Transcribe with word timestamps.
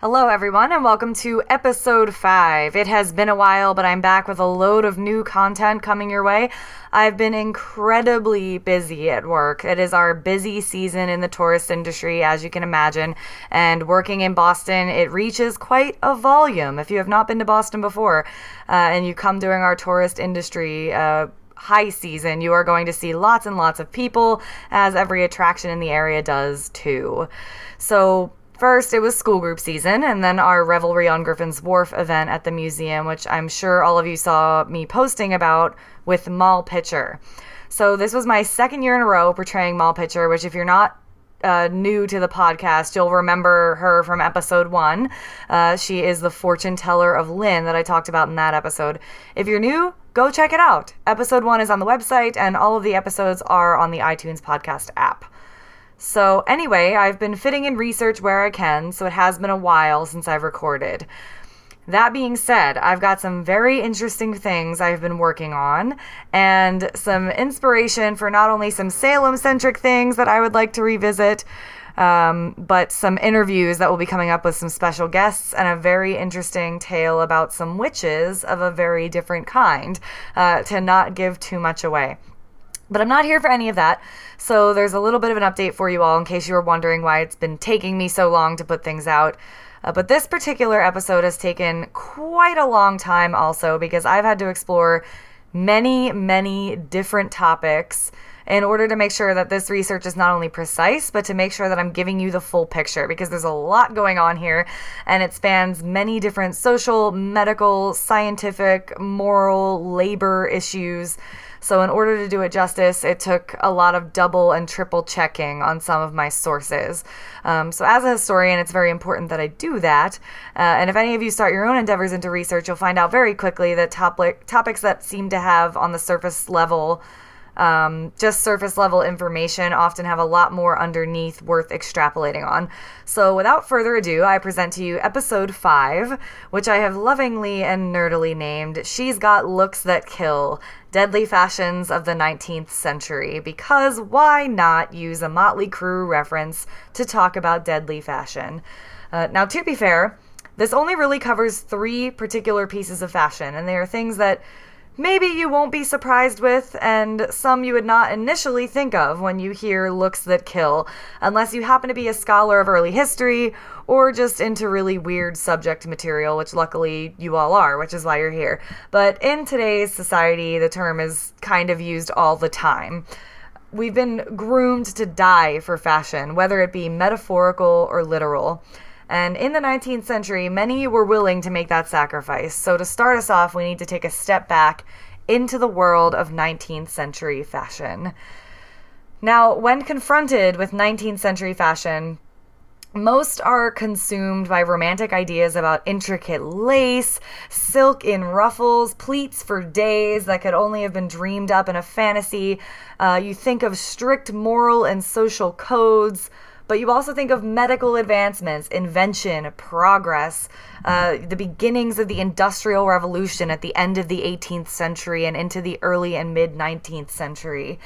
Hello, 0.00 0.28
everyone, 0.28 0.70
and 0.70 0.84
welcome 0.84 1.12
to 1.12 1.42
episode 1.50 2.14
five. 2.14 2.76
It 2.76 2.86
has 2.86 3.10
been 3.10 3.28
a 3.28 3.34
while, 3.34 3.74
but 3.74 3.84
I'm 3.84 4.00
back 4.00 4.28
with 4.28 4.38
a 4.38 4.46
load 4.46 4.84
of 4.84 4.96
new 4.96 5.24
content 5.24 5.82
coming 5.82 6.08
your 6.08 6.22
way. 6.22 6.50
I've 6.92 7.16
been 7.16 7.34
incredibly 7.34 8.58
busy 8.58 9.10
at 9.10 9.26
work. 9.26 9.64
It 9.64 9.80
is 9.80 9.92
our 9.92 10.14
busy 10.14 10.60
season 10.60 11.08
in 11.08 11.20
the 11.20 11.26
tourist 11.26 11.72
industry, 11.72 12.22
as 12.22 12.44
you 12.44 12.48
can 12.48 12.62
imagine. 12.62 13.16
And 13.50 13.88
working 13.88 14.20
in 14.20 14.34
Boston, 14.34 14.88
it 14.88 15.10
reaches 15.10 15.56
quite 15.56 15.98
a 16.00 16.14
volume. 16.14 16.78
If 16.78 16.92
you 16.92 16.98
have 16.98 17.08
not 17.08 17.26
been 17.26 17.40
to 17.40 17.44
Boston 17.44 17.80
before 17.80 18.24
uh, 18.68 18.94
and 18.94 19.04
you 19.04 19.16
come 19.16 19.40
during 19.40 19.62
our 19.62 19.74
tourist 19.74 20.20
industry, 20.20 20.92
uh, 20.92 21.26
high 21.56 21.88
season, 21.88 22.40
you 22.40 22.52
are 22.52 22.62
going 22.62 22.86
to 22.86 22.92
see 22.92 23.16
lots 23.16 23.46
and 23.46 23.56
lots 23.56 23.80
of 23.80 23.90
people, 23.90 24.40
as 24.70 24.94
every 24.94 25.24
attraction 25.24 25.72
in 25.72 25.80
the 25.80 25.90
area 25.90 26.22
does 26.22 26.68
too. 26.68 27.28
So, 27.78 28.30
First, 28.58 28.92
it 28.92 28.98
was 28.98 29.16
school 29.16 29.38
group 29.38 29.60
season, 29.60 30.02
and 30.02 30.24
then 30.24 30.40
our 30.40 30.64
Revelry 30.64 31.06
on 31.06 31.22
Griffin's 31.22 31.62
Wharf 31.62 31.94
event 31.96 32.28
at 32.28 32.42
the 32.42 32.50
museum, 32.50 33.06
which 33.06 33.24
I'm 33.28 33.46
sure 33.46 33.84
all 33.84 34.00
of 34.00 34.06
you 34.06 34.16
saw 34.16 34.64
me 34.68 34.84
posting 34.84 35.32
about 35.32 35.76
with 36.06 36.28
Moll 36.28 36.64
Pitcher. 36.64 37.20
So, 37.68 37.94
this 37.94 38.12
was 38.12 38.26
my 38.26 38.42
second 38.42 38.82
year 38.82 38.96
in 38.96 39.02
a 39.02 39.06
row 39.06 39.32
portraying 39.32 39.76
Moll 39.76 39.92
Pitcher, 39.92 40.28
which, 40.28 40.44
if 40.44 40.54
you're 40.54 40.64
not 40.64 40.98
uh, 41.44 41.68
new 41.70 42.04
to 42.08 42.18
the 42.18 42.26
podcast, 42.26 42.96
you'll 42.96 43.12
remember 43.12 43.76
her 43.76 44.02
from 44.02 44.20
episode 44.20 44.72
one. 44.72 45.08
Uh, 45.48 45.76
she 45.76 46.02
is 46.02 46.20
the 46.20 46.30
fortune 46.30 46.74
teller 46.74 47.14
of 47.14 47.30
Lynn 47.30 47.64
that 47.64 47.76
I 47.76 47.84
talked 47.84 48.08
about 48.08 48.28
in 48.28 48.34
that 48.34 48.54
episode. 48.54 48.98
If 49.36 49.46
you're 49.46 49.60
new, 49.60 49.94
go 50.14 50.32
check 50.32 50.52
it 50.52 50.58
out. 50.58 50.92
Episode 51.06 51.44
one 51.44 51.60
is 51.60 51.70
on 51.70 51.78
the 51.78 51.86
website, 51.86 52.36
and 52.36 52.56
all 52.56 52.76
of 52.76 52.82
the 52.82 52.96
episodes 52.96 53.40
are 53.42 53.78
on 53.78 53.92
the 53.92 53.98
iTunes 53.98 54.42
podcast 54.42 54.90
app. 54.96 55.24
So, 56.00 56.44
anyway, 56.46 56.94
I've 56.94 57.18
been 57.18 57.34
fitting 57.34 57.64
in 57.64 57.76
research 57.76 58.20
where 58.20 58.44
I 58.44 58.50
can, 58.50 58.92
so 58.92 59.04
it 59.06 59.12
has 59.12 59.36
been 59.36 59.50
a 59.50 59.56
while 59.56 60.06
since 60.06 60.28
I've 60.28 60.44
recorded. 60.44 61.04
That 61.88 62.12
being 62.12 62.36
said, 62.36 62.78
I've 62.78 63.00
got 63.00 63.20
some 63.20 63.44
very 63.44 63.80
interesting 63.80 64.32
things 64.34 64.80
I've 64.80 65.00
been 65.00 65.18
working 65.18 65.52
on 65.52 65.96
and 66.32 66.88
some 66.94 67.30
inspiration 67.30 68.14
for 68.14 68.30
not 68.30 68.48
only 68.48 68.70
some 68.70 68.90
Salem 68.90 69.36
centric 69.36 69.78
things 69.78 70.16
that 70.16 70.28
I 70.28 70.40
would 70.40 70.54
like 70.54 70.74
to 70.74 70.84
revisit, 70.84 71.44
um, 71.96 72.54
but 72.56 72.92
some 72.92 73.18
interviews 73.18 73.78
that 73.78 73.90
will 73.90 73.96
be 73.96 74.06
coming 74.06 74.30
up 74.30 74.44
with 74.44 74.54
some 74.54 74.68
special 74.68 75.08
guests 75.08 75.52
and 75.52 75.66
a 75.66 75.80
very 75.80 76.16
interesting 76.16 76.78
tale 76.78 77.22
about 77.22 77.52
some 77.52 77.76
witches 77.76 78.44
of 78.44 78.60
a 78.60 78.70
very 78.70 79.08
different 79.08 79.48
kind 79.48 79.98
uh, 80.36 80.62
to 80.62 80.80
not 80.80 81.14
give 81.16 81.40
too 81.40 81.58
much 81.58 81.82
away. 81.82 82.18
But 82.90 83.00
I'm 83.00 83.08
not 83.08 83.24
here 83.24 83.40
for 83.40 83.50
any 83.50 83.68
of 83.68 83.76
that. 83.76 84.00
So 84.38 84.72
there's 84.72 84.94
a 84.94 85.00
little 85.00 85.20
bit 85.20 85.30
of 85.30 85.36
an 85.36 85.42
update 85.42 85.74
for 85.74 85.90
you 85.90 86.02
all 86.02 86.18
in 86.18 86.24
case 86.24 86.48
you 86.48 86.54
were 86.54 86.62
wondering 86.62 87.02
why 87.02 87.20
it's 87.20 87.36
been 87.36 87.58
taking 87.58 87.98
me 87.98 88.08
so 88.08 88.30
long 88.30 88.56
to 88.56 88.64
put 88.64 88.82
things 88.82 89.06
out. 89.06 89.36
Uh, 89.84 89.92
but 89.92 90.08
this 90.08 90.26
particular 90.26 90.82
episode 90.82 91.24
has 91.24 91.36
taken 91.36 91.86
quite 91.92 92.58
a 92.58 92.66
long 92.66 92.98
time 92.98 93.34
also 93.34 93.78
because 93.78 94.04
I've 94.04 94.24
had 94.24 94.38
to 94.40 94.48
explore 94.48 95.04
many, 95.52 96.12
many 96.12 96.76
different 96.76 97.32
topics 97.32 98.10
in 98.46 98.64
order 98.64 98.88
to 98.88 98.96
make 98.96 99.12
sure 99.12 99.34
that 99.34 99.50
this 99.50 99.68
research 99.68 100.06
is 100.06 100.16
not 100.16 100.30
only 100.30 100.48
precise, 100.48 101.10
but 101.10 101.26
to 101.26 101.34
make 101.34 101.52
sure 101.52 101.68
that 101.68 101.78
I'm 101.78 101.92
giving 101.92 102.18
you 102.18 102.30
the 102.30 102.40
full 102.40 102.64
picture 102.64 103.06
because 103.06 103.28
there's 103.28 103.44
a 103.44 103.50
lot 103.50 103.94
going 103.94 104.18
on 104.18 104.36
here 104.36 104.66
and 105.04 105.22
it 105.22 105.34
spans 105.34 105.82
many 105.82 106.18
different 106.18 106.54
social, 106.54 107.12
medical, 107.12 107.92
scientific, 107.92 108.98
moral, 108.98 109.92
labor 109.92 110.46
issues. 110.46 111.18
So, 111.60 111.82
in 111.82 111.90
order 111.90 112.16
to 112.18 112.28
do 112.28 112.42
it 112.42 112.52
justice, 112.52 113.04
it 113.04 113.20
took 113.20 113.54
a 113.60 113.70
lot 113.70 113.94
of 113.94 114.12
double 114.12 114.52
and 114.52 114.68
triple 114.68 115.02
checking 115.02 115.62
on 115.62 115.80
some 115.80 116.00
of 116.00 116.14
my 116.14 116.28
sources. 116.28 117.04
Um, 117.44 117.72
so, 117.72 117.84
as 117.84 118.04
a 118.04 118.12
historian, 118.12 118.58
it's 118.58 118.72
very 118.72 118.90
important 118.90 119.30
that 119.30 119.40
I 119.40 119.48
do 119.48 119.80
that. 119.80 120.18
Uh, 120.56 120.60
and 120.60 120.90
if 120.90 120.96
any 120.96 121.14
of 121.14 121.22
you 121.22 121.30
start 121.30 121.52
your 121.52 121.66
own 121.66 121.76
endeavors 121.76 122.12
into 122.12 122.30
research, 122.30 122.68
you'll 122.68 122.76
find 122.76 122.98
out 122.98 123.10
very 123.10 123.34
quickly 123.34 123.74
that 123.74 123.90
topic, 123.90 124.46
topics 124.46 124.80
that 124.82 125.02
seem 125.02 125.28
to 125.30 125.40
have 125.40 125.76
on 125.76 125.92
the 125.92 125.98
surface 125.98 126.48
level 126.48 127.02
um, 127.58 128.12
just 128.18 128.40
surface 128.40 128.76
level 128.76 129.02
information 129.02 129.72
often 129.72 130.06
have 130.06 130.18
a 130.18 130.24
lot 130.24 130.52
more 130.52 130.80
underneath 130.80 131.42
worth 131.42 131.70
extrapolating 131.70 132.46
on. 132.46 132.68
So, 133.04 133.34
without 133.34 133.68
further 133.68 133.96
ado, 133.96 134.22
I 134.22 134.38
present 134.38 134.72
to 134.74 134.84
you 134.84 134.98
episode 135.00 135.54
5, 135.54 136.18
which 136.50 136.68
I 136.68 136.76
have 136.76 136.96
lovingly 136.96 137.64
and 137.64 137.94
nerdily 137.94 138.36
named 138.36 138.86
She's 138.86 139.18
Got 139.18 139.48
Looks 139.48 139.82
That 139.82 140.06
Kill 140.06 140.60
Deadly 140.92 141.26
Fashions 141.26 141.90
of 141.90 142.04
the 142.04 142.14
19th 142.14 142.70
Century. 142.70 143.40
Because 143.40 144.00
why 144.00 144.46
not 144.46 144.94
use 144.94 145.20
a 145.20 145.28
Motley 145.28 145.68
Crue 145.68 146.08
reference 146.08 146.66
to 146.94 147.04
talk 147.04 147.36
about 147.36 147.64
deadly 147.64 148.00
fashion? 148.00 148.62
Uh, 149.10 149.26
now, 149.32 149.44
to 149.44 149.64
be 149.64 149.74
fair, 149.74 150.16
this 150.58 150.72
only 150.72 150.96
really 150.96 151.18
covers 151.18 151.60
three 151.60 152.10
particular 152.10 152.66
pieces 152.66 153.00
of 153.02 153.10
fashion, 153.10 153.54
and 153.54 153.66
they 153.66 153.76
are 153.76 153.86
things 153.86 154.16
that 154.16 154.42
maybe 154.98 155.26
you 155.26 155.48
won't 155.48 155.72
be 155.72 155.84
surprised 155.84 156.40
with, 156.40 156.76
and 156.80 157.28
some 157.30 157.64
you 157.64 157.72
would 157.72 157.86
not 157.86 158.12
initially 158.12 158.66
think 158.66 158.94
of 158.94 159.20
when 159.20 159.38
you 159.38 159.52
hear 159.52 159.90
looks 159.90 160.24
that 160.24 160.44
kill, 160.44 160.88
unless 161.20 161.54
you 161.54 161.62
happen 161.62 161.88
to 161.88 161.94
be 161.94 162.08
a 162.08 162.14
scholar 162.14 162.60
of 162.60 162.68
early 162.68 162.90
history 162.90 163.54
or 163.86 164.12
just 164.12 164.40
into 164.40 164.68
really 164.68 164.98
weird 164.98 165.36
subject 165.36 165.86
material, 165.86 166.36
which 166.36 166.52
luckily 166.52 167.14
you 167.16 167.36
all 167.36 167.54
are, 167.54 167.78
which 167.78 167.94
is 167.94 168.04
why 168.04 168.18
you're 168.18 168.30
here. 168.30 168.60
But 168.90 169.22
in 169.22 169.44
today's 169.46 169.94
society, 169.94 170.58
the 170.58 170.68
term 170.68 171.00
is 171.00 171.32
kind 171.40 171.70
of 171.70 171.80
used 171.80 172.10
all 172.10 172.36
the 172.36 172.48
time. 172.48 173.06
We've 173.70 173.94
been 173.94 174.24
groomed 174.34 174.86
to 174.96 175.06
die 175.06 175.60
for 175.60 175.76
fashion, 175.76 176.34
whether 176.34 176.60
it 176.62 176.72
be 176.72 176.88
metaphorical 176.88 177.86
or 177.90 178.04
literal. 178.04 178.62
And 179.08 179.36
in 179.36 179.52
the 179.52 179.60
19th 179.60 180.04
century, 180.04 180.48
many 180.48 180.86
were 180.86 181.04
willing 181.04 181.40
to 181.42 181.50
make 181.50 181.68
that 181.68 181.88
sacrifice. 181.88 182.54
So, 182.54 182.76
to 182.76 182.84
start 182.84 183.18
us 183.18 183.30
off, 183.30 183.54
we 183.54 183.64
need 183.64 183.78
to 183.78 183.86
take 183.86 184.04
a 184.04 184.10
step 184.10 184.48
back 184.48 184.84
into 185.26 185.58
the 185.58 185.68
world 185.68 186.14
of 186.14 186.30
19th 186.30 186.88
century 186.88 187.42
fashion. 187.42 188.12
Now, 189.20 189.54
when 189.54 189.82
confronted 189.82 190.56
with 190.56 190.70
19th 190.72 191.18
century 191.18 191.54
fashion, 191.54 192.18
most 192.94 193.40
are 193.42 193.70
consumed 193.70 194.48
by 194.48 194.62
romantic 194.62 195.12
ideas 195.12 195.56
about 195.56 195.82
intricate 195.84 196.42
lace, 196.42 197.20
silk 197.50 198.04
in 198.04 198.24
ruffles, 198.24 198.94
pleats 198.94 199.42
for 199.42 199.62
days 199.62 200.24
that 200.24 200.40
could 200.40 200.54
only 200.54 200.82
have 200.82 200.92
been 200.92 201.08
dreamed 201.08 201.50
up 201.50 201.68
in 201.68 201.76
a 201.76 201.82
fantasy. 201.82 202.58
Uh, 202.98 203.20
you 203.22 203.34
think 203.34 203.62
of 203.62 203.76
strict 203.76 204.32
moral 204.32 204.84
and 204.84 205.04
social 205.04 205.52
codes, 205.52 206.30
but 206.68 206.78
you 206.78 206.90
also 206.90 207.14
think 207.14 207.30
of 207.30 207.42
medical 207.42 207.96
advancements, 207.96 208.68
invention, 208.68 209.50
progress, 209.56 210.48
uh, 210.84 211.16
the 211.28 211.34
beginnings 211.34 211.98
of 211.98 212.08
the 212.08 212.20
Industrial 212.20 212.86
Revolution 212.86 213.50
at 213.50 213.62
the 213.62 213.74
end 213.74 213.96
of 213.96 214.08
the 214.08 214.20
18th 214.20 214.68
century 214.68 215.24
and 215.24 215.36
into 215.36 215.62
the 215.62 215.78
early 215.82 216.14
and 216.14 216.34
mid 216.34 216.54
19th 216.54 217.10
century. 217.10 217.80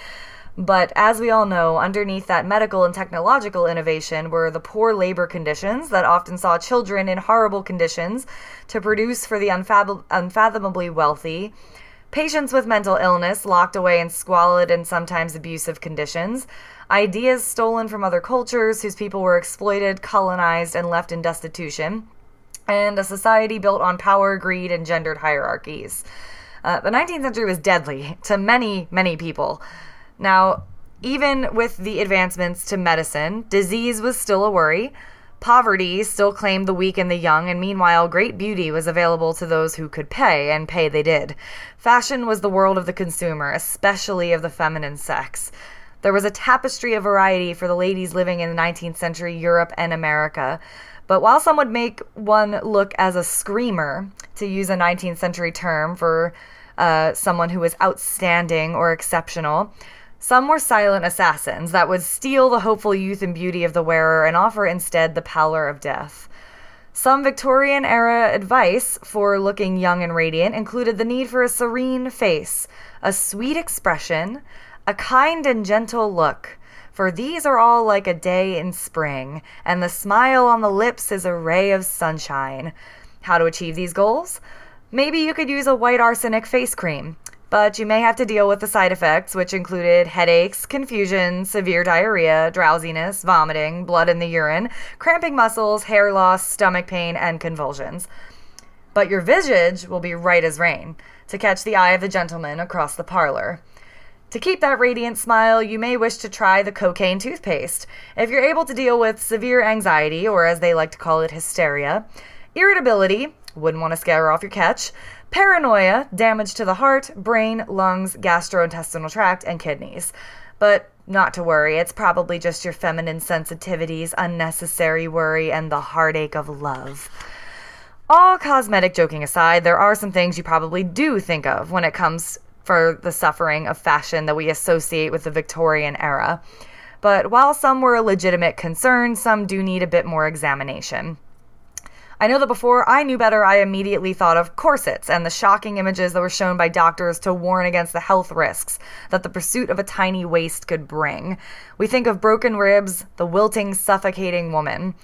But 0.59 0.93
as 0.97 1.19
we 1.19 1.31
all 1.31 1.47
know, 1.47 1.79
underneath 1.79 2.27
that 2.27 2.45
medical 2.45 2.85
and 2.85 2.93
technological 2.93 3.67
innovation 3.67 4.29
were 4.29 4.51
the 4.51 4.61
poor 4.61 4.93
labor 4.93 5.27
conditions 5.27 5.89
that 5.89 6.05
often 6.05 6.37
saw 6.37 6.59
children 6.59 7.09
in 7.09 7.17
horrible 7.17 7.63
conditions 7.63 8.27
to 8.69 8.81
produce 8.81 9.25
for 9.25 9.39
the 9.39 9.49
unfathom- 9.49 10.05
unfathomably 10.11 10.91
wealthy, 10.91 11.55
patients 12.11 12.53
with 12.53 12.67
mental 12.67 12.97
illness 12.97 13.47
locked 13.47 13.77
away 13.77 13.99
in 13.99 14.11
squalid 14.11 14.71
and 14.71 14.87
sometimes 14.87 15.35
abusive 15.35 15.81
conditions, 15.81 16.47
ideas 16.93 17.43
stolen 17.43 17.89
from 17.89 18.05
other 18.05 18.21
cultures 18.21 18.83
whose 18.83 18.95
people 18.95 19.23
were 19.23 19.39
exploited, 19.39 20.03
colonized, 20.03 20.77
and 20.77 20.91
left 20.91 21.11
in 21.11 21.23
destitution, 21.23 22.07
and 22.69 22.99
a 22.99 23.05
society 23.05 23.59
built 23.59 23.81
on 23.81 23.97
power, 23.97 24.37
greed, 24.37 24.71
and 24.71 24.85
gendered 24.85 25.19
hierarchies. 25.19 26.05
Uh, 26.63 26.81
the 26.81 26.91
19th 26.91 27.23
century 27.23 27.47
was 27.47 27.59
deadly 27.59 28.19
to 28.23 28.37
many, 28.37 28.87
many 28.91 29.17
people. 29.17 29.63
Now, 30.19 30.65
even 31.01 31.49
with 31.53 31.79
the 31.79 32.01
advancements 32.01 32.67
to 32.67 32.77
medicine, 32.77 33.47
disease 33.49 34.01
was 34.01 34.17
still 34.17 34.45
a 34.45 34.51
worry. 34.51 34.93
Poverty 35.41 36.05
still 36.05 36.33
claimed 36.33 36.69
the 36.69 36.75
weak 36.75 36.99
and 36.99 37.11
the 37.11 37.17
young, 37.17 37.49
and 37.49 37.59
meanwhile, 37.59 38.07
great 38.07 38.39
beauty 38.39 38.71
was 38.71 38.87
available 38.87 39.35
to 39.35 39.47
those 39.47 39.75
who 39.75 39.89
could 39.89 40.09
pay, 40.11 40.53
and 40.53 40.69
pay 40.69 40.89
they 40.89 41.03
did. 41.03 41.35
Fashion 41.77 42.27
was 42.27 42.43
the 42.43 42.51
world 42.51 42.79
of 42.79 42.87
the 42.87 42.93
consumer, 42.93 43.51
especially 43.51 44.33
of 44.33 44.43
the 44.43 44.51
feminine 44.51 44.97
sex. 44.97 45.51
There 46.03 46.13
was 46.13 46.25
a 46.25 46.31
tapestry 46.31 46.95
of 46.95 47.05
variety 47.05 47.55
for 47.55 47.67
the 47.67 47.77
ladies 47.77 48.15
living 48.15 48.41
in 48.41 48.55
19th 48.55 48.97
century 48.97 49.39
Europe 49.39 49.73
and 49.79 49.93
America. 49.93 50.61
But 51.07 51.23
while 51.23 51.41
some 51.41 51.57
would 51.57 51.71
make 51.71 52.01
one 52.15 52.61
look 52.63 52.95
as 52.99 53.17
a 53.17 53.25
screamer, 53.25 54.09
to 54.37 54.47
use 54.47 54.71
a 54.71 54.77
19th 54.77 55.19
century 55.19 55.53
term 55.53 55.95
for 55.97 56.33
uh, 56.79 57.13
someone 57.15 57.51
who 57.51 57.61
was 57.61 57.77
outstanding 57.81 58.75
or 58.75 58.93
exceptional, 58.93 59.73
some 60.19 60.49
were 60.49 60.59
silent 60.59 61.05
assassins 61.05 61.73
that 61.73 61.89
would 61.89 62.03
steal 62.03 62.49
the 62.49 62.61
hopeful 62.61 62.95
youth 62.95 63.23
and 63.23 63.35
beauty 63.35 63.65
of 63.65 63.73
the 63.73 63.83
wearer 63.83 64.27
and 64.27 64.37
offer 64.37 64.67
instead 64.67 65.15
the 65.15 65.23
pallor 65.23 65.69
of 65.69 65.81
death. 65.81 66.29
Some 66.93 67.25
Victorian 67.25 67.85
era 67.85 68.35
advice 68.35 68.99
for 69.03 69.39
looking 69.39 69.77
young 69.77 70.03
and 70.03 70.15
radiant 70.15 70.55
included 70.55 70.99
the 70.99 71.05
need 71.05 71.29
for 71.29 71.43
a 71.43 71.49
serene 71.49 72.11
face, 72.11 72.69
a 73.03 73.13
sweet 73.13 73.57
expression, 73.57 74.43
a 74.85 74.95
kind 74.95 75.47
and 75.47 75.65
gentle 75.65 76.13
look, 76.13 76.59
for 76.93 77.13
these 77.13 77.47
are 77.47 77.59
all 77.59 77.85
like 77.85 78.09
a 78.09 78.15
day 78.15 78.59
in 78.59 78.73
spring, 78.73 79.41
and 79.65 79.81
the 79.81 79.89
smile 79.89 80.47
on 80.47 80.61
the 80.61 80.71
lips 80.71 81.13
is 81.13 81.25
a 81.25 81.33
ray 81.33 81.71
of 81.71 81.85
sunshine. 81.85 82.73
How 83.21 83.39
to 83.39 83.45
achieve 83.45 83.77
these 83.77 83.93
goals? 83.93 84.41
Maybe 84.91 85.21
you 85.21 85.35
could 85.35 85.49
use 85.49 85.69
a 85.69 85.75
white 85.75 86.01
arsenic 86.01 86.47
face 86.47 86.75
cream, 86.75 87.17
but 87.49 87.79
you 87.79 87.87
may 87.87 88.01
have 88.01 88.17
to 88.17 88.27
deal 88.27 88.49
with 88.49 88.59
the 88.59 88.67
side 88.67 88.91
effects, 88.91 89.37
which 89.37 89.55
included 89.55 90.09
headaches, 90.09 90.67
confusion, 90.67 91.45
severe 91.45 91.85
diarrhea, 91.85 92.51
drowsiness, 92.51 93.23
vomiting, 93.23 93.85
blood 93.85 94.09
in 94.09 94.19
the 94.19 94.27
urine, 94.27 94.69
cramping 94.99 95.37
muscles, 95.37 95.85
hair 95.85 96.13
loss, 96.13 96.47
stomach 96.49 96.89
pain, 96.89 97.15
and 97.15 97.41
convulsions. 97.41 98.09
But 98.95 99.09
your 99.09 99.21
visage 99.21 99.87
will 99.87 100.01
be 100.01 100.15
right 100.15 100.43
as 100.43 100.59
rain 100.59 100.97
to 101.29 101.39
catch 101.39 101.63
the 101.63 101.77
eye 101.77 101.93
of 101.93 102.01
the 102.01 102.09
gentleman 102.09 102.59
across 102.59 102.97
the 102.97 103.05
parlor. 103.05 103.61
To 104.33 104.41
keep 104.41 104.63
that 104.63 104.79
radiant 104.79 105.19
smile, 105.19 105.63
you 105.63 105.79
may 105.79 105.99
wish 105.99 106.17
to 106.17 106.29
try 106.31 106.63
the 106.63 106.73
cocaine 106.73 107.19
toothpaste. 107.19 107.87
If 108.17 108.31
you're 108.31 108.43
able 108.43 108.65
to 108.65 108.73
deal 108.73 108.99
with 108.99 109.21
severe 109.21 109.63
anxiety, 109.63 110.27
or 110.27 110.47
as 110.47 110.59
they 110.59 110.73
like 110.73 110.91
to 110.93 110.97
call 110.97 111.21
it, 111.21 111.31
hysteria, 111.31 112.07
irritability, 112.55 113.35
wouldn't 113.55 113.83
want 113.83 113.93
to 113.93 113.97
scare 113.99 114.31
off 114.31 114.41
your 114.41 114.51
catch, 114.51 114.93
paranoia, 115.31 116.09
damage 116.15 116.55
to 116.55 116.65
the 116.65 116.73
heart, 116.73 117.11
brain, 117.15 117.67
lungs, 117.69 118.17
gastrointestinal 118.17 119.13
tract, 119.13 119.45
and 119.45 119.61
kidneys. 119.61 120.15
But 120.59 120.91
not 121.07 121.35
to 121.35 121.43
worry, 121.43 121.77
it's 121.77 121.93
probably 121.93 122.39
just 122.39 122.65
your 122.65 122.73
feminine 122.73 123.21
sensitivities, 123.21 124.15
unnecessary 124.17 125.09
worry, 125.09 125.53
and 125.53 125.71
the 125.71 125.83
heartache 125.83 126.37
of 126.37 126.49
love. 126.49 127.11
All 128.09 128.39
cosmetic 128.39 128.95
joking 128.95 129.23
aside, 129.23 129.63
there 129.63 129.79
are 129.79 129.95
some 129.95 130.11
things 130.11 130.39
you 130.39 130.43
probably 130.43 130.83
do 130.83 131.21
think 131.21 131.45
of 131.45 131.71
when 131.71 131.85
it 131.85 131.93
comes 131.93 132.39
for 132.65 132.99
the 133.03 133.13
suffering 133.13 133.67
of 133.67 133.79
fashion 133.79 134.27
that 134.27 134.37
we 134.37 134.51
associate 134.51 135.11
with 135.11 135.25
the 135.25 135.31
Victorian 135.31 135.97
era. 135.97 136.43
But 137.01 137.31
while 137.31 137.55
some 137.55 137.81
were 137.81 137.97
a 137.97 138.03
legitimate 138.03 138.57
concern, 138.57 139.17
some 139.17 139.47
do 139.47 139.63
need 139.63 139.83
a 139.83 139.89
bit 139.89 140.07
more 140.07 140.27
examination. 140.27 141.19
I 142.23 142.29
know 142.29 142.39
that 142.39 142.47
before 142.47 142.89
I 142.89 143.03
knew 143.03 143.19
better, 143.19 143.45
I 143.45 143.57
immediately 143.57 144.13
thought 144.13 144.37
of 144.37 144.55
corsets 144.55 145.11
and 145.11 145.27
the 145.27 145.31
shocking 145.31 145.79
images 145.79 146.13
that 146.13 146.21
were 146.21 146.31
shown 146.31 146.57
by 146.57 146.69
doctors 146.69 147.19
to 147.21 147.35
warn 147.35 147.67
against 147.67 147.93
the 147.93 147.99
health 147.99 148.31
risks 148.31 148.79
that 149.11 149.25
the 149.25 149.29
pursuit 149.29 149.71
of 149.71 149.81
a 149.81 149.83
tiny 149.83 150.25
waist 150.25 150.69
could 150.69 150.87
bring. 150.87 151.37
We 151.79 151.89
think 151.89 152.07
of 152.07 152.21
broken 152.21 152.57
ribs, 152.57 153.05
the 153.17 153.27
wilting, 153.27 153.75
suffocating 153.75 154.53
woman. 154.53 154.95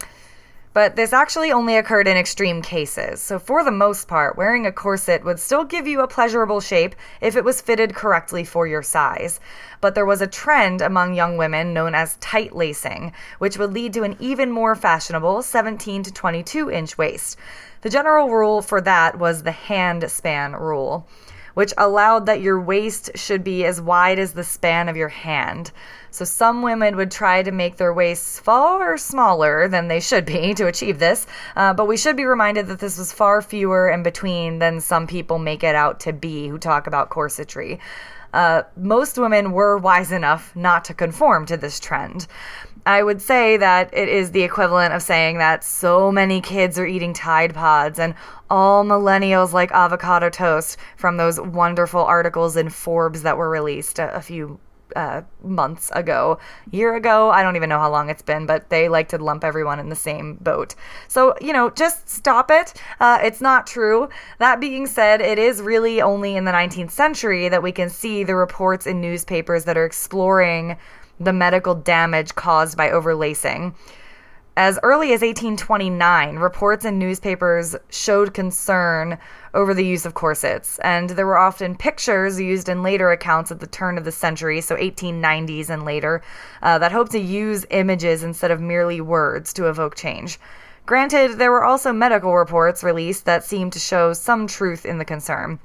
But 0.79 0.95
this 0.95 1.13
actually 1.13 1.51
only 1.51 1.77
occurred 1.77 2.07
in 2.07 2.17
extreme 2.17 2.63
cases, 2.63 3.21
so 3.21 3.41
for 3.41 3.65
the 3.65 3.73
most 3.73 4.07
part, 4.07 4.37
wearing 4.37 4.65
a 4.65 4.71
corset 4.71 5.25
would 5.25 5.41
still 5.41 5.65
give 5.65 5.89
you 5.89 6.03
a 6.03 6.07
pleasurable 6.07 6.61
shape 6.61 6.95
if 7.21 7.35
it 7.35 7.43
was 7.43 7.61
fitted 7.61 7.97
correctly 7.97 8.45
for 8.45 8.65
your 8.65 8.85
size. 8.85 9.41
But 9.81 9.97
there 9.97 10.07
was 10.07 10.23
a 10.23 10.29
trend 10.29 10.81
among 10.81 11.15
young 11.15 11.37
women 11.37 11.75
known 11.75 11.97
as 11.97 12.15
tight 12.21 12.55
lacing, 12.55 13.13
which 13.41 13.59
would 13.59 13.73
lead 13.73 13.93
to 13.95 14.05
an 14.05 14.17
even 14.21 14.53
more 14.53 14.77
fashionable 14.77 15.43
17 15.43 16.05
to 16.05 16.13
22 16.13 16.71
inch 16.71 16.97
waist. 16.97 17.37
The 17.81 17.91
general 17.91 18.31
rule 18.31 18.63
for 18.63 18.81
that 18.83 19.19
was 19.19 19.43
the 19.43 19.51
hand 19.51 20.09
span 20.09 20.53
rule 20.53 21.09
which 21.59 21.75
allowed 21.77 22.27
that 22.27 22.41
your 22.41 22.61
waist 22.61 23.11
should 23.17 23.43
be 23.43 23.65
as 23.65 23.81
wide 23.81 24.17
as 24.17 24.31
the 24.31 24.45
span 24.45 24.89
of 24.89 24.97
your 24.97 25.09
hand. 25.09 25.73
So 26.13 26.25
some 26.25 26.63
women 26.63 26.95
would 26.95 27.11
try 27.11 27.43
to 27.43 27.51
make 27.51 27.79
their 27.79 27.93
waists 27.93 28.39
far 28.39 28.97
smaller 28.97 29.67
than 29.67 29.89
they 29.89 29.99
should 29.99 30.25
be 30.25 30.55
to 30.55 30.69
achieve 30.69 31.01
this, 31.01 31.27
uh, 31.57 31.75
but 31.75 31.89
we 31.89 31.97
should 31.97 32.17
be 32.17 32.27
reminded 32.27 32.69
that 32.69 32.79
this 32.79 32.97
was 32.97 33.13
far 33.13 33.43
fewer 33.43 33.89
in 33.89 34.05
between 34.05 34.61
than 34.61 34.81
some 34.81 35.09
people 35.09 35.41
make 35.41 35.65
it 35.65 35.75
out 35.75 35.99
to 35.99 36.13
be 36.13 36.47
who 36.47 36.59
talk 36.59 36.87
about 36.87 37.11
corsetry. 37.11 37.81
Uh, 38.33 38.63
most 38.77 39.19
women 39.19 39.51
were 39.51 39.79
wise 39.79 40.13
enough 40.13 40.55
not 40.55 40.85
to 40.85 40.95
conform 40.95 41.45
to 41.47 41.57
this 41.57 41.81
trend. 41.81 42.29
I 42.89 43.03
would 43.03 43.21
say 43.21 43.59
that 43.59 43.91
it 43.93 44.09
is 44.09 44.31
the 44.31 44.43
equivalent 44.43 44.95
of 44.95 45.03
saying 45.03 45.37
that 45.37 45.63
so 45.63 46.11
many 46.11 46.41
kids 46.41 46.79
are 46.79 46.87
eating 46.87 47.13
Tide 47.13 47.53
Pods 47.53 47.99
and 47.99 48.15
all 48.49 48.83
millennials 48.83 49.53
like 49.53 49.71
avocado 49.73 50.31
toast 50.31 50.79
from 50.97 51.19
those 51.19 51.39
wonderful 51.39 52.03
articles 52.03 52.57
in 52.57 52.71
Forbes 52.71 53.21
that 53.25 53.37
were 53.37 53.51
released 53.51 53.99
a, 53.99 54.17
a 54.17 54.23
few 54.23 54.59
uh, 54.97 55.21
months 55.43 55.91
ago, 55.95 56.39
year 56.71 56.97
ago. 56.97 57.29
I 57.31 57.43
don't 57.43 57.57
even 57.57 57.69
know 57.69 57.79
how 57.79 57.91
long 57.91 58.09
it's 58.09 58.23
been, 58.23 58.47
but 58.47 58.71
they 58.71 58.89
like 58.89 59.11
to 59.11 59.19
lump 59.19 59.45
everyone 59.45 59.79
in 59.79 59.91
the 59.91 59.95
same 59.95 60.37
boat. 60.37 60.75
So, 61.09 61.35
you 61.43 61.53
know, 61.53 61.69
just 61.69 62.09
stop 62.09 62.51
it. 62.51 62.73
Uh, 63.01 63.19
it's 63.23 63.43
not 63.43 63.67
true. 63.67 64.09
That 64.39 64.61
being 64.61 64.87
said, 64.87 65.21
it 65.21 65.39
is 65.39 65.61
really 65.61 66.01
only 66.01 66.37
in 66.37 66.47
the 66.47 66.53
19th 66.53 66.93
century 66.93 67.51
that 67.51 67.63
we 67.63 67.71
can 67.71 67.91
see 67.91 68.25
the 68.25 68.35
reports 68.35 68.87
in 68.87 69.03
newspapers 69.03 69.65
that 69.65 69.77
are 69.77 69.85
exploring 69.85 70.79
the 71.21 71.33
medical 71.33 71.75
damage 71.75 72.35
caused 72.35 72.77
by 72.77 72.91
overlacing. 72.91 73.75
As 74.57 74.81
early 74.83 75.13
as 75.13 75.21
1829, 75.21 76.37
reports 76.37 76.85
in 76.85 76.99
newspapers 76.99 77.77
showed 77.91 78.35
concern 78.35 79.17
over 79.55 79.73
the 79.73 79.87
use 79.87 80.05
of 80.05 80.15
corsets, 80.15 80.81
and 80.81 81.11
there 81.11 81.27
were 81.27 81.39
often 81.39 81.77
pictures 81.77 82.41
used 82.41 82.69
in 82.69 82.83
later 82.83 83.13
accounts 83.13 83.53
at 83.53 83.61
the 83.61 83.69
turn 83.69 83.97
of 83.97 84.05
the 84.05 84.11
century, 84.11 84.61
so 84.61 84.75
1890s 84.75 85.71
and 85.71 85.85
later, 85.85 86.23
uh, 86.61 86.77
that 86.79 86.91
hoped 86.91 87.13
to 87.13 87.21
use 87.21 87.67
images 87.71 88.25
instead 88.25 88.51
of 88.51 88.61
merely 88.61 89.01
words 89.01 89.53
to 89.53 89.69
evoke 89.69 89.95
change. 89.95 90.41
Granted, 90.87 91.39
there 91.39 91.53
were 91.53 91.65
also 91.65 91.93
medical 91.93 92.35
reports 92.35 92.83
released 92.83 93.27
that 93.27 93.45
seemed 93.45 93.75
to 93.75 93.79
show 93.79 94.13
some 94.13 94.49
truth 94.49 94.85
in 94.85 94.99
the 94.99 95.05
concern. 95.05 95.61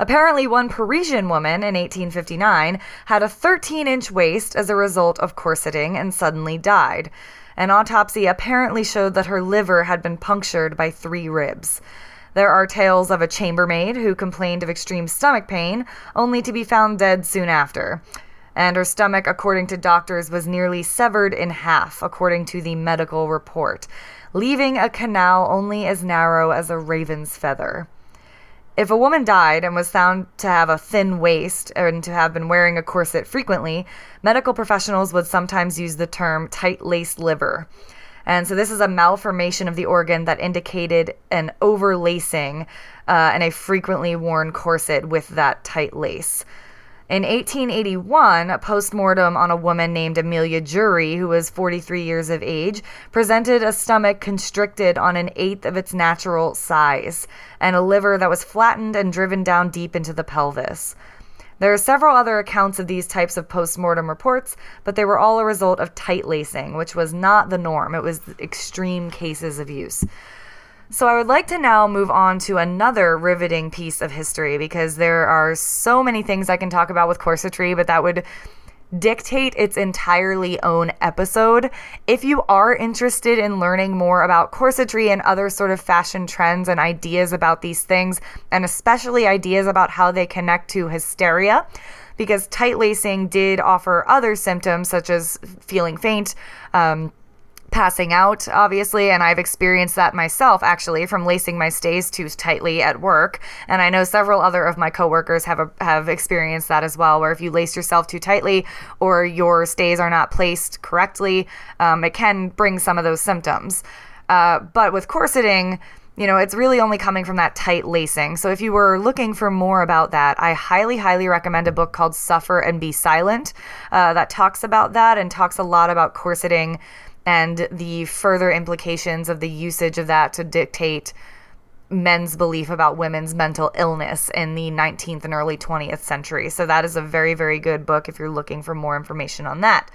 Apparently, 0.00 0.46
one 0.46 0.70
Parisian 0.70 1.28
woman 1.28 1.62
in 1.62 1.74
1859 1.74 2.80
had 3.04 3.22
a 3.22 3.28
13 3.28 3.86
inch 3.86 4.10
waist 4.10 4.56
as 4.56 4.70
a 4.70 4.74
result 4.74 5.18
of 5.18 5.36
corseting 5.36 5.98
and 5.98 6.14
suddenly 6.14 6.56
died. 6.56 7.10
An 7.54 7.70
autopsy 7.70 8.24
apparently 8.24 8.82
showed 8.82 9.12
that 9.12 9.26
her 9.26 9.42
liver 9.42 9.84
had 9.84 10.00
been 10.00 10.16
punctured 10.16 10.74
by 10.74 10.90
three 10.90 11.28
ribs. 11.28 11.82
There 12.32 12.48
are 12.48 12.66
tales 12.66 13.10
of 13.10 13.20
a 13.20 13.26
chambermaid 13.26 13.94
who 13.94 14.14
complained 14.14 14.62
of 14.62 14.70
extreme 14.70 15.06
stomach 15.06 15.46
pain, 15.46 15.84
only 16.16 16.40
to 16.40 16.52
be 16.52 16.64
found 16.64 16.98
dead 16.98 17.26
soon 17.26 17.50
after. 17.50 18.00
And 18.56 18.76
her 18.76 18.86
stomach, 18.86 19.26
according 19.26 19.66
to 19.66 19.76
doctors, 19.76 20.30
was 20.30 20.46
nearly 20.46 20.82
severed 20.82 21.34
in 21.34 21.50
half, 21.50 22.00
according 22.00 22.46
to 22.46 22.62
the 22.62 22.74
medical 22.74 23.28
report, 23.28 23.86
leaving 24.32 24.78
a 24.78 24.88
canal 24.88 25.46
only 25.50 25.84
as 25.86 26.02
narrow 26.02 26.52
as 26.52 26.70
a 26.70 26.78
raven's 26.78 27.36
feather. 27.36 27.86
If 28.76 28.90
a 28.90 28.96
woman 28.96 29.24
died 29.24 29.64
and 29.64 29.74
was 29.74 29.90
found 29.90 30.26
to 30.38 30.46
have 30.46 30.70
a 30.70 30.78
thin 30.78 31.18
waist 31.18 31.72
and 31.76 32.02
to 32.04 32.12
have 32.12 32.32
been 32.32 32.48
wearing 32.48 32.78
a 32.78 32.82
corset 32.82 33.26
frequently, 33.26 33.84
medical 34.22 34.54
professionals 34.54 35.12
would 35.12 35.26
sometimes 35.26 35.78
use 35.78 35.96
the 35.96 36.06
term 36.06 36.48
tight 36.48 36.84
laced 36.84 37.18
liver. 37.18 37.68
And 38.26 38.46
so 38.46 38.54
this 38.54 38.70
is 38.70 38.80
a 38.80 38.88
malformation 38.88 39.66
of 39.66 39.76
the 39.76 39.86
organ 39.86 40.24
that 40.26 40.40
indicated 40.40 41.14
an 41.30 41.52
overlacing 41.60 42.66
uh, 43.08 43.30
and 43.34 43.42
a 43.42 43.50
frequently 43.50 44.14
worn 44.14 44.52
corset 44.52 45.08
with 45.08 45.28
that 45.28 45.64
tight 45.64 45.96
lace. 45.96 46.44
In 47.10 47.24
1881, 47.24 48.50
a 48.50 48.58
postmortem 48.60 49.36
on 49.36 49.50
a 49.50 49.56
woman 49.56 49.92
named 49.92 50.16
Amelia 50.16 50.60
Jury, 50.60 51.16
who 51.16 51.26
was 51.26 51.50
43 51.50 52.04
years 52.04 52.30
of 52.30 52.40
age, 52.40 52.84
presented 53.10 53.64
a 53.64 53.72
stomach 53.72 54.20
constricted 54.20 54.96
on 54.96 55.16
an 55.16 55.30
eighth 55.34 55.66
of 55.66 55.76
its 55.76 55.92
natural 55.92 56.54
size 56.54 57.26
and 57.58 57.74
a 57.74 57.80
liver 57.80 58.16
that 58.16 58.30
was 58.30 58.44
flattened 58.44 58.94
and 58.94 59.12
driven 59.12 59.42
down 59.42 59.70
deep 59.70 59.96
into 59.96 60.12
the 60.12 60.22
pelvis. 60.22 60.94
There 61.58 61.72
are 61.72 61.78
several 61.78 62.14
other 62.14 62.38
accounts 62.38 62.78
of 62.78 62.86
these 62.86 63.08
types 63.08 63.36
of 63.36 63.48
postmortem 63.48 64.08
reports, 64.08 64.56
but 64.84 64.94
they 64.94 65.04
were 65.04 65.18
all 65.18 65.40
a 65.40 65.44
result 65.44 65.80
of 65.80 65.92
tight 65.96 66.28
lacing, 66.28 66.76
which 66.76 66.94
was 66.94 67.12
not 67.12 67.50
the 67.50 67.58
norm. 67.58 67.96
It 67.96 68.04
was 68.04 68.20
extreme 68.38 69.10
cases 69.10 69.58
of 69.58 69.68
use. 69.68 70.04
So 70.92 71.06
I 71.06 71.16
would 71.16 71.28
like 71.28 71.46
to 71.46 71.58
now 71.58 71.86
move 71.86 72.10
on 72.10 72.40
to 72.40 72.56
another 72.56 73.16
riveting 73.16 73.70
piece 73.70 74.02
of 74.02 74.10
history 74.10 74.58
because 74.58 74.96
there 74.96 75.24
are 75.28 75.54
so 75.54 76.02
many 76.02 76.24
things 76.24 76.50
I 76.50 76.56
can 76.56 76.68
talk 76.68 76.90
about 76.90 77.06
with 77.06 77.20
corsetry, 77.20 77.76
but 77.76 77.86
that 77.86 78.02
would 78.02 78.24
dictate 78.98 79.54
its 79.56 79.76
entirely 79.76 80.60
own 80.64 80.90
episode. 81.00 81.70
If 82.08 82.24
you 82.24 82.42
are 82.48 82.74
interested 82.74 83.38
in 83.38 83.60
learning 83.60 83.96
more 83.96 84.24
about 84.24 84.50
corsetry 84.50 85.12
and 85.12 85.22
other 85.22 85.48
sort 85.48 85.70
of 85.70 85.80
fashion 85.80 86.26
trends 86.26 86.68
and 86.68 86.80
ideas 86.80 87.32
about 87.32 87.62
these 87.62 87.84
things, 87.84 88.20
and 88.50 88.64
especially 88.64 89.28
ideas 89.28 89.68
about 89.68 89.90
how 89.90 90.10
they 90.10 90.26
connect 90.26 90.70
to 90.70 90.88
hysteria, 90.88 91.68
because 92.16 92.48
tight 92.48 92.78
lacing 92.78 93.28
did 93.28 93.60
offer 93.60 94.04
other 94.08 94.34
symptoms 94.34 94.88
such 94.88 95.08
as 95.08 95.38
feeling 95.60 95.96
faint, 95.96 96.34
um, 96.74 97.12
passing 97.70 98.12
out, 98.12 98.48
obviously, 98.48 99.10
and 99.10 99.22
I've 99.22 99.38
experienced 99.38 99.96
that 99.96 100.14
myself 100.14 100.62
actually 100.62 101.06
from 101.06 101.24
lacing 101.24 101.58
my 101.58 101.68
stays 101.68 102.10
too 102.10 102.28
tightly 102.28 102.82
at 102.82 103.00
work. 103.00 103.40
And 103.68 103.80
I 103.80 103.90
know 103.90 104.04
several 104.04 104.40
other 104.40 104.64
of 104.64 104.76
my 104.76 104.90
coworkers 104.90 105.44
have 105.44 105.60
a, 105.60 105.70
have 105.80 106.08
experienced 106.08 106.68
that 106.68 106.84
as 106.84 106.96
well, 106.96 107.20
where 107.20 107.32
if 107.32 107.40
you 107.40 107.50
lace 107.50 107.76
yourself 107.76 108.06
too 108.06 108.18
tightly 108.18 108.66
or 108.98 109.24
your 109.24 109.66
stays 109.66 110.00
are 110.00 110.10
not 110.10 110.30
placed 110.30 110.82
correctly, 110.82 111.46
um, 111.78 112.04
it 112.04 112.14
can 112.14 112.48
bring 112.48 112.78
some 112.78 112.98
of 112.98 113.04
those 113.04 113.20
symptoms. 113.20 113.82
Uh, 114.28 114.60
but 114.60 114.92
with 114.92 115.08
corseting, 115.08 115.78
you 116.16 116.26
know, 116.26 116.36
it's 116.36 116.54
really 116.54 116.80
only 116.80 116.98
coming 116.98 117.24
from 117.24 117.36
that 117.36 117.56
tight 117.56 117.86
lacing. 117.86 118.36
So 118.36 118.50
if 118.50 118.60
you 118.60 118.72
were 118.72 118.98
looking 118.98 119.32
for 119.32 119.50
more 119.50 119.80
about 119.80 120.10
that, 120.10 120.38
I 120.38 120.52
highly, 120.52 120.98
highly 120.98 121.28
recommend 121.28 121.66
a 121.66 121.72
book 121.72 121.92
called 121.92 122.14
Suffer 122.14 122.60
and 122.60 122.78
Be 122.78 122.92
Silent 122.92 123.54
uh, 123.90 124.12
that 124.12 124.28
talks 124.28 124.62
about 124.62 124.92
that 124.92 125.16
and 125.16 125.30
talks 125.30 125.58
a 125.58 125.62
lot 125.62 125.88
about 125.88 126.12
corseting 126.12 126.78
and 127.26 127.68
the 127.70 128.04
further 128.06 128.50
implications 128.50 129.28
of 129.28 129.40
the 129.40 129.48
usage 129.48 129.98
of 129.98 130.06
that 130.06 130.32
to 130.34 130.44
dictate 130.44 131.12
men's 131.90 132.36
belief 132.36 132.70
about 132.70 132.96
women's 132.96 133.34
mental 133.34 133.72
illness 133.74 134.30
in 134.34 134.54
the 134.54 134.70
19th 134.70 135.24
and 135.24 135.34
early 135.34 135.56
20th 135.56 135.98
century. 135.98 136.48
So 136.48 136.64
that 136.66 136.84
is 136.84 136.96
a 136.96 137.02
very, 137.02 137.34
very 137.34 137.58
good 137.58 137.84
book 137.84 138.08
if 138.08 138.18
you're 138.18 138.30
looking 138.30 138.62
for 138.62 138.74
more 138.74 138.96
information 138.96 139.46
on 139.46 139.60
that. 139.62 139.90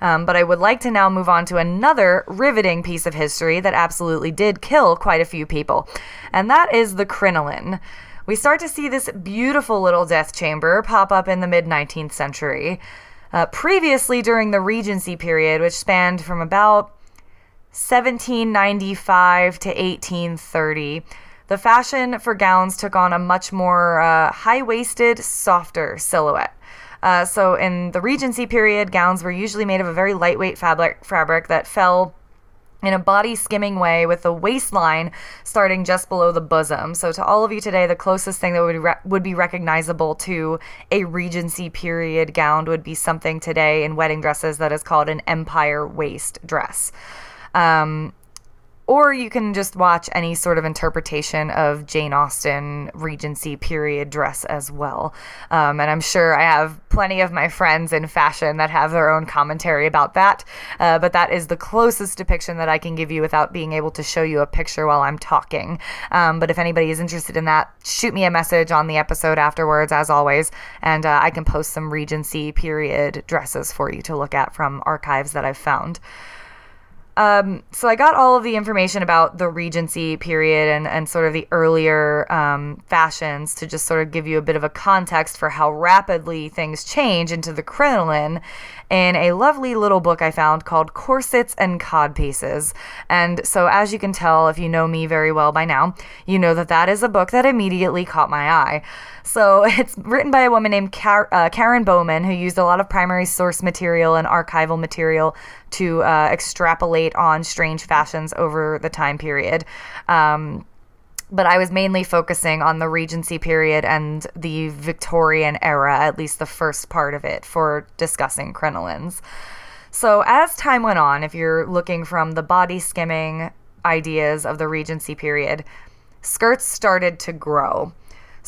Um, 0.00 0.26
but 0.26 0.36
I 0.36 0.42
would 0.42 0.58
like 0.58 0.80
to 0.80 0.90
now 0.90 1.08
move 1.08 1.28
on 1.28 1.44
to 1.46 1.56
another 1.58 2.24
riveting 2.26 2.82
piece 2.82 3.06
of 3.06 3.14
history 3.14 3.60
that 3.60 3.74
absolutely 3.74 4.32
did 4.32 4.60
kill 4.60 4.96
quite 4.96 5.20
a 5.20 5.24
few 5.24 5.46
people, 5.46 5.88
and 6.32 6.50
that 6.50 6.74
is 6.74 6.96
the 6.96 7.06
crinoline. 7.06 7.80
We 8.26 8.34
start 8.34 8.58
to 8.60 8.68
see 8.68 8.88
this 8.88 9.08
beautiful 9.10 9.80
little 9.80 10.04
death 10.04 10.34
chamber 10.34 10.82
pop 10.82 11.12
up 11.12 11.28
in 11.28 11.40
the 11.40 11.46
mid 11.46 11.66
19th 11.66 12.12
century. 12.12 12.80
Uh, 13.32 13.46
previously, 13.46 14.22
during 14.22 14.50
the 14.50 14.60
Regency 14.60 15.16
period, 15.16 15.60
which 15.60 15.72
spanned 15.72 16.20
from 16.22 16.40
about 16.40 16.92
1795 17.72 19.58
to 19.58 19.68
1830, 19.68 21.02
the 21.48 21.58
fashion 21.58 22.18
for 22.18 22.34
gowns 22.34 22.76
took 22.76 22.96
on 22.96 23.12
a 23.12 23.18
much 23.18 23.52
more 23.52 24.00
uh, 24.00 24.32
high 24.32 24.62
waisted, 24.62 25.18
softer 25.18 25.98
silhouette. 25.98 26.54
Uh, 27.02 27.24
so, 27.24 27.54
in 27.54 27.92
the 27.92 28.00
Regency 28.00 28.46
period, 28.46 28.90
gowns 28.90 29.22
were 29.22 29.30
usually 29.30 29.64
made 29.64 29.80
of 29.80 29.86
a 29.86 29.92
very 29.92 30.14
lightweight 30.14 30.58
fabric, 30.58 31.04
fabric 31.04 31.48
that 31.48 31.66
fell 31.66 32.14
in 32.86 32.94
a 32.94 32.98
body 32.98 33.34
skimming 33.34 33.78
way 33.78 34.06
with 34.06 34.22
the 34.22 34.32
waistline 34.32 35.12
starting 35.44 35.84
just 35.84 36.08
below 36.08 36.32
the 36.32 36.40
bosom. 36.40 36.94
So 36.94 37.12
to 37.12 37.24
all 37.24 37.44
of 37.44 37.52
you 37.52 37.60
today, 37.60 37.86
the 37.86 37.96
closest 37.96 38.40
thing 38.40 38.52
that 38.54 38.62
would 38.62 38.76
re- 38.76 38.94
would 39.04 39.22
be 39.22 39.34
recognizable 39.34 40.14
to 40.16 40.58
a 40.90 41.04
Regency 41.04 41.70
period 41.70 42.34
gown 42.34 42.64
would 42.66 42.82
be 42.82 42.94
something 42.94 43.40
today 43.40 43.84
in 43.84 43.96
wedding 43.96 44.20
dresses 44.20 44.58
that 44.58 44.72
is 44.72 44.82
called 44.82 45.08
an 45.08 45.20
empire 45.26 45.86
waist 45.86 46.38
dress. 46.46 46.92
Um, 47.54 48.12
or 48.86 49.12
you 49.12 49.28
can 49.28 49.52
just 49.52 49.74
watch 49.74 50.08
any 50.12 50.34
sort 50.34 50.58
of 50.58 50.64
interpretation 50.64 51.50
of 51.50 51.86
Jane 51.86 52.12
Austen 52.12 52.90
Regency 52.94 53.56
period 53.56 54.10
dress 54.10 54.44
as 54.44 54.70
well. 54.70 55.12
Um, 55.50 55.80
and 55.80 55.90
I'm 55.90 56.00
sure 56.00 56.38
I 56.38 56.44
have 56.44 56.80
plenty 56.88 57.20
of 57.20 57.32
my 57.32 57.48
friends 57.48 57.92
in 57.92 58.06
fashion 58.06 58.58
that 58.58 58.70
have 58.70 58.92
their 58.92 59.10
own 59.10 59.26
commentary 59.26 59.86
about 59.86 60.14
that. 60.14 60.44
Uh, 60.78 60.98
but 60.98 61.12
that 61.14 61.32
is 61.32 61.48
the 61.48 61.56
closest 61.56 62.16
depiction 62.16 62.58
that 62.58 62.68
I 62.68 62.78
can 62.78 62.94
give 62.94 63.10
you 63.10 63.22
without 63.22 63.52
being 63.52 63.72
able 63.72 63.90
to 63.90 64.02
show 64.02 64.22
you 64.22 64.40
a 64.40 64.46
picture 64.46 64.86
while 64.86 65.00
I'm 65.00 65.18
talking. 65.18 65.80
Um, 66.12 66.38
but 66.38 66.50
if 66.50 66.58
anybody 66.58 66.90
is 66.90 67.00
interested 67.00 67.36
in 67.36 67.44
that, 67.46 67.72
shoot 67.84 68.14
me 68.14 68.24
a 68.24 68.30
message 68.30 68.70
on 68.70 68.86
the 68.86 68.98
episode 68.98 69.38
afterwards, 69.38 69.90
as 69.90 70.10
always, 70.10 70.52
and 70.82 71.04
uh, 71.04 71.18
I 71.22 71.30
can 71.30 71.44
post 71.44 71.72
some 71.72 71.92
Regency 71.92 72.52
period 72.52 73.24
dresses 73.26 73.72
for 73.72 73.92
you 73.92 74.02
to 74.02 74.16
look 74.16 74.34
at 74.34 74.54
from 74.54 74.82
archives 74.86 75.32
that 75.32 75.44
I've 75.44 75.56
found. 75.56 75.98
Um, 77.16 77.62
so 77.72 77.88
I 77.88 77.96
got 77.96 78.14
all 78.14 78.36
of 78.36 78.44
the 78.44 78.56
information 78.56 79.02
about 79.02 79.38
the 79.38 79.48
Regency 79.48 80.18
period 80.18 80.68
and, 80.68 80.86
and 80.86 81.08
sort 81.08 81.26
of 81.26 81.32
the 81.32 81.48
earlier 81.50 82.30
um, 82.30 82.82
fashions 82.88 83.54
to 83.56 83.66
just 83.66 83.86
sort 83.86 84.06
of 84.06 84.12
give 84.12 84.26
you 84.26 84.36
a 84.36 84.42
bit 84.42 84.54
of 84.54 84.64
a 84.64 84.68
context 84.68 85.38
for 85.38 85.48
how 85.48 85.70
rapidly 85.70 86.50
things 86.50 86.84
change 86.84 87.32
into 87.32 87.54
the 87.54 87.62
crinoline 87.62 88.42
in 88.90 89.16
a 89.16 89.32
lovely 89.32 89.74
little 89.74 90.00
book 90.00 90.22
I 90.22 90.30
found 90.30 90.64
called 90.64 90.94
Corsets 90.94 91.54
and 91.58 91.80
Codpieces. 91.80 92.74
And 93.08 93.44
so, 93.44 93.66
as 93.66 93.92
you 93.92 93.98
can 93.98 94.12
tell, 94.12 94.48
if 94.48 94.58
you 94.58 94.68
know 94.68 94.86
me 94.86 95.06
very 95.06 95.32
well 95.32 95.52
by 95.52 95.64
now, 95.64 95.94
you 96.26 96.38
know 96.38 96.54
that 96.54 96.68
that 96.68 96.88
is 96.88 97.02
a 97.02 97.08
book 97.08 97.30
that 97.30 97.46
immediately 97.46 98.04
caught 98.04 98.30
my 98.30 98.50
eye. 98.50 98.82
So 99.24 99.64
it's 99.66 99.96
written 99.98 100.30
by 100.30 100.42
a 100.42 100.50
woman 100.50 100.70
named 100.70 100.92
Car- 100.92 101.28
uh, 101.32 101.48
Karen 101.50 101.84
Bowman, 101.84 102.24
who 102.24 102.32
used 102.32 102.58
a 102.58 102.64
lot 102.64 102.80
of 102.80 102.88
primary 102.88 103.24
source 103.24 103.62
material 103.62 104.14
and 104.14 104.26
archival 104.26 104.78
material 104.78 105.34
to 105.70 106.02
uh, 106.02 106.28
extrapolate 106.32 107.14
on 107.16 107.44
strange 107.44 107.84
fashions 107.84 108.32
over 108.36 108.78
the 108.80 108.88
time 108.88 109.18
period. 109.18 109.64
Um, 110.08 110.64
but 111.30 111.46
I 111.46 111.58
was 111.58 111.72
mainly 111.72 112.04
focusing 112.04 112.62
on 112.62 112.78
the 112.78 112.88
Regency 112.88 113.38
period 113.38 113.84
and 113.84 114.26
the 114.36 114.68
Victorian 114.68 115.58
era, 115.60 115.98
at 115.98 116.18
least 116.18 116.38
the 116.38 116.46
first 116.46 116.88
part 116.88 117.14
of 117.14 117.24
it, 117.24 117.44
for 117.44 117.86
discussing 117.96 118.54
crinolines. 118.54 119.20
So, 119.90 120.22
as 120.26 120.54
time 120.56 120.82
went 120.82 120.98
on, 120.98 121.24
if 121.24 121.34
you're 121.34 121.66
looking 121.66 122.04
from 122.04 122.32
the 122.32 122.42
body 122.42 122.78
skimming 122.78 123.50
ideas 123.84 124.46
of 124.46 124.58
the 124.58 124.68
Regency 124.68 125.14
period, 125.14 125.64
skirts 126.22 126.64
started 126.64 127.18
to 127.20 127.32
grow. 127.32 127.92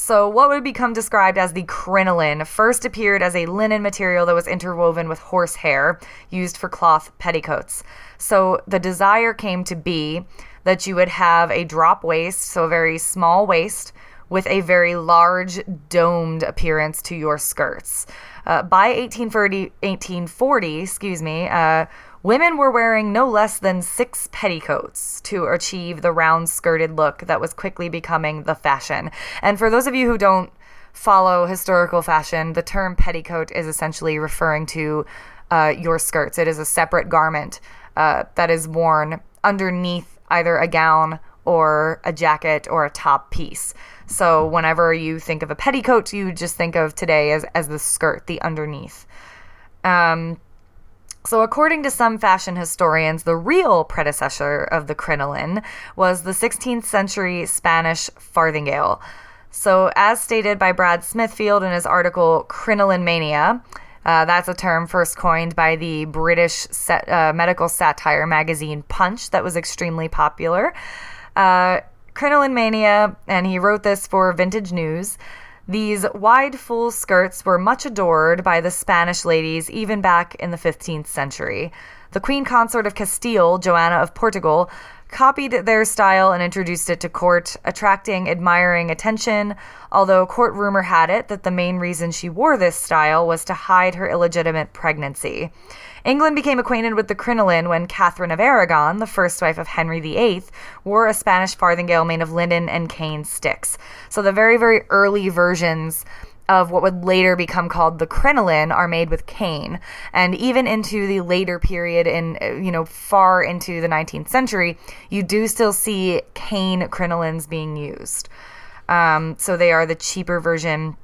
So, 0.01 0.29
what 0.29 0.49
would 0.49 0.63
become 0.63 0.93
described 0.93 1.39
as 1.39 1.53
the 1.53 1.65
crinoline 1.65 2.45
first 2.45 2.85
appeared 2.85 3.21
as 3.21 3.35
a 3.35 3.47
linen 3.47 3.83
material 3.83 4.27
that 4.27 4.35
was 4.35 4.47
interwoven 4.47 5.09
with 5.09 5.19
horsehair 5.19 5.99
used 6.31 6.57
for 6.57 6.69
cloth 6.69 7.11
petticoats. 7.19 7.83
So, 8.17 8.61
the 8.69 8.79
desire 8.79 9.35
came 9.35 9.65
to 9.65 9.75
be 9.75 10.25
that 10.63 10.87
you 10.87 10.95
would 10.95 11.09
have 11.09 11.51
a 11.51 11.65
drop 11.65 12.05
waist, 12.05 12.43
so 12.43 12.63
a 12.63 12.69
very 12.69 12.97
small 12.97 13.45
waist, 13.45 13.93
with 14.29 14.47
a 14.47 14.61
very 14.61 14.95
large 14.95 15.59
domed 15.89 16.45
appearance 16.45 17.03
to 17.03 17.17
your 17.17 17.37
skirts. 17.37 18.07
Uh, 18.47 18.63
by 18.63 18.91
1840, 18.91 19.73
1840, 19.83 20.81
excuse 20.81 21.23
me, 21.23 21.49
uh, 21.49 21.87
Women 22.23 22.57
were 22.57 22.71
wearing 22.71 23.13
no 23.13 23.29
less 23.29 23.59
than 23.59 23.81
six 23.81 24.29
petticoats 24.33 25.21
to 25.23 25.47
achieve 25.47 26.03
the 26.03 26.13
round 26.13 26.49
skirted 26.49 26.97
look 26.97 27.21
that 27.21 27.41
was 27.41 27.53
quickly 27.53 27.89
becoming 27.89 28.43
the 28.43 28.57
fashion. 28.57 29.11
And 29.41 29.59
for 29.59 29.71
those 29.71 29.87
of 29.87 29.95
you 29.95 30.09
who 30.09 30.19
don't 30.19 30.51
follow 30.93 31.47
historical 31.47 32.03
fashion, 32.03 32.55
the 32.55 32.63
term 32.63 32.97
petticoat 32.97 33.53
is 33.53 33.67
essentially 33.67 34.19
referring 34.19 34.67
to 34.67 35.07
uh, 35.51 35.73
your 35.79 35.99
skirts. 35.99 36.39
It 36.39 36.49
is 36.49 36.59
a 36.59 36.65
separate 36.65 37.09
garment 37.09 37.61
uh, 37.97 38.25
that 38.35 38.51
is 38.51 38.67
worn 38.67 39.21
underneath 39.45 40.19
either 40.29 40.59
a 40.59 40.67
gown 40.67 41.21
or 41.45 42.01
a 42.05 42.13
jacket 42.13 42.67
or 42.69 42.85
a 42.85 42.91
top 42.91 43.31
piece. 43.31 43.75
So 44.07 44.47
whenever 44.47 44.93
you 44.93 45.21
think 45.21 45.43
of 45.43 45.51
a 45.51 45.55
petticoat, 45.55 46.13
you 46.13 46.33
just 46.33 46.57
think 46.57 46.75
of 46.75 46.95
today 46.95 47.31
as, 47.33 47.45
as 47.55 47.69
the 47.69 47.79
skirt, 47.79 48.27
the 48.27 48.43
underneath. 48.43 49.07
Um, 49.85 50.39
so, 51.29 51.43
according 51.43 51.83
to 51.83 51.91
some 51.91 52.17
fashion 52.17 52.57
historians, 52.57 53.25
the 53.25 53.37
real 53.37 53.85
predecessor 53.85 54.65
of 54.65 54.87
the 54.87 54.95
crinoline 54.95 55.63
was 55.95 56.23
the 56.23 56.31
16th 56.31 56.87
century 56.87 57.45
Spanish 57.45 58.09
farthingale. 58.13 58.99
So, 59.51 59.93
as 59.95 60.23
stated 60.23 60.59
by 60.59 60.73
Brad 60.73 61.05
Smithfield 61.05 61.63
in 61.63 61.71
his 61.71 61.85
article 61.85 62.47
Crinoline 62.49 63.05
Mania, 63.05 63.63
uh, 64.07 64.25
that's 64.25 64.49
a 64.49 64.55
term 64.55 64.87
first 64.87 65.19
coined 65.19 65.55
by 65.55 65.77
the 65.77 66.07
British 66.07 66.67
set, 66.71 67.07
uh, 67.07 67.35
medical 67.35 67.69
satire 67.69 68.27
magazine 68.27 68.83
Punch 68.85 69.29
that 69.29 69.45
was 69.45 69.55
extremely 69.55 70.09
popular. 70.09 70.73
Uh, 71.37 71.81
crinoline 72.15 72.55
Mania, 72.55 73.15
and 73.27 73.47
he 73.47 73.59
wrote 73.59 73.83
this 73.83 74.07
for 74.07 74.33
Vintage 74.33 74.73
News. 74.73 75.19
These 75.71 76.07
wide, 76.15 76.59
full 76.59 76.91
skirts 76.91 77.45
were 77.45 77.59
much 77.59 77.85
adored 77.85 78.43
by 78.43 78.63
the 78.63 78.71
Spanish 78.71 79.27
ladies 79.27 79.69
even 79.69 80.01
back 80.01 80.35
in 80.37 80.51
the 80.51 80.57
15th 80.57 81.07
century. 81.07 81.73
The 82.13 82.21
Queen 82.21 82.47
Consort 82.47 82.87
of 82.87 82.95
Castile, 82.95 83.59
Joanna 83.59 83.97
of 83.97 84.15
Portugal, 84.15 84.71
copied 85.09 85.53
their 85.53 85.85
style 85.85 86.33
and 86.33 86.43
introduced 86.43 86.89
it 86.89 87.01
to 87.01 87.11
court, 87.11 87.55
attracting 87.67 88.31
admiring 88.31 88.91
attention, 88.91 89.57
although 89.93 90.25
court 90.25 90.55
rumor 90.55 90.81
had 90.81 91.11
it 91.11 91.29
that 91.29 91.43
the 91.43 91.51
main 91.51 91.77
reason 91.77 92.13
she 92.13 92.31
wore 92.31 92.57
this 92.57 92.77
style 92.77 93.27
was 93.27 93.45
to 93.45 93.53
hide 93.53 93.95
her 93.95 94.09
illegitimate 94.09 94.73
pregnancy. 94.73 95.53
England 96.09 96.35
became 96.35 96.59
acquainted 96.59 96.95
with 96.95 97.07
the 97.09 97.15
crinoline 97.15 97.69
when 97.69 97.87
Catherine 97.87 98.31
of 98.31 98.41
Aragon, 98.41 98.97
the 98.97 99.07
first 99.07 99.43
wife 99.43 99.59
of 99.59 99.67
Henry 99.67 100.01
VIII, 100.01 100.43
wore 100.83 101.07
a 101.07 101.13
Spanish 101.13 101.55
farthingale 101.55 102.07
made 102.07 102.23
of 102.23 102.33
linen 102.33 102.67
and 102.67 102.89
cane 102.89 103.25
sticks. 103.25 103.77
So 104.09 104.23
the 104.23 104.33
very, 104.33 104.57
very 104.57 104.85
early 104.89 105.29
versions 105.29 106.07
of 106.49 106.71
what 106.71 106.83
would 106.83 107.05
later 107.05 107.37
become 107.37 107.69
called 107.69 107.99
the 107.99 108.07
crinoline 108.07 108.73
are 108.73 108.89
made 108.89 109.11
with 109.11 109.27
cane. 109.27 109.81
And 110.15 110.35
even 110.35 110.67
into 110.67 111.07
the 111.07 111.21
later 111.21 111.59
period, 111.59 112.07
in 112.07 112.39
you 112.65 112.73
know 112.73 112.87
far 112.87 113.43
into 113.43 113.83
the 113.83 113.89
19th 113.89 114.29
century, 114.29 114.79
you 115.11 115.23
do 115.23 115.47
still 115.47 115.75
see 115.75 116.23
cane 116.33 116.81
crinolines 116.89 117.47
being 117.47 117.77
used. 117.77 118.31
Um, 118.89 119.37
so 119.39 119.59
they 119.59 119.73
are 119.73 119.85
the 119.85 119.95
cheaper 119.95 120.41
version 120.41 120.97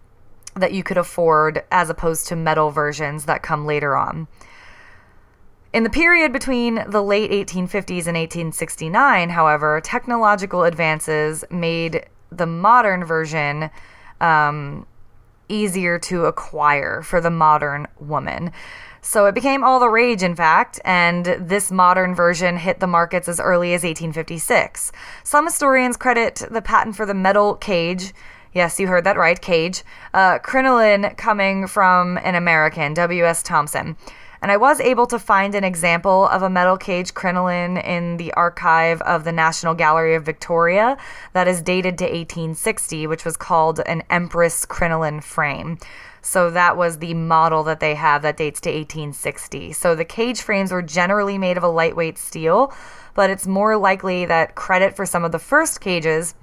that 0.56 0.72
you 0.72 0.82
could 0.82 0.96
afford 0.96 1.62
as 1.70 1.90
opposed 1.90 2.28
to 2.28 2.36
metal 2.36 2.70
versions 2.70 3.26
that 3.26 3.42
come 3.42 3.66
later 3.66 3.94
on. 3.96 4.28
In 5.74 5.82
the 5.82 5.90
period 5.90 6.32
between 6.32 6.84
the 6.88 7.02
late 7.02 7.32
1850s 7.32 8.06
and 8.06 8.16
1869, 8.16 9.30
however, 9.30 9.80
technological 9.82 10.62
advances 10.62 11.44
made 11.50 12.06
the 12.30 12.46
modern 12.46 13.04
version 13.04 13.70
um, 14.20 14.86
easier 15.48 15.98
to 15.98 16.26
acquire 16.26 17.02
for 17.02 17.20
the 17.20 17.28
modern 17.28 17.88
woman. 17.98 18.52
So 19.02 19.26
it 19.26 19.34
became 19.34 19.64
all 19.64 19.80
the 19.80 19.88
rage, 19.88 20.22
in 20.22 20.36
fact, 20.36 20.78
and 20.84 21.26
this 21.40 21.72
modern 21.72 22.14
version 22.14 22.56
hit 22.56 22.78
the 22.78 22.86
markets 22.86 23.28
as 23.28 23.40
early 23.40 23.74
as 23.74 23.82
1856. 23.82 24.92
Some 25.24 25.46
historians 25.46 25.96
credit 25.96 26.40
the 26.52 26.62
patent 26.62 26.94
for 26.94 27.04
the 27.04 27.14
metal 27.14 27.56
cage. 27.56 28.14
Yes, 28.52 28.78
you 28.78 28.86
heard 28.86 29.02
that 29.02 29.16
right, 29.16 29.40
cage. 29.40 29.82
Uh, 30.14 30.38
crinoline 30.38 31.16
coming 31.16 31.66
from 31.66 32.16
an 32.18 32.36
American, 32.36 32.94
W.S. 32.94 33.42
Thompson. 33.42 33.96
And 34.44 34.52
I 34.52 34.58
was 34.58 34.78
able 34.78 35.06
to 35.06 35.18
find 35.18 35.54
an 35.54 35.64
example 35.64 36.28
of 36.28 36.42
a 36.42 36.50
metal 36.50 36.76
cage 36.76 37.14
crinoline 37.14 37.78
in 37.78 38.18
the 38.18 38.30
archive 38.34 39.00
of 39.00 39.24
the 39.24 39.32
National 39.32 39.72
Gallery 39.72 40.16
of 40.16 40.26
Victoria 40.26 40.98
that 41.32 41.48
is 41.48 41.62
dated 41.62 41.96
to 41.96 42.04
1860, 42.04 43.06
which 43.06 43.24
was 43.24 43.38
called 43.38 43.80
an 43.86 44.02
Empress 44.10 44.66
crinoline 44.66 45.22
frame. 45.22 45.78
So 46.20 46.50
that 46.50 46.76
was 46.76 46.98
the 46.98 47.14
model 47.14 47.62
that 47.64 47.80
they 47.80 47.94
have 47.94 48.20
that 48.20 48.36
dates 48.36 48.60
to 48.60 48.68
1860. 48.68 49.72
So 49.72 49.94
the 49.94 50.04
cage 50.04 50.42
frames 50.42 50.72
were 50.72 50.82
generally 50.82 51.38
made 51.38 51.56
of 51.56 51.62
a 51.62 51.68
lightweight 51.68 52.18
steel, 52.18 52.70
but 53.14 53.30
it's 53.30 53.46
more 53.46 53.78
likely 53.78 54.26
that 54.26 54.56
credit 54.56 54.94
for 54.94 55.06
some 55.06 55.24
of 55.24 55.32
the 55.32 55.38
first 55.38 55.80
cages 55.80 56.34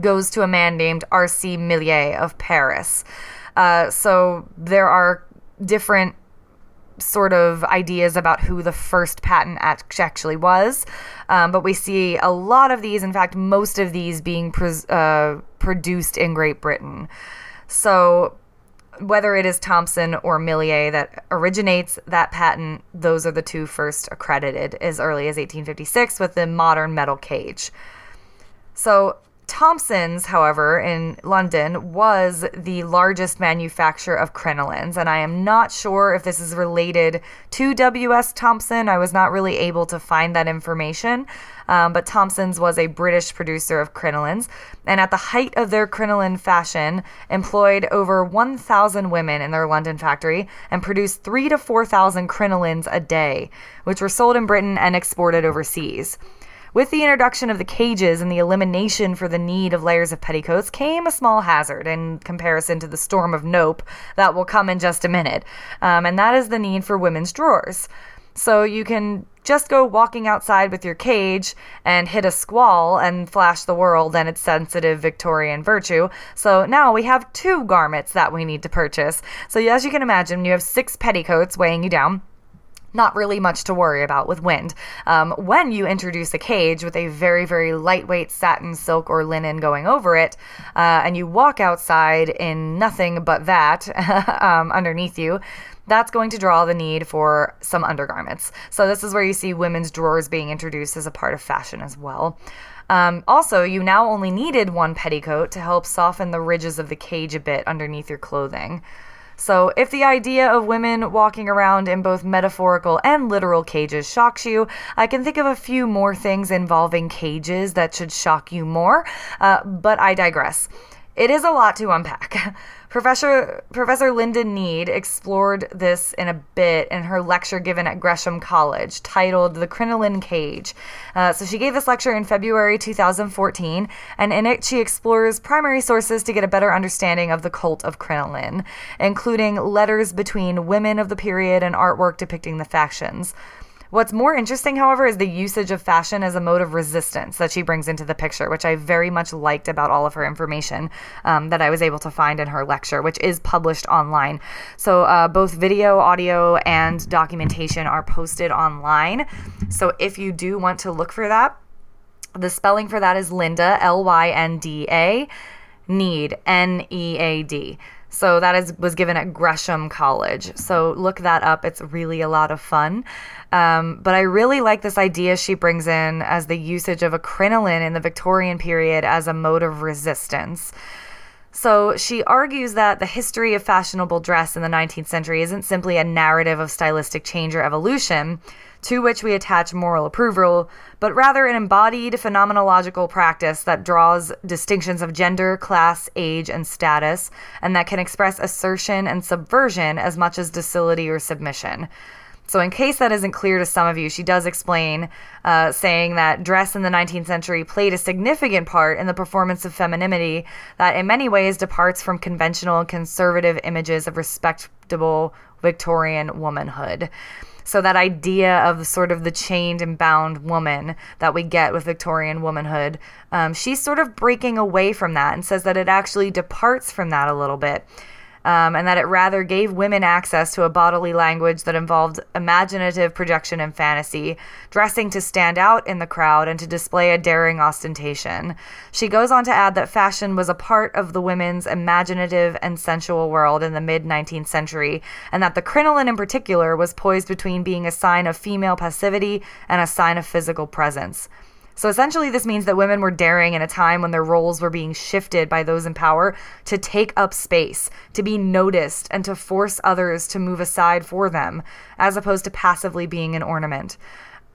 goes 0.00 0.30
to 0.30 0.40
a 0.40 0.48
man 0.48 0.78
named 0.78 1.04
R.C. 1.12 1.58
Millet 1.58 2.14
of 2.14 2.38
Paris. 2.38 3.04
Uh, 3.54 3.90
so 3.90 4.48
there 4.56 4.88
are 4.88 5.24
different 5.62 6.14
sort 7.00 7.32
of 7.32 7.64
ideas 7.64 8.16
about 8.16 8.40
who 8.40 8.62
the 8.62 8.72
first 8.72 9.22
patent 9.22 9.58
actually 9.60 10.36
was. 10.36 10.86
Um, 11.28 11.52
but 11.52 11.62
we 11.62 11.74
see 11.74 12.16
a 12.18 12.30
lot 12.30 12.70
of 12.70 12.82
these, 12.82 13.02
in 13.02 13.12
fact, 13.12 13.34
most 13.34 13.78
of 13.78 13.92
these 13.92 14.20
being 14.20 14.52
uh, 14.88 15.40
produced 15.58 16.16
in 16.16 16.34
Great 16.34 16.60
Britain. 16.60 17.08
So 17.66 18.36
whether 19.00 19.36
it 19.36 19.46
is 19.46 19.58
Thompson 19.58 20.14
or 20.16 20.38
Millet 20.38 20.92
that 20.92 21.24
originates 21.30 21.98
that 22.06 22.32
patent, 22.32 22.82
those 22.92 23.26
are 23.26 23.30
the 23.30 23.42
two 23.42 23.66
first 23.66 24.08
accredited 24.10 24.74
as 24.76 24.98
early 24.98 25.28
as 25.28 25.36
1856 25.36 26.18
with 26.18 26.34
the 26.34 26.46
modern 26.46 26.94
metal 26.94 27.16
cage. 27.16 27.70
So 28.74 29.16
Thompson's, 29.48 30.26
however, 30.26 30.78
in 30.78 31.16
London 31.24 31.92
was 31.92 32.44
the 32.54 32.84
largest 32.84 33.40
manufacturer 33.40 34.14
of 34.14 34.34
crinolines, 34.34 34.98
and 34.98 35.08
I 35.08 35.18
am 35.18 35.42
not 35.42 35.72
sure 35.72 36.14
if 36.14 36.22
this 36.22 36.38
is 36.38 36.54
related 36.54 37.22
to 37.52 37.74
W.S. 37.74 38.34
Thompson. 38.34 38.88
I 38.90 38.98
was 38.98 39.14
not 39.14 39.32
really 39.32 39.56
able 39.56 39.86
to 39.86 39.98
find 39.98 40.36
that 40.36 40.46
information, 40.46 41.26
um, 41.66 41.94
but 41.94 42.04
Thompson's 42.04 42.60
was 42.60 42.78
a 42.78 42.88
British 42.88 43.34
producer 43.34 43.80
of 43.80 43.94
crinolines, 43.94 44.48
and 44.86 45.00
at 45.00 45.10
the 45.10 45.16
height 45.16 45.54
of 45.56 45.70
their 45.70 45.86
crinoline 45.86 46.36
fashion, 46.36 47.02
employed 47.30 47.86
over 47.90 48.22
1,000 48.22 49.10
women 49.10 49.40
in 49.40 49.50
their 49.50 49.66
London 49.66 49.96
factory 49.96 50.46
and 50.70 50.82
produced 50.82 51.24
three 51.24 51.48
to 51.48 51.56
4,000 51.56 52.28
crinolines 52.28 52.86
a 52.92 53.00
day, 53.00 53.50
which 53.84 54.02
were 54.02 54.10
sold 54.10 54.36
in 54.36 54.44
Britain 54.46 54.76
and 54.76 54.94
exported 54.94 55.46
overseas. 55.46 56.18
With 56.74 56.90
the 56.90 57.02
introduction 57.02 57.48
of 57.48 57.56
the 57.56 57.64
cages 57.64 58.20
and 58.20 58.30
the 58.30 58.38
elimination 58.38 59.14
for 59.14 59.26
the 59.26 59.38
need 59.38 59.72
of 59.72 59.82
layers 59.82 60.12
of 60.12 60.20
petticoats 60.20 60.68
came 60.68 61.06
a 61.06 61.10
small 61.10 61.40
hazard 61.40 61.86
in 61.86 62.18
comparison 62.18 62.78
to 62.80 62.86
the 62.86 62.96
storm 62.98 63.32
of 63.32 63.42
nope 63.42 63.82
that 64.16 64.34
will 64.34 64.44
come 64.44 64.68
in 64.68 64.78
just 64.78 65.04
a 65.04 65.08
minute, 65.08 65.44
um, 65.80 66.04
and 66.04 66.18
that 66.18 66.34
is 66.34 66.50
the 66.50 66.58
need 66.58 66.84
for 66.84 66.98
women's 66.98 67.32
drawers. 67.32 67.88
So 68.34 68.64
you 68.64 68.84
can 68.84 69.24
just 69.44 69.70
go 69.70 69.82
walking 69.82 70.28
outside 70.28 70.70
with 70.70 70.84
your 70.84 70.94
cage 70.94 71.56
and 71.86 72.06
hit 72.06 72.26
a 72.26 72.30
squall 72.30 72.98
and 72.98 73.28
flash 73.28 73.64
the 73.64 73.74
world 73.74 74.14
and 74.14 74.28
its 74.28 74.40
sensitive 74.40 75.00
Victorian 75.00 75.64
virtue. 75.64 76.10
So 76.34 76.66
now 76.66 76.92
we 76.92 77.04
have 77.04 77.32
two 77.32 77.64
garments 77.64 78.12
that 78.12 78.30
we 78.30 78.44
need 78.44 78.62
to 78.64 78.68
purchase. 78.68 79.22
So 79.48 79.58
as 79.58 79.86
you 79.86 79.90
can 79.90 80.02
imagine, 80.02 80.44
you 80.44 80.52
have 80.52 80.62
six 80.62 80.96
petticoats 80.96 81.56
weighing 81.56 81.82
you 81.82 81.88
down 81.88 82.20
not 82.98 83.16
really 83.16 83.40
much 83.40 83.64
to 83.64 83.72
worry 83.72 84.02
about 84.02 84.28
with 84.28 84.42
wind. 84.42 84.74
Um, 85.06 85.30
when 85.38 85.72
you 85.72 85.86
introduce 85.86 86.34
a 86.34 86.38
cage 86.38 86.84
with 86.84 86.96
a 86.96 87.08
very, 87.08 87.46
very 87.46 87.72
lightweight 87.72 88.30
satin, 88.30 88.74
silk, 88.74 89.08
or 89.08 89.24
linen 89.24 89.58
going 89.58 89.86
over 89.86 90.16
it, 90.16 90.36
uh, 90.76 91.00
and 91.04 91.16
you 91.16 91.26
walk 91.26 91.60
outside 91.60 92.28
in 92.28 92.78
nothing 92.78 93.24
but 93.24 93.46
that 93.46 93.88
um, 94.42 94.70
underneath 94.72 95.18
you, 95.18 95.40
that's 95.86 96.10
going 96.10 96.28
to 96.30 96.38
draw 96.38 96.66
the 96.66 96.74
need 96.74 97.06
for 97.06 97.56
some 97.60 97.84
undergarments. 97.84 98.52
So, 98.68 98.86
this 98.86 99.02
is 99.02 99.14
where 99.14 99.22
you 99.22 99.32
see 99.32 99.54
women's 99.54 99.90
drawers 99.90 100.28
being 100.28 100.50
introduced 100.50 100.98
as 100.98 101.06
a 101.06 101.10
part 101.10 101.32
of 101.32 101.40
fashion 101.40 101.80
as 101.80 101.96
well. 101.96 102.38
Um, 102.90 103.22
also, 103.28 103.62
you 103.62 103.82
now 103.82 104.08
only 104.08 104.30
needed 104.30 104.70
one 104.70 104.94
petticoat 104.94 105.50
to 105.52 105.60
help 105.60 105.86
soften 105.86 106.30
the 106.30 106.40
ridges 106.40 106.78
of 106.78 106.88
the 106.88 106.96
cage 106.96 107.34
a 107.34 107.40
bit 107.40 107.66
underneath 107.66 108.08
your 108.08 108.18
clothing. 108.18 108.82
So, 109.40 109.72
if 109.76 109.92
the 109.92 110.02
idea 110.02 110.50
of 110.52 110.66
women 110.66 111.12
walking 111.12 111.48
around 111.48 111.88
in 111.88 112.02
both 112.02 112.24
metaphorical 112.24 113.00
and 113.04 113.28
literal 113.28 113.62
cages 113.62 114.10
shocks 114.10 114.44
you, 114.44 114.66
I 114.96 115.06
can 115.06 115.22
think 115.22 115.36
of 115.36 115.46
a 115.46 115.54
few 115.54 115.86
more 115.86 116.12
things 116.12 116.50
involving 116.50 117.08
cages 117.08 117.74
that 117.74 117.94
should 117.94 118.10
shock 118.10 118.50
you 118.50 118.66
more, 118.66 119.06
uh, 119.40 119.62
but 119.62 120.00
I 120.00 120.14
digress. 120.14 120.68
It 121.14 121.30
is 121.30 121.44
a 121.44 121.52
lot 121.52 121.76
to 121.76 121.92
unpack. 121.92 122.56
Professor 122.88 123.62
Professor 123.70 124.10
Lynda 124.12 124.46
Nead 124.46 124.88
explored 124.88 125.68
this 125.74 126.14
in 126.14 126.26
a 126.26 126.40
bit 126.54 126.88
in 126.88 127.02
her 127.02 127.20
lecture 127.20 127.60
given 127.60 127.86
at 127.86 128.00
Gresham 128.00 128.40
College, 128.40 129.02
titled 129.02 129.56
"The 129.56 129.66
Crinoline 129.66 130.22
Cage." 130.22 130.74
Uh, 131.14 131.34
so 131.34 131.44
she 131.44 131.58
gave 131.58 131.74
this 131.74 131.86
lecture 131.86 132.16
in 132.16 132.24
February 132.24 132.78
2014, 132.78 133.88
and 134.16 134.32
in 134.32 134.46
it 134.46 134.64
she 134.64 134.80
explores 134.80 135.38
primary 135.38 135.82
sources 135.82 136.22
to 136.22 136.32
get 136.32 136.44
a 136.44 136.48
better 136.48 136.74
understanding 136.74 137.30
of 137.30 137.42
the 137.42 137.50
cult 137.50 137.84
of 137.84 137.98
crinoline, 137.98 138.64
including 138.98 139.56
letters 139.56 140.14
between 140.14 140.66
women 140.66 140.98
of 140.98 141.10
the 141.10 141.16
period 141.16 141.62
and 141.62 141.74
artwork 141.74 142.16
depicting 142.16 142.56
the 142.56 142.64
factions. 142.64 143.34
What's 143.90 144.12
more 144.12 144.34
interesting, 144.34 144.76
however, 144.76 145.06
is 145.06 145.16
the 145.16 145.26
usage 145.26 145.70
of 145.70 145.80
fashion 145.80 146.22
as 146.22 146.34
a 146.34 146.40
mode 146.40 146.60
of 146.60 146.74
resistance 146.74 147.38
that 147.38 147.50
she 147.50 147.62
brings 147.62 147.88
into 147.88 148.04
the 148.04 148.14
picture, 148.14 148.50
which 148.50 148.66
I 148.66 148.76
very 148.76 149.08
much 149.08 149.32
liked 149.32 149.66
about 149.66 149.90
all 149.90 150.04
of 150.04 150.12
her 150.12 150.26
information 150.26 150.90
um, 151.24 151.48
that 151.48 151.62
I 151.62 151.70
was 151.70 151.80
able 151.80 151.98
to 152.00 152.10
find 152.10 152.38
in 152.38 152.48
her 152.48 152.66
lecture, 152.66 153.00
which 153.00 153.18
is 153.20 153.40
published 153.40 153.86
online. 153.86 154.40
So 154.76 155.04
uh, 155.04 155.28
both 155.28 155.54
video, 155.54 156.00
audio, 156.00 156.56
and 156.56 157.08
documentation 157.08 157.86
are 157.86 158.02
posted 158.02 158.50
online. 158.50 159.26
So 159.70 159.94
if 159.98 160.18
you 160.18 160.32
do 160.32 160.58
want 160.58 160.80
to 160.80 160.92
look 160.92 161.10
for 161.10 161.26
that, 161.26 161.58
the 162.34 162.50
spelling 162.50 162.88
for 162.88 163.00
that 163.00 163.16
is 163.16 163.30
Lynda, 163.30 163.78
L 163.80 164.04
Y 164.04 164.28
N 164.30 164.58
D 164.58 164.86
A, 164.90 165.26
Nead, 165.88 166.36
N 166.44 166.86
E 166.90 167.16
A 167.18 167.42
D. 167.42 167.78
So 168.10 168.40
that 168.40 168.54
is 168.54 168.72
was 168.78 168.94
given 168.94 169.16
at 169.16 169.34
Gresham 169.34 169.88
College. 169.88 170.56
So 170.56 170.94
look 170.96 171.20
that 171.20 171.42
up. 171.42 171.64
It's 171.64 171.80
really 171.80 172.20
a 172.20 172.28
lot 172.28 172.50
of 172.50 172.60
fun. 172.60 173.04
Um, 173.52 174.00
but 174.02 174.14
I 174.14 174.20
really 174.20 174.60
like 174.60 174.82
this 174.82 174.98
idea 174.98 175.36
she 175.36 175.54
brings 175.54 175.86
in 175.86 176.22
as 176.22 176.46
the 176.46 176.58
usage 176.58 177.02
of 177.02 177.12
a 177.14 177.18
crinoline 177.18 177.82
in 177.82 177.92
the 177.92 178.00
Victorian 178.00 178.58
period 178.58 179.04
as 179.04 179.28
a 179.28 179.34
mode 179.34 179.62
of 179.62 179.82
resistance. 179.82 180.72
So 181.50 181.96
she 181.96 182.22
argues 182.24 182.74
that 182.74 182.98
the 182.98 183.06
history 183.06 183.54
of 183.54 183.62
fashionable 183.62 184.20
dress 184.20 184.54
in 184.54 184.62
the 184.62 184.68
19th 184.68 185.06
century 185.06 185.42
isn't 185.42 185.62
simply 185.62 185.96
a 185.96 186.04
narrative 186.04 186.60
of 186.60 186.70
stylistic 186.70 187.24
change 187.24 187.54
or 187.54 187.62
evolution 187.62 188.40
to 188.82 189.02
which 189.02 189.22
we 189.22 189.34
attach 189.34 189.74
moral 189.74 190.06
approval, 190.06 190.70
but 191.00 191.14
rather 191.14 191.46
an 191.46 191.56
embodied 191.56 192.14
phenomenological 192.14 193.08
practice 193.08 193.64
that 193.64 193.84
draws 193.84 194.32
distinctions 194.46 195.02
of 195.02 195.12
gender, 195.12 195.56
class, 195.56 196.08
age, 196.16 196.48
and 196.48 196.66
status, 196.66 197.30
and 197.62 197.74
that 197.74 197.86
can 197.86 197.98
express 197.98 198.38
assertion 198.38 199.06
and 199.08 199.24
subversion 199.24 199.98
as 199.98 200.16
much 200.16 200.38
as 200.38 200.50
docility 200.50 201.08
or 201.08 201.18
submission. 201.18 201.88
So, 202.48 202.60
in 202.60 202.70
case 202.70 202.96
that 202.96 203.12
isn't 203.12 203.32
clear 203.32 203.58
to 203.58 203.66
some 203.66 203.86
of 203.86 203.98
you, 203.98 204.08
she 204.08 204.22
does 204.22 204.46
explain, 204.46 205.10
uh, 205.44 205.70
saying 205.70 206.14
that 206.14 206.44
dress 206.44 206.74
in 206.74 206.80
the 206.80 206.88
19th 206.88 207.26
century 207.26 207.62
played 207.62 207.92
a 207.92 207.98
significant 207.98 208.66
part 208.66 208.98
in 208.98 209.06
the 209.06 209.12
performance 209.12 209.66
of 209.66 209.74
femininity 209.74 210.46
that 210.78 210.96
in 210.96 211.06
many 211.06 211.28
ways 211.28 211.58
departs 211.58 212.02
from 212.02 212.18
conventional 212.18 212.86
conservative 212.86 213.60
images 213.64 214.06
of 214.06 214.16
respectable 214.16 215.34
Victorian 215.60 216.40
womanhood. 216.40 217.10
So, 217.68 217.82
that 217.82 217.96
idea 217.96 218.60
of 218.60 218.86
sort 218.86 219.12
of 219.12 219.24
the 219.24 219.30
chained 219.30 219.82
and 219.82 219.98
bound 219.98 220.38
woman 220.38 220.96
that 221.18 221.34
we 221.34 221.42
get 221.42 221.74
with 221.74 221.84
Victorian 221.84 222.40
womanhood, 222.40 222.98
um, 223.30 223.52
she's 223.52 223.78
sort 223.78 223.98
of 223.98 224.16
breaking 224.16 224.56
away 224.56 224.94
from 224.94 225.12
that 225.12 225.34
and 225.34 225.44
says 225.44 225.64
that 225.64 225.76
it 225.76 225.86
actually 225.86 226.30
departs 226.30 226.90
from 226.90 227.10
that 227.10 227.28
a 227.28 227.34
little 227.34 227.58
bit 227.58 227.84
um, 228.48 228.74
and 228.74 228.88
that 228.88 228.96
it 228.96 229.04
rather 229.04 229.42
gave 229.42 229.74
women 229.74 230.02
access 230.02 230.54
to 230.54 230.62
a 230.62 230.70
bodily 230.70 231.12
language 231.12 231.64
that 231.64 231.74
involved 231.74 232.18
imaginative 232.34 233.14
projection 233.14 233.60
and 233.60 233.76
fantasy, 233.76 234.38
dressing 234.70 235.10
to 235.10 235.20
stand 235.20 235.58
out 235.58 235.86
in 235.86 235.98
the 235.98 236.06
crowd 236.06 236.48
and 236.48 236.58
to 236.58 236.66
display 236.66 237.10
a 237.10 237.18
daring 237.18 237.60
ostentation. 237.60 238.56
She 238.90 239.06
goes 239.06 239.30
on 239.30 239.44
to 239.44 239.52
add 239.52 239.74
that 239.74 239.90
fashion 239.90 240.34
was 240.34 240.48
a 240.48 240.54
part 240.54 240.94
of 240.94 241.12
the 241.12 241.20
women's 241.20 241.66
imaginative 241.66 242.56
and 242.62 242.80
sensual 242.80 243.28
world 243.28 243.62
in 243.62 243.74
the 243.74 243.82
mid 243.82 244.06
19th 244.06 244.46
century, 244.46 245.02
and 245.30 245.42
that 245.42 245.54
the 245.54 245.60
crinoline 245.60 246.08
in 246.08 246.16
particular 246.16 246.74
was 246.74 246.94
poised 246.94 247.28
between 247.28 247.62
being 247.62 247.86
a 247.86 247.90
sign 247.90 248.26
of 248.26 248.34
female 248.34 248.76
passivity 248.76 249.42
and 249.68 249.82
a 249.82 249.86
sign 249.86 250.16
of 250.16 250.24
physical 250.24 250.66
presence. 250.66 251.28
So 251.78 251.88
essentially, 251.88 252.28
this 252.28 252.44
means 252.44 252.64
that 252.64 252.76
women 252.76 253.00
were 253.00 253.12
daring 253.12 253.54
in 253.54 253.62
a 253.62 253.68
time 253.68 254.02
when 254.02 254.10
their 254.10 254.24
roles 254.24 254.60
were 254.60 254.68
being 254.68 254.92
shifted 254.92 255.48
by 255.48 255.62
those 255.62 255.86
in 255.86 255.94
power 255.94 256.34
to 256.64 256.76
take 256.76 257.12
up 257.16 257.32
space, 257.32 257.88
to 258.14 258.24
be 258.24 258.36
noticed, 258.36 259.06
and 259.12 259.24
to 259.24 259.36
force 259.36 259.80
others 259.84 260.26
to 260.28 260.40
move 260.40 260.58
aside 260.58 261.06
for 261.06 261.30
them, 261.30 261.62
as 261.96 262.16
opposed 262.16 262.42
to 262.46 262.50
passively 262.50 263.06
being 263.06 263.36
an 263.36 263.44
ornament. 263.44 263.96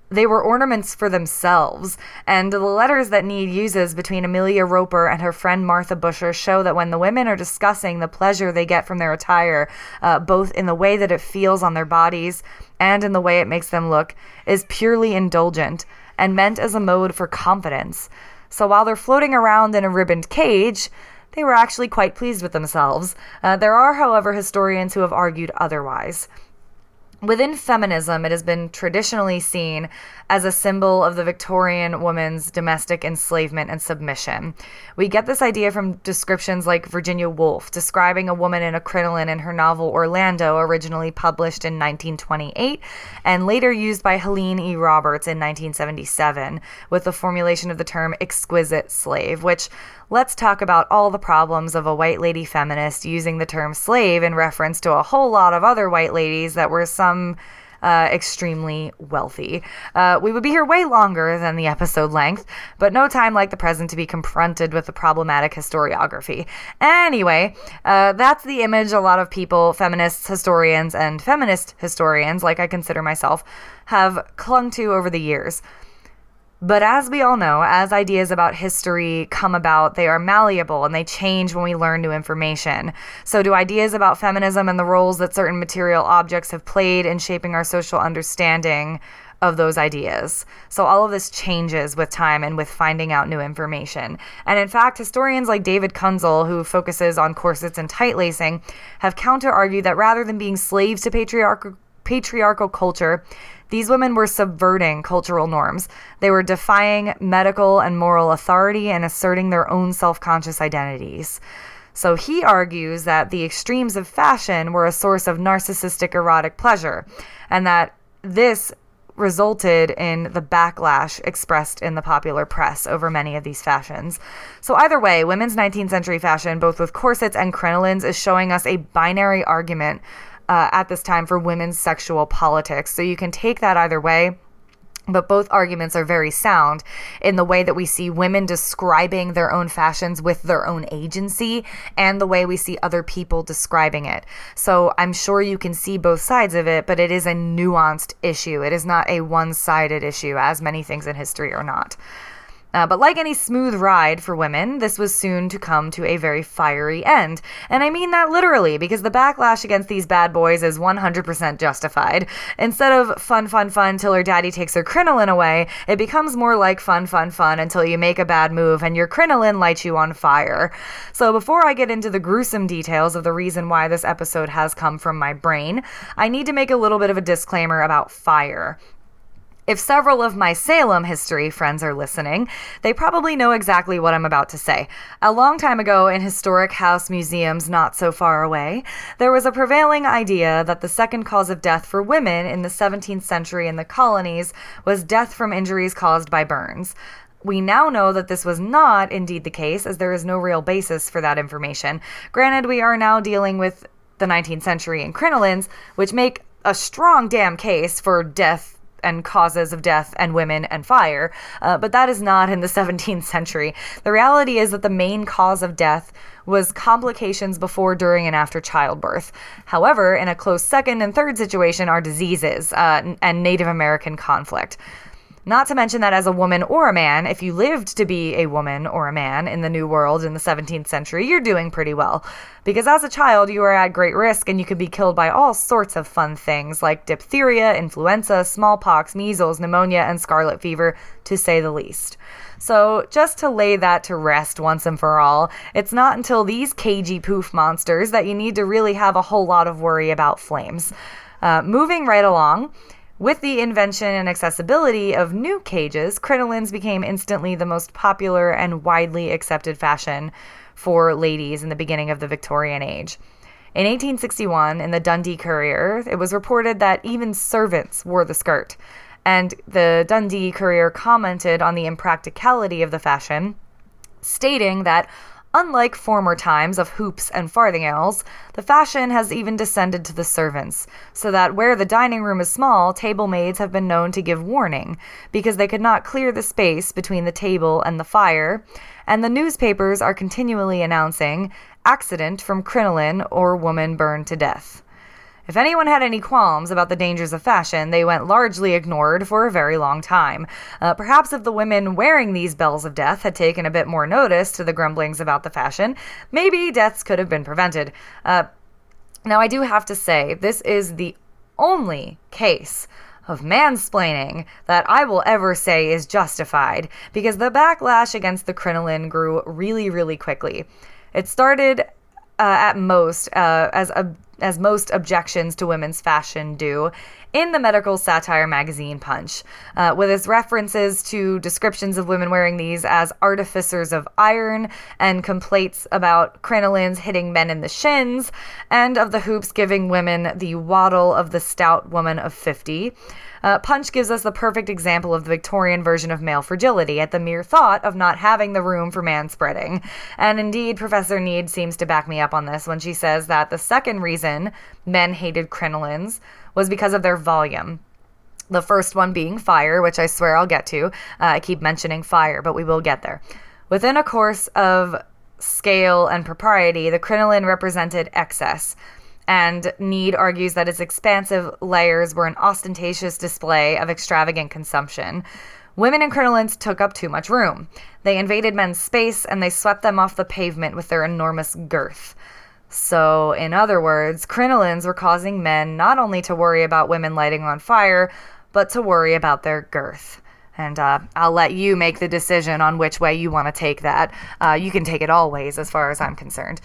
They 0.09 0.25
were 0.25 0.43
ornaments 0.43 0.95
for 0.95 1.07
themselves, 1.07 1.97
and 2.27 2.51
the 2.51 2.59
letters 2.59 3.07
that 3.12 3.23
Nead 3.23 3.49
uses 3.49 3.95
between 3.95 4.25
Amelia 4.25 4.65
Roper 4.65 5.07
and 5.07 5.21
her 5.21 5.31
friend 5.31 5.65
Martha 5.65 5.95
Busher 5.95 6.33
show 6.33 6.62
that 6.62 6.75
when 6.75 6.91
the 6.91 6.99
women 6.99 7.29
are 7.29 7.38
discussing 7.38 7.99
the 7.99 8.09
pleasure 8.09 8.51
they 8.51 8.65
get 8.65 8.86
from 8.86 8.97
their 8.97 9.13
attire, 9.13 9.69
uh, 10.01 10.19
both 10.19 10.51
in 10.51 10.65
the 10.65 10.75
way 10.75 10.97
that 10.97 11.09
it 11.13 11.21
feels 11.21 11.63
on 11.63 11.73
their 11.73 11.86
bodies 11.86 12.43
and 12.81 13.01
in 13.01 13.13
the 13.13 13.21
way 13.21 13.39
it 13.39 13.47
makes 13.47 13.69
them 13.69 13.89
look, 13.89 14.13
is 14.45 14.65
purely 14.67 15.13
indulgent 15.13 15.86
and 16.17 16.36
meant 16.36 16.60
as 16.60 16.76
a 16.76 16.80
mode 16.80 17.15
for 17.15 17.28
confidence. 17.28 18.10
So 18.49 18.67
while 18.67 18.86
they're 18.86 18.95
floating 18.95 19.34
around 19.34 19.76
in 19.76 19.84
a 19.84 19.89
ribboned 19.89 20.30
cage, 20.30 20.89
they 21.32 21.43
were 21.43 21.54
actually 21.54 21.88
quite 21.88 22.15
pleased 22.15 22.43
with 22.43 22.52
themselves. 22.52 23.15
Uh, 23.41 23.58
there 23.58 23.73
are, 23.73 23.95
however, 23.95 24.34
historians 24.34 24.93
who 24.93 24.99
have 24.99 25.13
argued 25.13 25.52
otherwise. 25.58 26.28
Within 27.23 27.55
feminism, 27.55 28.25
it 28.25 28.31
has 28.31 28.43
been 28.43 28.67
traditionally 28.67 29.39
seen 29.39 29.88
as 30.29 30.43
a 30.43 30.51
symbol 30.51 31.05
of 31.05 31.15
the 31.15 31.23
Victorian 31.23 32.01
woman's 32.01 32.51
domestic 32.51 33.05
enslavement 33.05 33.69
and 33.71 33.81
submission. 33.81 34.53
We 34.97 35.07
get 35.07 35.25
this 35.25 35.41
idea 35.41 35.71
from 35.71 35.93
descriptions 36.03 36.67
like 36.67 36.86
Virginia 36.86 37.29
Woolf 37.29 37.71
describing 37.71 38.27
a 38.27 38.33
woman 38.33 38.62
in 38.62 38.75
a 38.75 38.81
crinoline 38.81 39.29
in 39.29 39.39
her 39.39 39.53
novel 39.53 39.88
Orlando, 39.88 40.57
originally 40.57 41.12
published 41.12 41.63
in 41.63 41.75
1928 41.75 42.81
and 43.23 43.45
later 43.45 43.71
used 43.71 44.03
by 44.03 44.17
Helene 44.17 44.59
E. 44.59 44.75
Roberts 44.75 45.25
in 45.25 45.39
1977 45.39 46.59
with 46.89 47.05
the 47.05 47.13
formulation 47.13 47.71
of 47.71 47.77
the 47.77 47.86
term 47.86 48.13
exquisite 48.19 48.91
slave, 48.91 49.43
which 49.43 49.69
let's 50.13 50.36
talk 50.36 50.62
about 50.62 50.86
all 50.91 51.10
the 51.10 51.17
problems 51.17 51.73
of 51.73 51.88
a 51.88 51.95
white 51.95 52.21
lady 52.21 52.45
feminist 52.45 53.04
using 53.04 53.39
the 53.39 53.47
term 53.47 53.73
slave 53.73 54.21
in 54.21 54.36
reference 54.36 54.80
to 54.80 54.91
a 54.91 55.02
whole 55.02 55.32
lot 55.32 55.54
of 55.54 55.63
other 55.63 55.89
white 55.89 56.13
ladies 56.13 56.54
that 56.54 56.69
were 56.69 56.86
some 56.86 57.36
uh, 57.82 58.08
extremely 58.12 58.91
wealthy. 58.99 59.63
Uh, 59.95 60.19
we 60.21 60.32
would 60.32 60.43
be 60.43 60.52
here 60.52 60.63
way 60.63 60.86
longer 60.86 61.39
than 61.39 61.56
the 61.56 61.65
episode 61.65 62.12
length, 62.12 62.45
but 62.78 62.93
no 62.93 63.08
time 63.08 63.34
like 63.34 63.49
the 63.49 63.58
present 63.58 63.89
to 63.89 63.95
be 63.95 64.06
confronted 64.06 64.71
with 64.71 64.86
the 64.86 64.93
problematic 64.93 65.52
historiography. 65.52 66.45
Anyway, 66.80 67.56
uh, 67.84 68.13
that's 68.13 68.43
the 68.43 68.62
image 68.62 68.91
a 68.91 68.99
lot 68.99 69.17
of 69.17 69.32
people, 69.32 69.73
feminists, 69.73 70.28
historians, 70.28 70.93
and 70.93 71.23
feminist 71.23 71.73
historians, 71.80 72.43
like 72.43 72.60
I 72.60 72.67
consider 72.67 73.02
myself, 73.02 73.43
have 73.86 74.32
clung 74.36 74.69
to 74.71 74.93
over 74.93 75.10
the 75.10 75.19
years. 75.19 75.63
But 76.63 76.82
as 76.82 77.10
we 77.10 77.21
all 77.21 77.36
know, 77.36 77.62
as 77.62 77.91
ideas 77.91 78.32
about 78.32 78.56
history 78.56 79.28
come 79.30 79.54
about, 79.54 79.95
they 79.95 80.08
are 80.08 80.17
malleable 80.17 80.86
and 80.86 80.95
they 80.95 81.04
change 81.04 81.54
when 81.54 81.65
we 81.65 81.76
learn 81.76 82.02
new 82.02 82.13
information. 82.13 82.93
So, 83.26 83.43
do 83.43 83.54
ideas 83.54 83.93
about 83.93 84.17
feminism 84.17 84.69
and 84.69 84.80
the 84.80 84.86
roles 84.86 85.17
that 85.17 85.36
certain 85.36 85.60
material 85.60 86.06
objects 86.06 86.52
have 86.52 86.63
played 86.63 87.06
in 87.06 87.19
shaping 87.19 87.54
our 87.54 87.65
social 87.65 87.99
understanding 87.99 89.02
of 89.41 89.58
those 89.58 89.78
ideas. 89.78 90.45
So, 90.69 90.86
all 90.86 91.04
of 91.04 91.12
this 91.12 91.30
changes 91.30 91.97
with 91.97 92.10
time 92.10 92.45
and 92.45 92.56
with 92.56 92.69
finding 92.69 93.12
out 93.12 93.28
new 93.28 93.41
information. 93.41 94.17
And 94.45 94.58
in 94.58 94.69
fact, 94.69 94.97
historians 94.97 95.49
like 95.49 95.63
David 95.63 95.93
Kunzle, 95.93 96.47
who 96.47 96.63
focuses 96.63 97.17
on 97.17 97.34
corsets 97.34 97.78
and 97.78 97.89
tight 97.89 98.15
lacing, 98.15 98.62
have 98.99 99.17
counter 99.17 99.52
argued 99.52 99.84
that 99.84 99.97
rather 99.97 100.23
than 100.23 100.38
being 100.38 100.56
slaves 100.56 101.02
to 101.02 101.12
patriarchal 101.12 101.76
patriarchal 102.06 102.69
culture, 102.69 103.23
these 103.73 103.89
women 103.89 104.13
were 104.13 104.27
subverting 104.27 105.01
cultural 105.01 105.47
norms. 105.47 105.89
They 106.19 106.29
were 106.29 106.43
defying 106.43 107.15
medical 107.19 107.79
and 107.79 107.97
moral 107.97 108.31
authority 108.31 108.91
and 108.91 109.03
asserting 109.03 109.49
their 109.49 109.67
own 109.67 109.93
self 109.93 110.19
conscious 110.19 110.62
identities. 110.62 111.41
So 111.95 112.13
he 112.13 112.43
argues 112.43 113.05
that 113.05 113.31
the 113.31 113.43
extremes 113.43 113.95
of 113.95 114.07
fashion 114.07 114.73
were 114.73 114.86
a 114.86 114.91
source 114.91 115.25
of 115.25 115.39
narcissistic 115.39 116.13
erotic 116.13 116.55
pleasure, 116.55 117.07
and 117.49 117.65
that 117.65 117.95
this 118.21 118.71
resulted 119.15 119.89
in 119.91 120.31
the 120.33 120.41
backlash 120.41 121.19
expressed 121.23 121.81
in 121.81 121.95
the 121.95 122.01
popular 122.03 122.45
press 122.45 122.86
over 122.86 123.09
many 123.09 123.36
of 123.36 123.43
these 123.43 123.63
fashions. 123.63 124.19
So, 124.62 124.75
either 124.75 124.99
way, 124.99 125.23
women's 125.23 125.55
19th 125.55 125.89
century 125.89 126.19
fashion, 126.19 126.59
both 126.59 126.79
with 126.79 126.93
corsets 126.93 127.36
and 127.36 127.51
crinolines, 127.51 128.03
is 128.03 128.19
showing 128.19 128.51
us 128.51 128.67
a 128.67 128.77
binary 128.77 129.43
argument 129.45 130.03
uh, 130.49 130.69
at 130.71 130.89
this 130.89 131.03
time 131.03 131.25
for 131.25 131.39
women's 131.39 131.79
sexual 131.79 132.25
politics. 132.25 132.93
So 132.93 133.01
you 133.01 133.15
can 133.15 133.32
take 133.32 133.60
that 133.62 133.77
either 133.77 133.99
way. 133.99 134.38
But 135.06 135.27
both 135.27 135.49
arguments 135.51 135.97
are 135.97 136.06
very 136.06 136.32
sound 136.32 136.82
in 137.21 137.36
the 137.36 137.43
way 137.43 137.62
that 137.63 137.73
we 137.73 137.86
see 137.86 138.10
women 138.10 138.45
describing 138.45 139.34
their 139.34 139.51
own 139.51 139.67
fashions 139.67 140.21
with 140.21 140.43
their 140.43 140.65
own 140.65 140.86
agency 140.93 141.65
and 141.97 142.21
the 142.21 142.27
way 142.27 142.45
we 142.45 142.56
see 142.56 142.77
other 142.82 143.03
people 143.03 143.43
describing 143.43 144.06
it. 144.06 144.25
So 144.56 144.93
I'm 144.97 145.12
sure 145.12 145.41
you 145.41 145.58
can 145.58 145.73
see 145.73 145.97
both 145.97 146.21
sides 146.21 146.56
of 146.56 146.67
it, 146.67 146.88
but 146.88 147.01
it 147.01 147.12
is 147.12 147.25
a 147.25 147.34
nuanced 147.34 148.13
issue. 148.23 148.63
It 148.63 148.71
is 148.71 148.86
not 148.86 149.10
a 149.10 149.19
one 149.19 149.53
sided 149.53 150.03
issue, 150.03 150.38
as 150.38 150.62
many 150.62 150.84
things 150.84 151.06
in 151.06 151.17
history 151.17 151.53
are 151.53 151.63
not. 151.63 151.97
Uh, 152.73 152.88
but 152.88 152.99
like 152.99 153.17
any 153.17 153.33
smooth 153.33 153.75
ride 153.75 154.21
for 154.21 154.36
women, 154.36 154.79
this 154.79 154.97
was 154.97 155.13
soon 155.13 155.49
to 155.49 155.59
come 155.59 155.91
to 155.91 156.05
a 156.05 156.17
very 156.17 156.41
fiery 156.41 157.05
end. 157.05 157.41
And 157.69 157.83
I 157.83 157.89
mean 157.89 158.12
that 158.12 158.29
literally, 158.29 158.77
because 158.77 159.01
the 159.01 159.12
backlash 159.12 159.63
against 159.63 159.89
these 159.89 160.05
bad 160.05 160.33
boys 160.33 160.63
is 160.63 160.79
100% 160.79 161.59
justified. 161.59 162.27
Instead 162.57 162.91
of 162.91 163.21
fun, 163.21 163.47
fun, 163.47 163.69
fun 163.69 163.97
till 163.97 164.13
her 164.13 164.23
daddy 164.23 164.51
takes 164.51 164.73
her 164.73 164.83
crinoline 164.83 165.29
away, 165.29 165.67
it 165.88 165.97
becomes 165.97 166.36
more 166.36 166.55
like 166.55 166.79
fun, 166.79 167.05
fun, 167.05 167.29
fun 167.31 167.59
until 167.59 167.86
you 167.86 167.97
make 167.97 168.19
a 168.19 168.25
bad 168.25 168.51
move 168.51 168.83
and 168.83 168.95
your 168.95 169.07
crinoline 169.07 169.59
lights 169.59 169.86
you 169.86 169.97
on 169.97 170.13
fire. 170.13 170.71
So 171.12 171.31
before 171.31 171.65
I 171.67 171.73
get 171.73 171.91
into 171.91 172.09
the 172.09 172.19
gruesome 172.19 172.67
details 172.67 173.15
of 173.15 173.23
the 173.23 173.33
reason 173.33 173.69
why 173.69 173.88
this 173.88 174.05
episode 174.05 174.49
has 174.49 174.73
come 174.73 174.97
from 174.97 175.17
my 175.17 175.33
brain, 175.33 175.83
I 176.17 176.29
need 176.29 176.47
to 176.47 176.53
make 176.53 176.71
a 176.71 176.77
little 176.77 176.99
bit 176.99 177.09
of 177.09 177.17
a 177.17 177.21
disclaimer 177.21 177.81
about 177.81 178.12
fire. 178.12 178.79
If 179.65 179.80
several 179.80 180.21
of 180.21 180.36
my 180.36 180.52
Salem 180.52 181.06
history 181.06 181.49
friends 181.49 181.84
are 181.84 181.93
listening, 181.93 182.49
they 182.82 182.91
probably 182.91 183.38
know 183.38 183.52
exactly 183.52 183.97
what 183.97 184.13
I'm 184.13 184.26
about 184.26 184.49
to 184.49 184.58
say. 184.58 184.89
A 185.21 185.32
long 185.32 185.58
time 185.58 185.80
ago, 185.80 186.10
in 186.10 186.19
historic 186.19 186.73
house 186.73 187.10
museums 187.10 187.69
not 187.69 187.95
so 187.95 188.12
far 188.12 188.43
away, 188.43 188.84
there 189.19 189.32
was 189.32 189.45
a 189.45 189.54
prevailing 189.54 190.06
idea 190.06 190.65
that 190.65 190.82
the 190.82 190.89
second 190.89 191.23
cause 191.23 191.49
of 191.49 191.62
death 191.62 191.86
for 191.86 192.04
women 192.04 192.45
in 192.45 192.62
the 192.62 192.67
17th 192.67 193.23
century 193.23 193.69
in 193.69 193.78
the 193.78 193.86
colonies 193.86 194.52
was 194.84 195.02
death 195.02 195.34
from 195.34 195.54
injuries 195.54 195.93
caused 195.93 196.30
by 196.30 196.43
burns. 196.43 196.93
We 197.41 197.62
now 197.62 197.88
know 197.88 198.12
that 198.12 198.28
this 198.28 198.43
was 198.43 198.60
not 198.60 199.13
indeed 199.13 199.45
the 199.45 199.49
case, 199.49 199.86
as 199.86 199.97
there 199.97 200.12
is 200.12 200.26
no 200.26 200.38
real 200.38 200.62
basis 200.62 201.10
for 201.10 201.21
that 201.21 201.39
information. 201.39 202.02
Granted, 202.34 202.67
we 202.67 202.82
are 202.82 202.97
now 202.97 203.21
dealing 203.21 203.60
with 203.60 203.88
the 204.17 204.26
19th 204.26 204.63
century 204.63 205.02
and 205.02 205.15
crinolines, 205.15 205.69
which 205.95 206.12
make 206.12 206.41
a 206.65 206.76
strong 206.76 207.30
damn 207.30 207.56
case 207.56 208.02
for 208.02 208.23
death 208.23 208.72
and 209.03 209.23
causes 209.23 209.73
of 209.73 209.81
death 209.81 210.13
and 210.17 210.33
women 210.33 210.65
and 210.65 210.85
fire, 210.85 211.31
uh, 211.61 211.77
but 211.77 211.91
that 211.91 212.09
is 212.09 212.21
not 212.21 212.49
in 212.49 212.61
the 212.61 212.67
17th 212.79 213.23
century. 213.23 213.73
The 214.03 214.11
reality 214.11 214.57
is 214.57 214.71
that 214.71 214.81
the 214.81 214.89
main 214.89 215.25
cause 215.25 215.63
of 215.63 215.75
death 215.75 216.11
was 216.45 216.71
complications 216.71 217.57
before, 217.57 217.95
during, 217.95 218.27
and 218.27 218.35
after 218.35 218.59
childbirth. 218.59 219.31
However, 219.65 220.15
in 220.15 220.27
a 220.27 220.35
close 220.35 220.63
second 220.63 221.01
and 221.01 221.15
third 221.15 221.37
situation 221.37 221.87
are 221.87 222.01
diseases 222.01 222.73
uh, 222.73 223.15
and 223.21 223.43
Native 223.43 223.67
American 223.67 224.17
conflict. 224.17 224.77
Not 225.45 225.67
to 225.67 225.75
mention 225.75 225.99
that 225.99 226.13
as 226.13 226.25
a 226.25 226.32
woman 226.32 226.63
or 226.63 226.88
a 226.88 226.93
man, 226.93 227.27
if 227.27 227.43
you 227.43 227.51
lived 227.51 227.97
to 227.97 228.06
be 228.06 228.36
a 228.36 228.45
woman 228.45 228.88
or 228.88 229.10
a 229.10 229.13
man 229.13 229.49
in 229.49 229.60
the 229.60 229.69
New 229.69 229.86
World 229.86 230.23
in 230.23 230.34
the 230.34 230.39
17th 230.39 230.88
century, 230.88 231.27
you're 231.27 231.41
doing 231.41 231.69
pretty 231.69 231.93
well. 231.93 232.25
Because 232.63 232.88
as 232.88 233.03
a 233.03 233.10
child, 233.10 233.49
you 233.49 233.62
are 233.63 233.73
at 233.73 233.91
great 233.91 234.15
risk 234.15 234.47
and 234.47 234.58
you 234.58 234.65
could 234.65 234.77
be 234.77 234.88
killed 234.88 235.17
by 235.17 235.29
all 235.29 235.53
sorts 235.53 235.97
of 235.97 236.08
fun 236.08 236.38
things 236.38 236.82
like 236.82 237.06
diphtheria, 237.06 237.75
influenza, 237.75 238.45
smallpox, 238.45 239.15
measles, 239.15 239.60
pneumonia, 239.60 240.06
and 240.08 240.21
scarlet 240.21 240.62
fever, 240.62 240.95
to 241.25 241.38
say 241.38 241.60
the 241.60 241.71
least. 241.71 242.15
So, 242.58 243.06
just 243.12 243.38
to 243.39 243.49
lay 243.49 243.75
that 243.75 244.06
to 244.06 244.15
rest 244.15 244.62
once 244.62 244.86
and 244.86 244.97
for 244.97 245.19
all, 245.19 245.51
it's 245.75 245.91
not 245.91 246.15
until 246.15 246.45
these 246.45 246.71
cagey 246.71 247.19
poof 247.19 247.53
monsters 247.53 248.12
that 248.12 248.25
you 248.25 248.34
need 248.34 248.56
to 248.56 248.63
really 248.63 248.93
have 248.93 249.17
a 249.17 249.21
whole 249.21 249.45
lot 249.45 249.67
of 249.67 249.82
worry 249.82 250.10
about 250.10 250.39
flames. 250.39 250.93
Uh, 251.41 251.62
moving 251.62 252.06
right 252.06 252.23
along, 252.23 252.71
with 253.19 253.41
the 253.41 253.62
invention 253.62 254.08
and 254.08 254.28
accessibility 254.28 255.15
of 255.15 255.34
new 255.34 255.60
cages, 255.60 256.19
crinolines 256.19 256.71
became 256.71 257.04
instantly 257.04 257.56
the 257.56 257.65
most 257.65 257.93
popular 257.93 258.52
and 258.52 258.84
widely 258.84 259.32
accepted 259.32 259.78
fashion 259.78 260.32
for 260.76 261.13
ladies 261.13 261.63
in 261.63 261.69
the 261.69 261.76
beginning 261.76 262.10
of 262.10 262.19
the 262.19 262.28
Victorian 262.28 262.82
age. 262.82 263.17
In 263.76 263.86
1861, 263.86 264.82
in 264.82 264.91
the 264.91 264.99
Dundee 264.99 265.38
Courier, 265.38 266.04
it 266.10 266.17
was 266.17 266.34
reported 266.34 266.80
that 266.80 266.99
even 267.04 267.34
servants 267.34 268.06
wore 268.06 268.26
the 268.26 268.34
skirt. 268.34 268.78
And 269.26 269.54
the 269.67 270.06
Dundee 270.08 270.52
Courier 270.52 270.89
commented 270.89 271.62
on 271.62 271.76
the 271.76 271.86
impracticality 271.86 272.82
of 272.82 272.91
the 272.91 272.99
fashion, 272.99 273.56
stating 274.21 274.84
that 274.84 275.10
Unlike 275.55 275.95
former 275.95 276.35
times 276.35 276.79
of 276.79 276.89
hoops 276.89 277.29
and 277.29 277.47
farthingales, 277.47 278.23
the 278.53 278.63
fashion 278.63 279.11
has 279.11 279.31
even 279.31 279.55
descended 279.55 280.03
to 280.05 280.13
the 280.13 280.23
servants, 280.23 280.87
so 281.13 281.29
that 281.29 281.53
where 281.53 281.75
the 281.75 281.85
dining 281.85 282.23
room 282.23 282.41
is 282.41 282.49
small, 282.49 282.91
table 282.91 283.27
maids 283.27 283.59
have 283.59 283.71
been 283.71 283.87
known 283.87 284.11
to 284.13 284.21
give 284.23 284.43
warning, 284.43 284.97
because 285.31 285.57
they 285.57 285.67
could 285.67 285.79
not 285.79 286.03
clear 286.03 286.31
the 286.31 286.41
space 286.41 286.91
between 286.91 287.25
the 287.25 287.31
table 287.31 287.83
and 287.83 287.99
the 287.99 288.03
fire, 288.03 288.65
and 289.05 289.23
the 289.23 289.29
newspapers 289.29 290.01
are 290.01 290.15
continually 290.15 290.81
announcing 290.81 291.51
accident 291.85 292.41
from 292.41 292.63
crinoline 292.63 293.21
or 293.29 293.55
woman 293.55 293.95
burned 293.95 294.25
to 294.25 294.35
death. 294.35 294.81
If 295.45 295.58
anyone 295.58 295.88
had 295.88 296.01
any 296.01 296.21
qualms 296.21 296.71
about 296.71 296.88
the 296.88 296.95
dangers 296.95 297.34
of 297.34 297.41
fashion, 297.41 297.91
they 297.91 298.06
went 298.06 298.27
largely 298.27 298.73
ignored 298.73 299.27
for 299.27 299.45
a 299.45 299.51
very 299.51 299.77
long 299.77 300.01
time. 300.01 300.47
Uh, 300.79 300.93
perhaps 300.93 301.34
if 301.34 301.43
the 301.43 301.51
women 301.51 301.95
wearing 301.95 302.32
these 302.32 302.56
bells 302.56 302.86
of 302.86 302.95
death 302.95 303.23
had 303.23 303.36
taken 303.36 303.65
a 303.65 303.71
bit 303.71 303.88
more 303.88 304.08
notice 304.08 304.53
to 304.53 304.63
the 304.63 304.71
grumblings 304.71 305.19
about 305.19 305.43
the 305.43 305.49
fashion, 305.49 305.97
maybe 306.32 306.71
deaths 306.71 307.03
could 307.03 307.19
have 307.19 307.27
been 307.27 307.43
prevented. 307.43 307.91
Uh, 308.23 308.43
now, 309.25 309.39
I 309.39 309.47
do 309.47 309.62
have 309.62 309.86
to 309.86 309.95
say, 309.95 310.34
this 310.34 310.62
is 310.62 310.95
the 310.95 311.15
only 311.60 312.17
case 312.32 312.88
of 313.27 313.41
mansplaining 313.41 314.45
that 314.65 314.89
I 314.89 315.06
will 315.06 315.23
ever 315.25 315.56
say 315.56 315.91
is 315.91 316.06
justified, 316.06 316.89
because 317.13 317.38
the 317.38 317.51
backlash 317.51 318.15
against 318.15 318.45
the 318.45 318.53
crinoline 318.53 319.08
grew 319.10 319.41
really, 319.45 319.89
really 319.89 320.17
quickly. 320.17 320.65
It 321.13 321.27
started 321.27 321.82
uh, 321.82 321.86
at 322.39 322.77
most 322.77 323.29
uh, 323.34 323.69
as 323.71 323.89
a 323.91 324.13
as 324.39 324.59
most 324.59 324.89
objections 324.91 325.55
to 325.55 325.67
women's 325.67 326.01
fashion 326.01 326.55
do, 326.55 326.91
in 327.33 327.51
the 327.51 327.59
medical 327.59 327.97
satire 327.97 328.47
magazine 328.47 328.99
Punch, 328.99 329.43
uh, 329.75 329.93
with 329.97 330.09
his 330.09 330.27
references 330.27 331.01
to 331.03 331.39
descriptions 331.39 331.97
of 331.97 332.07
women 332.07 332.29
wearing 332.29 332.57
these 332.57 332.85
as 332.85 333.11
artificers 333.21 333.91
of 333.91 334.07
iron 334.17 334.69
and 334.99 335.23
complaints 335.23 335.87
about 335.91 336.41
crinolines 336.43 336.97
hitting 336.97 337.33
men 337.33 337.49
in 337.49 337.61
the 337.61 337.69
shins, 337.69 338.31
and 338.69 338.97
of 338.97 339.11
the 339.11 339.19
hoops 339.19 339.51
giving 339.51 339.89
women 339.89 340.31
the 340.37 340.55
waddle 340.55 341.13
of 341.13 341.31
the 341.31 341.39
stout 341.39 341.89
woman 341.89 342.19
of 342.19 342.33
50. 342.33 342.93
Uh, 343.43 343.59
Punch 343.59 343.91
gives 343.91 344.09
us 344.09 344.23
the 344.23 344.31
perfect 344.31 344.69
example 344.69 345.13
of 345.13 345.25
the 345.25 345.29
Victorian 345.29 345.83
version 345.83 346.11
of 346.11 346.21
male 346.21 346.41
fragility 346.41 347.01
at 347.01 347.11
the 347.11 347.19
mere 347.19 347.43
thought 347.43 347.83
of 347.83 347.93
not 347.93 348.17
having 348.17 348.53
the 348.53 348.61
room 348.61 348.89
for 348.89 349.01
man 349.01 349.27
spreading. 349.27 349.81
And 350.17 350.39
indeed, 350.39 350.77
Professor 350.77 351.19
Nead 351.19 351.49
seems 351.49 351.75
to 351.77 351.85
back 351.85 352.07
me 352.07 352.21
up 352.21 352.33
on 352.33 352.45
this 352.45 352.67
when 352.67 352.79
she 352.79 352.93
says 352.93 353.27
that 353.27 353.49
the 353.49 353.57
second 353.57 353.99
reason 353.99 354.51
men 354.85 355.13
hated 355.13 355.49
crinolines 355.49 356.21
was 356.55 356.69
because 356.69 356.93
of 356.93 357.01
their 357.01 357.17
volume. 357.17 357.79
The 358.49 358.61
first 358.61 358.95
one 358.95 359.13
being 359.13 359.37
fire, 359.37 359.81
which 359.81 359.99
I 359.99 360.05
swear 360.05 360.35
I'll 360.35 360.45
get 360.45 360.65
to. 360.67 360.87
Uh, 360.87 360.89
I 361.19 361.39
keep 361.39 361.61
mentioning 361.61 362.03
fire, 362.03 362.41
but 362.41 362.53
we 362.53 362.63
will 362.63 362.81
get 362.81 363.01
there. 363.01 363.21
Within 363.69 363.97
a 363.97 364.03
course 364.03 364.47
of 364.49 364.95
scale 365.39 366.07
and 366.07 366.25
propriety, 366.25 366.89
the 366.89 366.99
crinoline 366.99 367.45
represented 367.45 368.09
excess 368.13 368.75
and 369.27 369.73
Nead 369.79 370.15
argues 370.15 370.53
that 370.53 370.67
its 370.67 370.79
expansive 370.79 371.53
layers 371.61 372.13
were 372.13 372.27
an 372.27 372.35
ostentatious 372.37 373.17
display 373.17 373.77
of 373.77 373.89
extravagant 373.89 374.51
consumption. 374.51 375.23
Women 375.75 376.01
in 376.01 376.11
crinolines 376.11 376.57
took 376.57 376.81
up 376.81 376.93
too 376.93 377.09
much 377.09 377.29
room. 377.29 377.67
They 378.03 378.17
invaded 378.17 378.53
men's 378.53 378.79
space 378.79 379.25
and 379.25 379.41
they 379.41 379.49
swept 379.49 379.81
them 379.81 379.97
off 379.97 380.15
the 380.15 380.25
pavement 380.25 380.75
with 380.75 380.89
their 380.89 381.03
enormous 381.03 381.55
girth. 381.55 382.15
So, 382.73 383.33
in 383.33 383.53
other 383.53 383.79
words, 383.79 384.25
crinolines 384.25 384.86
were 384.86 384.95
causing 384.95 385.43
men 385.43 385.77
not 385.77 385.99
only 385.99 386.23
to 386.23 386.36
worry 386.36 386.63
about 386.63 386.89
women 386.89 387.13
lighting 387.13 387.43
on 387.43 387.59
fire, 387.59 388.12
but 388.51 388.69
to 388.71 388.81
worry 388.81 389.13
about 389.13 389.43
their 389.43 389.67
girth. 389.69 390.21
And 390.57 390.79
uh, 390.79 390.99
I'll 391.15 391.31
let 391.31 391.53
you 391.53 391.75
make 391.75 391.99
the 391.99 392.07
decision 392.07 392.62
on 392.62 392.79
which 392.79 392.99
way 392.99 393.13
you 393.13 393.29
want 393.29 393.47
to 393.47 393.51
take 393.51 393.81
that. 393.81 394.12
Uh, 394.41 394.53
you 394.53 394.71
can 394.71 394.83
take 394.83 395.03
it 395.03 395.12
all 395.12 395.29
ways, 395.29 395.59
as 395.59 395.69
far 395.69 395.91
as 395.91 396.01
I'm 396.01 396.15
concerned. 396.15 396.62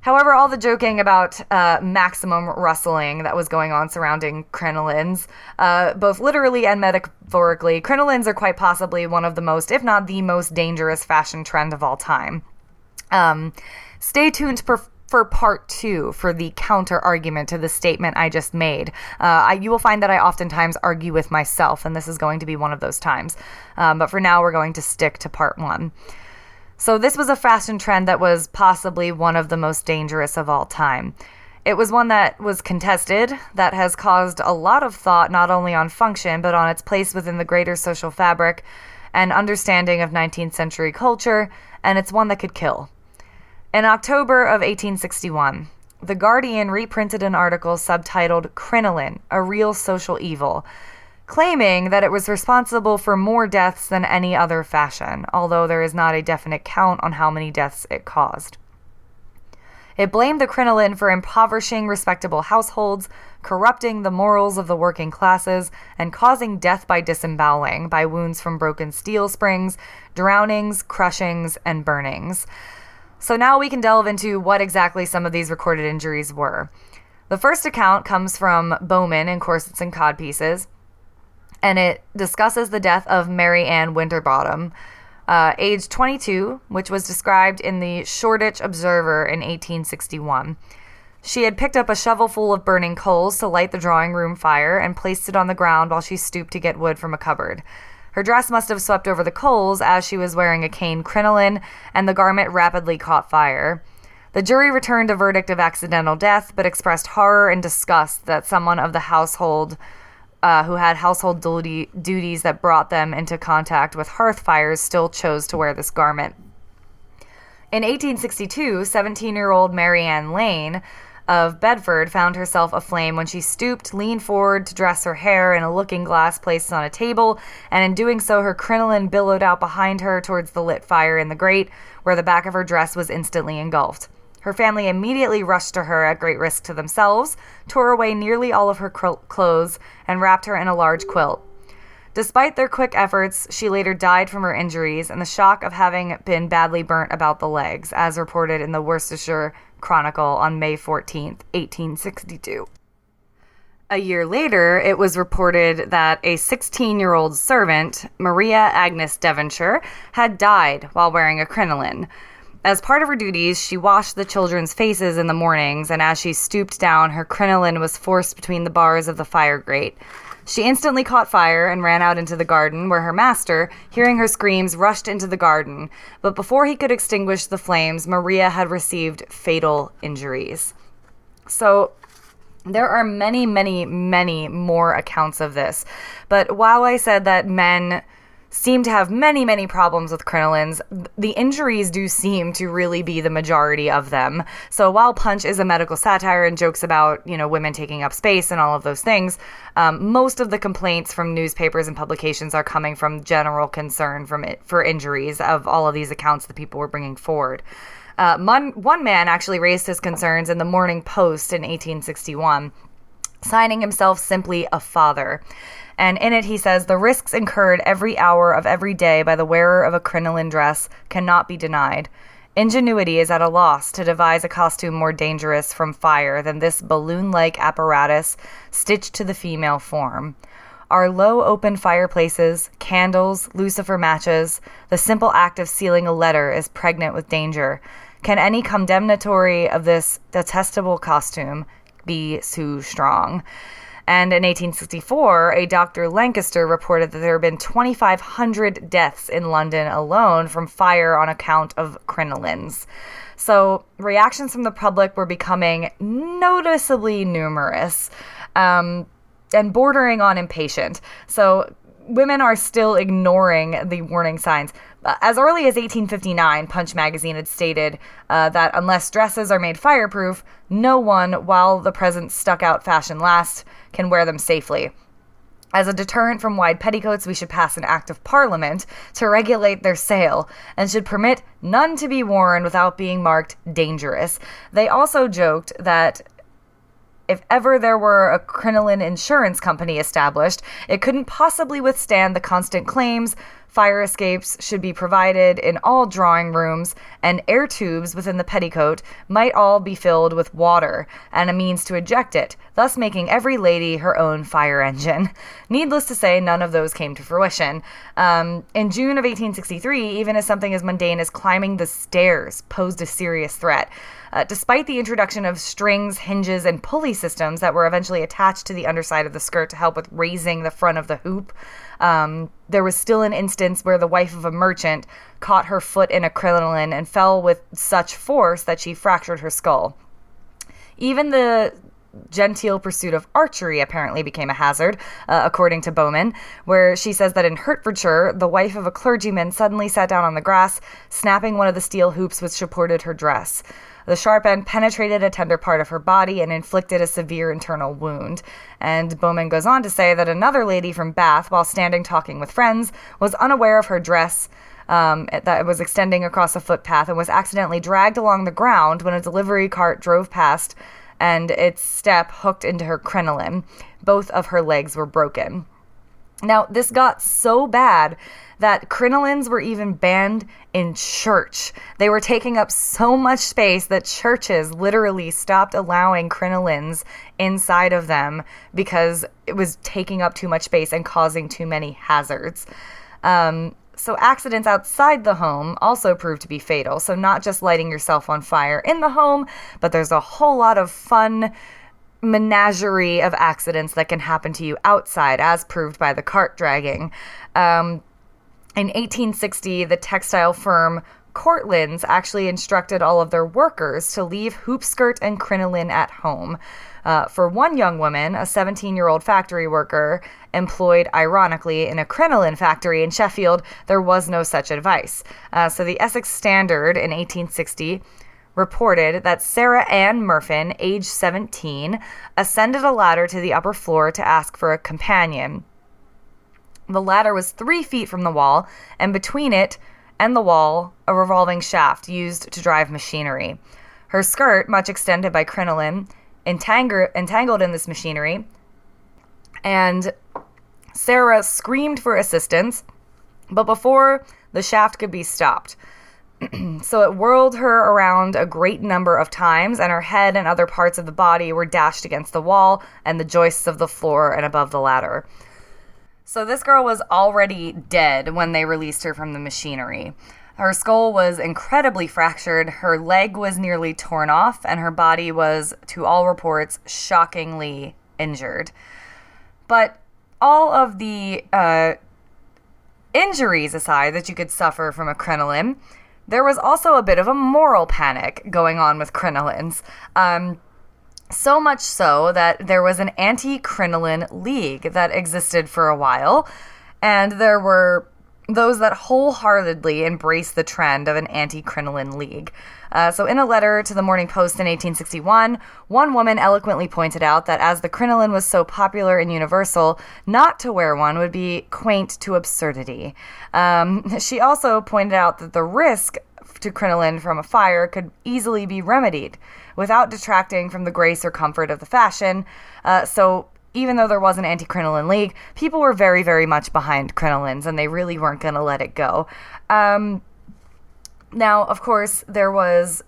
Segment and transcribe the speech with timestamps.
[0.00, 5.28] However, all the joking about uh, maximum rustling that was going on surrounding crinolines,
[5.60, 10.08] uh, both literally and metaphorically, crinolines are quite possibly one of the most, if not
[10.08, 12.42] the most dangerous fashion trend of all time.
[13.12, 13.52] Um,
[14.00, 18.54] stay tuned for for part two for the counter argument to the statement I just
[18.54, 18.90] made.
[19.18, 22.40] Uh, I, you will find that I oftentimes argue with myself, and this is going
[22.40, 23.36] to be one of those times.
[23.76, 25.92] Um, but for now, we're going to stick to part one.
[26.76, 30.48] So, this was a fashion trend that was possibly one of the most dangerous of
[30.48, 31.14] all time.
[31.64, 35.74] It was one that was contested, that has caused a lot of thought not only
[35.74, 38.62] on function, but on its place within the greater social fabric
[39.12, 41.50] and understanding of 19th century culture,
[41.82, 42.88] and it's one that could kill.
[43.72, 45.68] In October of 1861,
[46.02, 50.64] The Guardian reprinted an article subtitled Crinoline, a Real Social Evil
[51.28, 55.92] claiming that it was responsible for more deaths than any other fashion, although there is
[55.92, 58.56] not a definite count on how many deaths it caused.
[59.98, 63.10] It blamed the crinoline for impoverishing respectable households,
[63.42, 68.56] corrupting the morals of the working classes, and causing death by disemboweling, by wounds from
[68.56, 69.76] broken steel springs,
[70.14, 72.46] drownings, crushings, and burnings.
[73.18, 76.70] So now we can delve into what exactly some of these recorded injuries were.
[77.28, 80.66] The first account comes from Bowman in Corsets and Codpieces
[81.62, 84.72] and it discusses the death of Mary Ann Winterbottom,
[85.26, 90.56] uh, age 22, which was described in the Shoreditch Observer in 1861.
[91.22, 94.78] She had picked up a shovelful of burning coals to light the drawing room fire
[94.78, 97.62] and placed it on the ground while she stooped to get wood from a cupboard.
[98.12, 101.60] Her dress must have swept over the coals as she was wearing a cane crinoline,
[101.94, 103.82] and the garment rapidly caught fire.
[104.32, 108.78] The jury returned a verdict of accidental death, but expressed horror and disgust that someone
[108.78, 109.76] of the household
[110.42, 115.08] uh, who had household duty, duties that brought them into contact with hearth fires still
[115.08, 116.34] chose to wear this garment.
[117.70, 120.82] In 1862, 17 year old Marianne Lane
[121.28, 125.62] of Bedford found herself aflame when she stooped, leaned forward to dress her hair in
[125.62, 127.38] a looking glass placed on a table,
[127.70, 131.28] and in doing so, her crinoline billowed out behind her towards the lit fire in
[131.28, 131.68] the grate,
[132.02, 134.08] where the back of her dress was instantly engulfed.
[134.40, 137.36] Her family immediately rushed to her at great risk to themselves,
[137.66, 141.44] tore away nearly all of her clothes, and wrapped her in a large quilt.
[142.14, 146.18] Despite their quick efforts, she later died from her injuries and the shock of having
[146.24, 151.38] been badly burnt about the legs, as reported in the Worcestershire Chronicle on May 14,
[151.52, 152.66] 1862.
[153.90, 159.80] A year later, it was reported that a 16 year old servant, Maria Agnes Devonshire,
[160.12, 162.06] had died while wearing a crinoline.
[162.64, 166.20] As part of her duties, she washed the children's faces in the mornings, and as
[166.20, 169.96] she stooped down, her crinoline was forced between the bars of the fire grate.
[170.48, 174.26] She instantly caught fire and ran out into the garden, where her master, hearing her
[174.26, 175.90] screams, rushed into the garden.
[176.22, 180.72] But before he could extinguish the flames, Maria had received fatal injuries.
[181.46, 181.92] So,
[182.64, 185.84] there are many, many, many more accounts of this.
[186.30, 188.02] But while I said that men
[188.50, 190.80] seem to have many, many problems with crinolines.
[191.16, 194.42] The injuries do seem to really be the majority of them.
[194.70, 198.12] So while Punch is a medical satire and jokes about, you know, women taking up
[198.12, 199.38] space and all of those things,
[199.76, 204.44] um, most of the complaints from newspapers and publications are coming from general concern from
[204.44, 207.62] it, for injuries of all of these accounts that people were bringing forward.
[208.18, 212.72] Uh, one, one man actually raised his concerns in the Morning Post in 1861,
[213.42, 215.40] signing himself simply a father.
[215.96, 219.44] And in it, he says the risks incurred every hour of every day by the
[219.44, 222.08] wearer of a crinoline dress cannot be denied.
[222.54, 226.82] Ingenuity is at a loss to devise a costume more dangerous from fire than this
[226.82, 228.36] balloon like apparatus
[228.70, 230.34] stitched to the female form.
[230.90, 236.68] Our low open fireplaces, candles, lucifer matches, the simple act of sealing a letter is
[236.68, 237.80] pregnant with danger.
[238.22, 241.66] Can any condemnatory of this detestable costume
[242.08, 243.44] be too strong?
[244.08, 246.08] And in 1864, a Dr.
[246.08, 251.74] Lancaster reported that there had been 2,500 deaths in London alone from fire on account
[251.76, 252.86] of crinolines.
[253.36, 258.08] So reactions from the public were becoming noticeably numerous
[258.56, 259.04] um,
[259.52, 261.02] and bordering on impatient.
[261.26, 261.70] So
[262.08, 264.72] women are still ignoring the warning signs.
[265.08, 269.78] Uh, as early as 1859, Punch magazine had stated uh, that unless dresses are made
[269.78, 274.90] fireproof, no one, while the present stuck out fashion lasts, can wear them safely.
[275.72, 279.82] As a deterrent from wide petticoats, we should pass an act of parliament to regulate
[279.82, 284.38] their sale and should permit none to be worn without being marked dangerous.
[284.74, 286.20] They also joked that
[287.28, 292.86] if ever there were a crinoline insurance company established, it couldn't possibly withstand the constant
[292.86, 293.36] claims
[293.68, 299.02] Fire escapes should be provided in all drawing rooms, and air tubes within the petticoat
[299.28, 303.58] might all be filled with water and a means to eject it, thus making every
[303.58, 305.28] lady her own fire engine.
[305.68, 307.82] Needless to say, none of those came to fruition.
[308.16, 313.02] Um, in June of 1863, even as something as mundane as climbing the stairs posed
[313.02, 313.90] a serious threat.
[314.32, 318.74] Uh, despite the introduction of strings, hinges, and pulley systems that were eventually attached to
[318.74, 321.52] the underside of the skirt to help with raising the front of the hoop,
[322.00, 325.06] um, there was still an instance where the wife of a merchant
[325.40, 329.50] caught her foot in a crinoline and fell with such force that she fractured her
[329.50, 329.96] skull.
[330.96, 331.72] Even the
[332.30, 336.32] genteel pursuit of archery apparently became a hazard, uh, according to Bowman,
[336.64, 340.34] where she says that in Hertfordshire, the wife of a clergyman suddenly sat down on
[340.34, 343.62] the grass, snapping one of the steel hoops which supported her dress.
[344.08, 347.92] The sharp end penetrated a tender part of her body and inflicted a severe internal
[347.92, 348.40] wound.
[348.80, 352.50] And Bowman goes on to say that another lady from Bath, while standing talking with
[352.50, 352.90] friends,
[353.20, 354.48] was unaware of her dress.
[354.88, 359.12] Um, that was extending across a footpath and was accidentally dragged along the ground when
[359.12, 360.74] a delivery cart drove past
[361.20, 363.62] and its step hooked into her crinoline.
[364.02, 365.66] Both of her legs were broken.
[366.42, 368.16] Now, this got so bad
[368.60, 371.72] that crinolines were even banned in church.
[371.98, 377.04] They were taking up so much space that churches literally stopped allowing crinolines
[377.38, 378.42] inside of them
[378.74, 382.66] because it was taking up too much space and causing too many hazards.
[383.24, 387.00] Um, so, accidents outside the home also prove to be fatal.
[387.00, 389.46] So, not just lighting yourself on fire in the home,
[389.80, 391.52] but there's a whole lot of fun
[392.22, 397.12] menagerie of accidents that can happen to you outside, as proved by the cart dragging.
[397.54, 398.02] Um,
[398.76, 401.02] in 1860, the textile firm
[401.34, 406.58] Courtaulds actually instructed all of their workers to leave hoop skirt and crinoline at home.
[407.04, 410.20] Uh, for one young woman, a 17 year old factory worker
[410.52, 415.22] employed, ironically, in a crinoline factory in Sheffield, there was no such advice.
[415.52, 418.02] Uh, so the Essex Standard in 1860
[418.58, 421.98] reported that Sarah Ann Murfin, age 17,
[422.36, 425.64] ascended a ladder to the upper floor to ask for a companion.
[426.88, 428.66] The ladder was three feet from the wall,
[428.98, 429.78] and between it
[430.18, 433.58] and the wall, a revolving shaft used to drive machinery.
[434.08, 436.08] Her skirt, much extended by crinoline,
[436.46, 438.46] entang- entangled in this machinery,
[439.62, 440.12] and
[440.94, 442.84] Sarah screamed for assistance,
[443.50, 445.76] but before the shaft could be stopped,
[446.82, 450.66] so it whirled her around a great number of times, and her head and other
[450.66, 454.32] parts of the body were dashed against the wall and the joists of the floor
[454.32, 455.26] and above the ladder.
[456.24, 460.12] So this girl was already dead when they released her from the machinery.
[460.56, 465.72] Her skull was incredibly fractured, her leg was nearly torn off, and her body was,
[465.86, 468.72] to all reports, shockingly injured.
[469.68, 470.00] But
[470.40, 471.94] all of the uh,
[473.14, 475.76] injuries aside that you could suffer from a crinoline,
[476.28, 479.82] there was also a bit of a moral panic going on with crinolines.
[480.14, 480.60] Um,
[481.30, 486.46] so much so that there was an anti crinoline league that existed for a while,
[487.02, 488.06] and there were
[488.48, 492.50] those that wholeheartedly embraced the trend of an anti crinoline league.
[492.90, 497.22] Uh, so, in a letter to the Morning Post in 1861, one woman eloquently pointed
[497.22, 501.30] out that as the crinoline was so popular and universal, not to wear one would
[501.32, 503.14] be quaint to absurdity.
[503.52, 506.16] Um, she also pointed out that the risk
[506.60, 509.36] to crinoline from a fire could easily be remedied
[509.76, 512.46] without detracting from the grace or comfort of the fashion.
[512.84, 513.46] Uh, so,
[513.78, 517.66] even though there was an anti crinoline league, people were very, very much behind crinolines
[517.66, 519.26] and they really weren't going to let it go.
[519.70, 520.20] Um,
[521.32, 523.04] now, of course, there was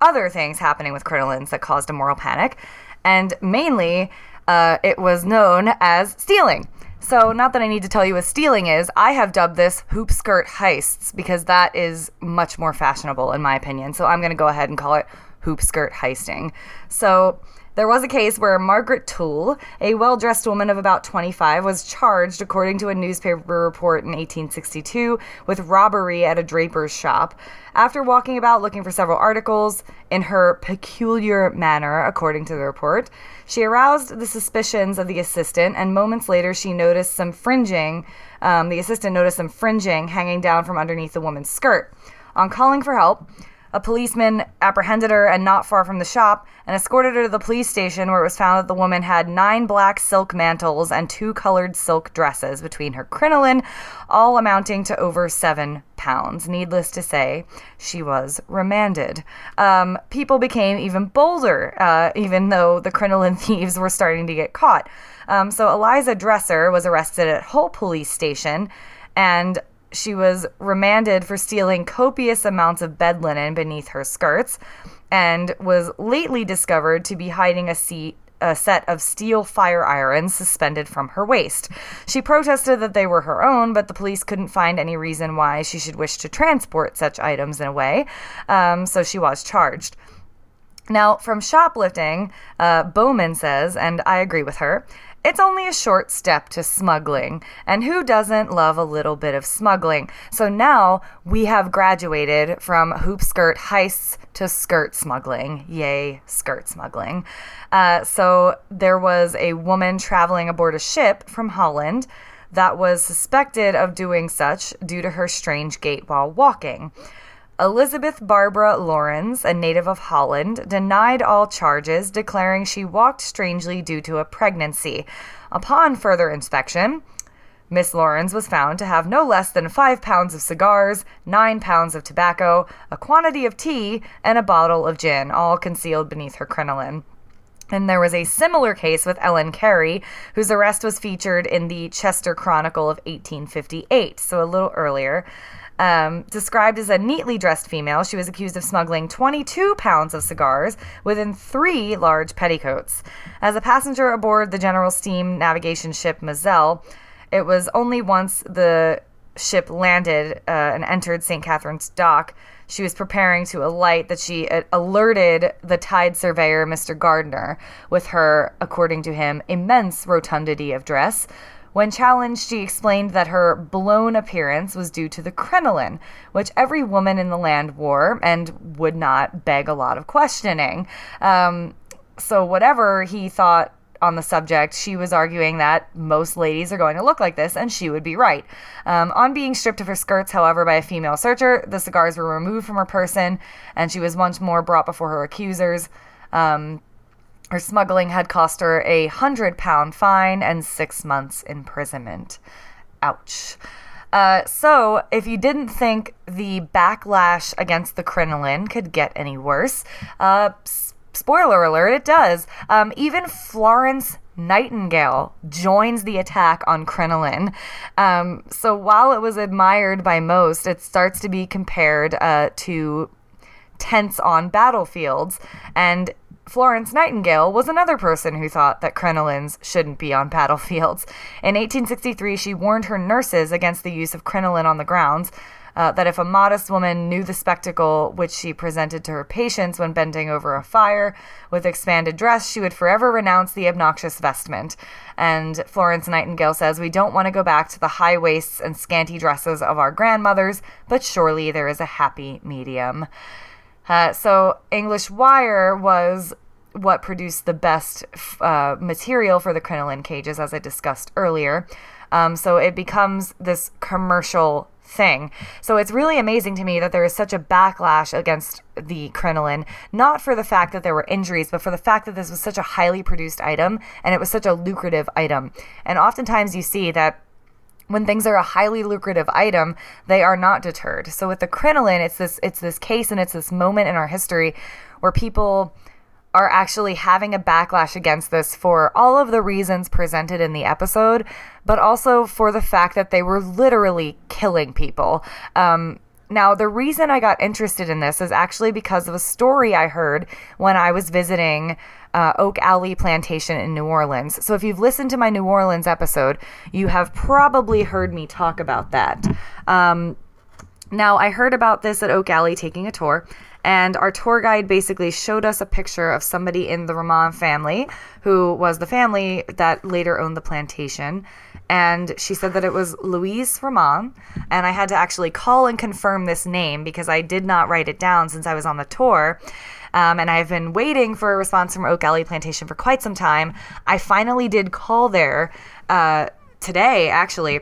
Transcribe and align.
other 0.00 0.28
things 0.28 0.58
happening 0.58 0.92
with 0.92 1.04
crinolines 1.04 1.50
that 1.50 1.60
caused 1.60 1.88
a 1.88 1.92
moral 1.92 2.16
panic, 2.16 2.56
and 3.04 3.34
mainly 3.40 4.10
uh, 4.48 4.78
it 4.82 4.98
was 4.98 5.24
known 5.24 5.70
as 5.80 6.12
stealing. 6.18 6.68
So, 6.98 7.32
not 7.32 7.52
that 7.52 7.62
I 7.62 7.66
need 7.68 7.82
to 7.82 7.88
tell 7.88 8.04
you 8.04 8.14
what 8.14 8.24
stealing 8.24 8.66
is, 8.66 8.90
I 8.96 9.12
have 9.12 9.32
dubbed 9.32 9.56
this 9.56 9.82
hoop 9.88 10.10
skirt 10.10 10.46
heists 10.46 11.14
because 11.14 11.44
that 11.46 11.74
is 11.74 12.12
much 12.20 12.58
more 12.58 12.72
fashionable 12.72 13.32
in 13.32 13.42
my 13.42 13.56
opinion. 13.56 13.92
So, 13.92 14.06
I'm 14.06 14.20
going 14.20 14.30
to 14.30 14.36
go 14.36 14.48
ahead 14.48 14.68
and 14.68 14.78
call 14.78 14.94
it 14.94 15.06
hoop 15.40 15.60
skirt 15.60 15.92
heisting. 15.92 16.52
So, 16.88 17.40
there 17.74 17.88
was 17.88 18.02
a 18.04 18.08
case 18.08 18.38
where 18.38 18.58
Margaret 18.58 19.06
Toole, 19.06 19.56
a 19.80 19.94
well 19.94 20.16
dressed 20.16 20.46
woman 20.46 20.68
of 20.68 20.76
about 20.76 21.04
25, 21.04 21.64
was 21.64 21.84
charged, 21.84 22.42
according 22.42 22.78
to 22.78 22.88
a 22.88 22.94
newspaper 22.94 23.64
report 23.64 24.04
in 24.04 24.10
1862, 24.10 25.18
with 25.46 25.60
robbery 25.60 26.24
at 26.24 26.38
a 26.38 26.42
draper's 26.42 26.94
shop. 26.94 27.38
After 27.74 28.02
walking 28.02 28.36
about 28.36 28.60
looking 28.60 28.84
for 28.84 28.90
several 28.90 29.16
articles 29.16 29.84
in 30.10 30.22
her 30.22 30.58
peculiar 30.60 31.50
manner, 31.50 32.04
according 32.04 32.44
to 32.46 32.54
the 32.54 32.60
report, 32.60 33.08
she 33.46 33.62
aroused 33.62 34.18
the 34.18 34.26
suspicions 34.26 34.98
of 34.98 35.08
the 35.08 35.18
assistant, 35.18 35.74
and 35.76 35.94
moments 35.94 36.28
later 36.28 36.52
she 36.52 36.74
noticed 36.74 37.14
some 37.14 37.32
fringing. 37.32 38.04
Um, 38.42 38.68
the 38.68 38.80
assistant 38.80 39.14
noticed 39.14 39.38
some 39.38 39.48
fringing 39.48 40.08
hanging 40.08 40.42
down 40.42 40.64
from 40.64 40.76
underneath 40.76 41.14
the 41.14 41.20
woman's 41.22 41.48
skirt. 41.48 41.94
On 42.34 42.50
calling 42.50 42.82
for 42.82 42.96
help, 42.96 43.28
a 43.72 43.80
policeman 43.80 44.44
apprehended 44.60 45.10
her 45.10 45.26
and 45.26 45.44
not 45.44 45.66
far 45.66 45.84
from 45.84 45.98
the 45.98 46.04
shop 46.04 46.46
and 46.66 46.76
escorted 46.76 47.14
her 47.14 47.22
to 47.22 47.28
the 47.28 47.38
police 47.38 47.68
station 47.68 48.10
where 48.10 48.20
it 48.20 48.24
was 48.24 48.36
found 48.36 48.58
that 48.58 48.68
the 48.68 48.78
woman 48.78 49.02
had 49.02 49.28
nine 49.28 49.66
black 49.66 49.98
silk 49.98 50.34
mantles 50.34 50.92
and 50.92 51.08
two 51.08 51.32
colored 51.34 51.74
silk 51.74 52.12
dresses 52.14 52.60
between 52.60 52.92
her 52.92 53.04
crinoline, 53.04 53.62
all 54.08 54.38
amounting 54.38 54.84
to 54.84 54.98
over 54.98 55.28
seven 55.28 55.82
pounds. 55.96 56.48
Needless 56.48 56.90
to 56.92 57.02
say, 57.02 57.46
she 57.78 58.02
was 58.02 58.40
remanded. 58.48 59.24
Um, 59.56 59.98
people 60.10 60.38
became 60.38 60.78
even 60.78 61.06
bolder, 61.06 61.74
uh, 61.80 62.10
even 62.14 62.50
though 62.50 62.80
the 62.80 62.90
crinoline 62.90 63.36
thieves 63.36 63.78
were 63.78 63.90
starting 63.90 64.26
to 64.26 64.34
get 64.34 64.52
caught. 64.52 64.88
Um, 65.28 65.50
so 65.50 65.72
Eliza 65.72 66.14
Dresser 66.14 66.70
was 66.70 66.84
arrested 66.84 67.28
at 67.28 67.42
Hull 67.42 67.70
Police 67.70 68.10
Station 68.10 68.68
and 69.16 69.58
she 69.92 70.14
was 70.14 70.46
remanded 70.58 71.24
for 71.24 71.36
stealing 71.36 71.84
copious 71.84 72.44
amounts 72.44 72.82
of 72.82 72.98
bed 72.98 73.22
linen 73.22 73.54
beneath 73.54 73.88
her 73.88 74.04
skirts 74.04 74.58
and 75.10 75.54
was 75.60 75.90
lately 75.98 76.44
discovered 76.44 77.04
to 77.04 77.16
be 77.16 77.28
hiding 77.28 77.68
a 77.68 77.74
seat 77.74 78.16
a 78.42 78.56
set 78.56 78.86
of 78.88 79.00
steel 79.00 79.44
fire 79.44 79.86
irons 79.86 80.34
suspended 80.34 80.88
from 80.88 81.08
her 81.10 81.24
waist. 81.24 81.70
She 82.06 82.20
protested 82.20 82.80
that 82.80 82.92
they 82.92 83.06
were 83.06 83.20
her 83.20 83.42
own, 83.42 83.72
but 83.72 83.88
the 83.88 83.94
police 83.94 84.24
couldn't 84.24 84.48
find 84.48 84.78
any 84.80 84.96
reason 84.96 85.36
why 85.36 85.62
she 85.62 85.78
should 85.78 85.96
wish 85.96 86.16
to 86.18 86.28
transport 86.28 86.96
such 86.96 87.20
items 87.20 87.60
in 87.60 87.68
a 87.68 87.72
way, 87.72 88.06
um, 88.48 88.84
so 88.84 89.04
she 89.04 89.18
was 89.18 89.44
charged. 89.44 89.96
Now, 90.90 91.16
from 91.16 91.40
shoplifting, 91.40 92.32
uh, 92.58 92.82
Bowman 92.82 93.36
says, 93.36 93.76
and 93.76 94.02
I 94.04 94.18
agree 94.18 94.42
with 94.42 94.56
her, 94.56 94.84
it's 95.24 95.40
only 95.40 95.68
a 95.68 95.72
short 95.72 96.10
step 96.10 96.48
to 96.50 96.62
smuggling, 96.62 97.42
and 97.66 97.84
who 97.84 98.02
doesn't 98.02 98.50
love 98.50 98.76
a 98.76 98.84
little 98.84 99.16
bit 99.16 99.34
of 99.34 99.44
smuggling? 99.44 100.10
So 100.30 100.48
now 100.48 101.02
we 101.24 101.44
have 101.44 101.70
graduated 101.70 102.60
from 102.60 102.92
hoop 102.92 103.22
skirt 103.22 103.56
heists 103.56 104.18
to 104.34 104.48
skirt 104.48 104.94
smuggling. 104.94 105.64
Yay, 105.68 106.22
skirt 106.26 106.68
smuggling. 106.68 107.24
Uh, 107.70 108.04
so 108.04 108.56
there 108.70 108.98
was 108.98 109.36
a 109.36 109.52
woman 109.52 109.98
traveling 109.98 110.48
aboard 110.48 110.74
a 110.74 110.78
ship 110.78 111.28
from 111.28 111.50
Holland 111.50 112.06
that 112.52 112.76
was 112.76 113.02
suspected 113.02 113.74
of 113.74 113.94
doing 113.94 114.28
such 114.28 114.74
due 114.84 115.02
to 115.02 115.10
her 115.10 115.28
strange 115.28 115.80
gait 115.80 116.08
while 116.08 116.30
walking. 116.30 116.92
Elizabeth 117.60 118.18
Barbara 118.22 118.78
Lawrence, 118.78 119.44
a 119.44 119.52
native 119.52 119.86
of 119.86 119.98
Holland, 119.98 120.64
denied 120.66 121.20
all 121.20 121.46
charges, 121.46 122.10
declaring 122.10 122.64
she 122.64 122.84
walked 122.84 123.20
strangely 123.20 123.82
due 123.82 124.00
to 124.00 124.18
a 124.18 124.24
pregnancy. 124.24 125.04
Upon 125.50 125.94
further 125.94 126.30
inspection, 126.30 127.02
Miss 127.68 127.92
Lawrence 127.92 128.32
was 128.32 128.48
found 128.48 128.78
to 128.78 128.86
have 128.86 129.06
no 129.06 129.22
less 129.22 129.50
than 129.50 129.68
five 129.68 130.00
pounds 130.00 130.34
of 130.34 130.40
cigars, 130.40 131.04
nine 131.26 131.60
pounds 131.60 131.94
of 131.94 132.02
tobacco, 132.02 132.66
a 132.90 132.96
quantity 132.96 133.44
of 133.44 133.56
tea, 133.56 134.02
and 134.24 134.38
a 134.38 134.42
bottle 134.42 134.86
of 134.86 134.96
gin, 134.96 135.30
all 135.30 135.58
concealed 135.58 136.08
beneath 136.08 136.36
her 136.36 136.46
crinoline. 136.46 137.04
And 137.72 137.88
there 137.88 138.00
was 138.00 138.12
a 138.12 138.24
similar 138.24 138.74
case 138.74 139.06
with 139.06 139.16
Ellen 139.20 139.50
Carey, 139.50 140.02
whose 140.34 140.50
arrest 140.50 140.84
was 140.84 140.98
featured 140.98 141.46
in 141.46 141.68
the 141.68 141.88
Chester 141.88 142.34
Chronicle 142.34 142.88
of 142.88 142.98
1858, 142.98 144.20
so 144.20 144.42
a 144.42 144.44
little 144.44 144.70
earlier. 144.74 145.24
Um, 145.78 146.22
described 146.30 146.78
as 146.78 146.90
a 146.90 146.98
neatly 146.98 147.38
dressed 147.38 147.66
female, 147.66 148.04
she 148.04 148.16
was 148.16 148.28
accused 148.28 148.58
of 148.58 148.62
smuggling 148.62 149.08
22 149.08 149.74
pounds 149.78 150.12
of 150.12 150.22
cigars 150.22 150.76
within 151.02 151.32
three 151.32 151.96
large 151.96 152.36
petticoats. 152.36 153.02
As 153.40 153.56
a 153.56 153.60
passenger 153.60 154.12
aboard 154.12 154.50
the 154.50 154.58
General 154.58 154.90
Steam 154.90 155.38
navigation 155.38 155.92
ship 155.92 156.20
Moselle, 156.20 156.84
it 157.32 157.46
was 157.46 157.70
only 157.74 158.02
once 158.02 158.44
the 158.44 159.02
ship 159.36 159.70
landed 159.70 160.42
uh, 160.46 160.50
and 160.50 160.84
entered 160.84 161.22
St. 161.22 161.42
Katharine's 161.42 161.88
dock, 161.88 162.34
she 162.72 162.82
was 162.82 162.94
preparing 162.94 163.44
to 163.44 163.62
alight 163.62 164.08
that 164.08 164.18
she 164.18 164.48
uh, 164.48 164.62
alerted 164.72 165.52
the 165.62 165.76
tide 165.76 166.16
surveyor, 166.16 166.66
Mr. 166.66 166.98
Gardner, 166.98 167.58
with 167.90 168.06
her, 168.06 168.54
according 168.62 169.02
to 169.02 169.12
him, 169.12 169.42
immense 169.46 170.06
rotundity 170.06 170.72
of 170.72 170.86
dress, 170.86 171.26
when 171.74 171.90
challenged, 171.90 172.48
she 172.48 172.60
explained 172.60 173.10
that 173.10 173.26
her 173.26 173.54
blown 173.54 174.16
appearance 174.16 174.74
was 174.74 174.90
due 174.90 175.10
to 175.10 175.20
the 175.20 175.30
crinoline, 175.30 176.00
which 176.32 176.50
every 176.56 176.82
woman 176.82 177.18
in 177.18 177.28
the 177.28 177.36
land 177.36 177.76
wore 177.76 178.18
and 178.22 178.78
would 178.78 178.96
not 178.96 179.44
beg 179.44 179.68
a 179.68 179.74
lot 179.74 179.98
of 179.98 180.06
questioning. 180.06 180.86
Um, 181.20 181.74
so, 182.18 182.42
whatever 182.42 183.04
he 183.04 183.28
thought 183.28 183.74
on 184.02 184.16
the 184.16 184.22
subject, 184.22 184.74
she 184.74 184.96
was 184.96 185.12
arguing 185.12 185.58
that 185.58 185.88
most 185.96 186.36
ladies 186.36 186.72
are 186.72 186.76
going 186.76 186.96
to 186.96 187.04
look 187.04 187.20
like 187.20 187.36
this, 187.36 187.56
and 187.56 187.72
she 187.72 187.88
would 187.88 188.02
be 188.02 188.16
right. 188.16 188.44
Um, 188.84 189.12
on 189.14 189.32
being 189.32 189.54
stripped 189.54 189.80
of 189.80 189.86
her 189.86 189.94
skirts, 189.94 190.32
however, 190.32 190.64
by 190.64 190.74
a 190.74 190.82
female 190.82 191.16
searcher, 191.16 191.64
the 191.68 191.78
cigars 191.78 192.16
were 192.16 192.34
removed 192.34 192.66
from 192.66 192.76
her 192.76 192.84
person, 192.84 193.38
and 193.76 193.90
she 193.90 194.00
was 194.00 194.16
once 194.16 194.40
more 194.40 194.60
brought 194.60 194.86
before 194.86 195.08
her 195.08 195.22
accusers. 195.22 195.88
Um, 196.32 196.82
her 197.50 197.60
smuggling 197.60 198.08
had 198.08 198.28
cost 198.28 198.60
her 198.60 198.82
a 198.82 199.06
hundred 199.06 199.56
pound 199.56 199.94
fine 199.94 200.42
and 200.42 200.64
six 200.64 201.04
months 201.04 201.42
imprisonment. 201.44 202.38
Ouch. 203.02 203.56
Uh, 204.12 204.44
so, 204.44 205.02
if 205.10 205.26
you 205.26 205.38
didn't 205.38 205.68
think 205.68 206.14
the 206.26 206.60
backlash 206.74 207.54
against 207.56 207.96
the 207.96 208.02
crinoline 208.02 208.68
could 208.68 208.92
get 208.92 209.12
any 209.16 209.38
worse, 209.38 209.84
uh, 210.20 210.50
spoiler 211.12 211.64
alert, 211.64 211.92
it 211.92 212.04
does. 212.04 212.46
Um, 212.68 212.92
even 212.96 213.26
Florence 213.26 214.18
Nightingale 214.36 215.34
joins 215.48 216.04
the 216.04 216.16
attack 216.16 216.62
on 216.66 216.86
crinoline. 216.86 217.52
Um, 217.98 218.44
so, 218.50 218.74
while 218.76 219.12
it 219.12 219.20
was 219.20 219.36
admired 219.36 220.02
by 220.02 220.20
most, 220.20 220.66
it 220.66 220.80
starts 220.80 221.20
to 221.20 221.28
be 221.28 221.46
compared 221.46 222.14
uh, 222.14 222.50
to 222.56 223.10
tents 223.78 224.18
on 224.20 224.48
battlefields. 224.48 225.38
And 225.74 226.14
Florence 226.46 226.92
Nightingale 226.92 227.52
was 227.52 227.68
another 227.68 227.96
person 227.96 228.36
who 228.36 228.48
thought 228.48 228.80
that 228.80 228.94
crinolines 228.94 229.62
shouldn't 229.62 229.98
be 229.98 230.12
on 230.12 230.28
battlefields. 230.28 231.04
In 231.42 231.54
1863, 231.54 232.36
she 232.36 232.54
warned 232.54 232.86
her 232.86 232.98
nurses 232.98 233.52
against 233.52 233.84
the 233.84 233.92
use 233.92 234.14
of 234.14 234.24
crinoline 234.24 234.66
on 234.66 234.78
the 234.78 234.84
grounds. 234.84 235.30
Uh, 235.74 235.90
that 235.92 236.06
if 236.06 236.18
a 236.18 236.24
modest 236.24 236.70
woman 236.70 237.08
knew 237.08 237.24
the 237.24 237.32
spectacle 237.32 238.12
which 238.14 238.30
she 238.30 238.52
presented 238.52 239.02
to 239.02 239.10
her 239.10 239.24
patients 239.24 239.78
when 239.78 239.92
bending 239.92 240.28
over 240.28 240.54
a 240.54 240.62
fire 240.62 241.14
with 241.50 241.64
expanded 241.64 242.16
dress, 242.16 242.50
she 242.50 242.60
would 242.60 242.74
forever 242.74 243.10
renounce 243.10 243.52
the 243.52 243.66
obnoxious 243.66 244.20
vestment. 244.20 244.76
And 245.16 245.62
Florence 245.66 246.06
Nightingale 246.08 246.54
says, 246.54 246.78
We 246.78 246.90
don't 246.90 247.14
want 247.14 247.26
to 247.26 247.32
go 247.32 247.42
back 247.42 247.68
to 247.70 247.80
the 247.80 247.88
high 247.88 248.18
waists 248.18 248.60
and 248.60 248.76
scanty 248.76 249.18
dresses 249.18 249.62
of 249.62 249.78
our 249.78 249.90
grandmothers, 249.90 250.60
but 250.88 251.02
surely 251.02 251.50
there 251.50 251.68
is 251.68 251.80
a 251.80 251.86
happy 251.86 252.40
medium. 252.42 253.06
Uh, 253.88 254.12
so, 254.12 254.58
English 254.70 255.10
Wire 255.10 255.74
was 255.74 256.34
what 256.72 257.02
produced 257.02 257.46
the 257.46 257.54
best 257.54 258.04
uh, 258.40 258.76
material 258.80 259.40
for 259.40 259.52
the 259.52 259.60
crinoline 259.60 260.02
cages, 260.02 260.38
as 260.40 260.54
I 260.54 260.58
discussed 260.58 261.12
earlier. 261.16 261.66
Um, 262.10 262.36
so 262.36 262.58
it 262.58 262.74
becomes 262.74 263.34
this 263.40 263.70
commercial 263.80 264.68
thing. 264.92 265.30
So 265.60 265.76
it's 265.76 265.90
really 265.90 266.18
amazing 266.18 266.54
to 266.56 266.64
me 266.64 266.78
that 266.80 266.92
there 266.92 267.04
is 267.04 267.14
such 267.14 267.32
a 267.32 267.38
backlash 267.38 268.16
against 268.16 268.62
the 268.76 269.08
crinoline, 269.10 269.64
not 269.90 270.20
for 270.20 270.36
the 270.36 270.44
fact 270.44 270.72
that 270.72 270.82
there 270.82 270.94
were 270.94 271.06
injuries, 271.08 271.50
but 271.50 271.62
for 271.62 271.70
the 271.70 271.78
fact 271.78 272.06
that 272.06 272.14
this 272.14 272.30
was 272.30 272.40
such 272.40 272.58
a 272.58 272.62
highly 272.62 273.02
produced 273.02 273.40
item 273.40 273.80
and 274.04 274.14
it 274.14 274.20
was 274.20 274.30
such 274.30 274.46
a 274.46 274.54
lucrative 274.54 275.08
item. 275.16 275.52
And 275.84 275.98
oftentimes 275.98 276.54
you 276.54 276.62
see 276.62 276.90
that 276.92 277.22
when 277.88 278.06
things 278.06 278.26
are 278.26 278.36
a 278.36 278.42
highly 278.42 278.82
lucrative 278.82 279.28
item, 279.30 279.76
they 280.06 280.22
are 280.22 280.36
not 280.36 280.62
deterred. 280.62 281.08
So 281.08 281.28
with 281.28 281.40
the 281.40 281.46
crinoline, 281.46 282.00
it's 282.00 282.16
this 282.16 282.40
it's 282.42 282.60
this 282.60 282.78
case 282.78 283.10
and 283.10 283.20
it's 283.20 283.32
this 283.34 283.52
moment 283.52 283.88
in 283.88 283.96
our 283.96 284.06
history 284.06 284.54
where 285.00 285.12
people 285.12 285.74
are 286.34 286.48
actually 286.48 286.94
having 286.94 287.34
a 287.34 287.38
backlash 287.38 287.94
against 287.94 288.30
this 288.30 288.54
for 288.54 288.96
all 288.96 289.18
of 289.18 289.30
the 289.30 289.42
reasons 289.42 289.88
presented 289.88 290.40
in 290.40 290.52
the 290.52 290.64
episode, 290.64 291.24
but 291.66 291.78
also 291.78 292.26
for 292.26 292.50
the 292.50 292.62
fact 292.62 292.94
that 292.94 293.10
they 293.10 293.22
were 293.22 293.40
literally 293.40 294.16
killing 294.28 294.72
people. 294.72 295.24
Um, 295.54 296.00
now, 296.32 296.54
the 296.54 296.68
reason 296.68 297.10
I 297.10 297.20
got 297.20 297.42
interested 297.42 297.90
in 297.90 298.00
this 298.00 298.22
is 298.22 298.32
actually 298.32 298.72
because 298.72 299.06
of 299.06 299.14
a 299.14 299.18
story 299.18 299.74
I 299.74 299.88
heard 299.88 300.26
when 300.56 300.76
I 300.78 300.90
was 300.90 301.10
visiting 301.10 301.76
uh, 302.14 302.32
Oak 302.38 302.58
Alley 302.60 302.94
Plantation 302.94 303.60
in 303.60 303.74
New 303.74 303.84
Orleans. 303.84 304.42
So, 304.42 304.54
if 304.54 304.64
you've 304.64 304.78
listened 304.78 305.10
to 305.10 305.18
my 305.18 305.28
New 305.28 305.44
Orleans 305.44 305.86
episode, 305.86 306.38
you 306.72 306.88
have 306.88 307.12
probably 307.12 307.82
heard 307.82 308.14
me 308.14 308.26
talk 308.26 308.60
about 308.60 308.92
that. 308.92 309.26
Um, 309.66 310.16
now, 310.90 311.16
I 311.16 311.30
heard 311.30 311.52
about 311.54 311.82
this 311.82 312.02
at 312.02 312.10
Oak 312.10 312.30
Alley 312.30 312.54
taking 312.54 312.86
a 312.86 312.92
tour, 312.92 313.26
and 313.64 313.96
our 313.96 314.10
tour 314.10 314.40
guide 314.40 314.66
basically 314.66 315.10
showed 315.10 315.44
us 315.44 315.60
a 315.60 315.66
picture 315.66 316.10
of 316.10 316.22
somebody 316.22 316.68
in 316.68 316.86
the 316.86 316.94
Roman 316.94 317.32
family 317.32 317.88
who 318.22 318.54
was 318.54 318.78
the 318.78 318.86
family 318.86 319.44
that 319.56 319.84
later 319.84 320.20
owned 320.20 320.36
the 320.36 320.40
plantation. 320.40 321.24
And 321.68 322.14
she 322.18 322.34
said 322.34 322.52
that 322.54 322.64
it 322.64 322.72
was 322.72 322.96
Louise 323.02 323.62
Roman. 323.62 324.14
And 324.50 324.66
I 324.66 324.70
had 324.70 324.88
to 324.88 324.94
actually 324.94 325.30
call 325.30 325.66
and 325.66 325.78
confirm 325.78 326.24
this 326.24 326.44
name 326.44 326.84
because 326.84 327.08
I 327.08 327.20
did 327.20 327.44
not 327.44 327.68
write 327.68 327.88
it 327.88 327.98
down 327.98 328.28
since 328.28 328.46
I 328.46 328.54
was 328.54 328.66
on 328.66 328.76
the 328.76 328.84
tour. 328.84 329.40
Um, 329.94 330.18
and 330.18 330.30
I've 330.30 330.48
been 330.48 330.72
waiting 330.72 331.14
for 331.14 331.32
a 331.32 331.36
response 331.36 331.74
from 331.74 331.84
Oak 331.84 332.02
Alley 332.02 332.24
Plantation 332.24 332.66
for 332.66 332.74
quite 332.74 333.02
some 333.02 333.14
time. 333.14 333.54
I 333.86 333.98
finally 333.98 334.48
did 334.48 334.72
call 334.72 335.08
there 335.08 335.52
uh, 335.88 336.28
today, 336.60 337.10
actually 337.10 337.60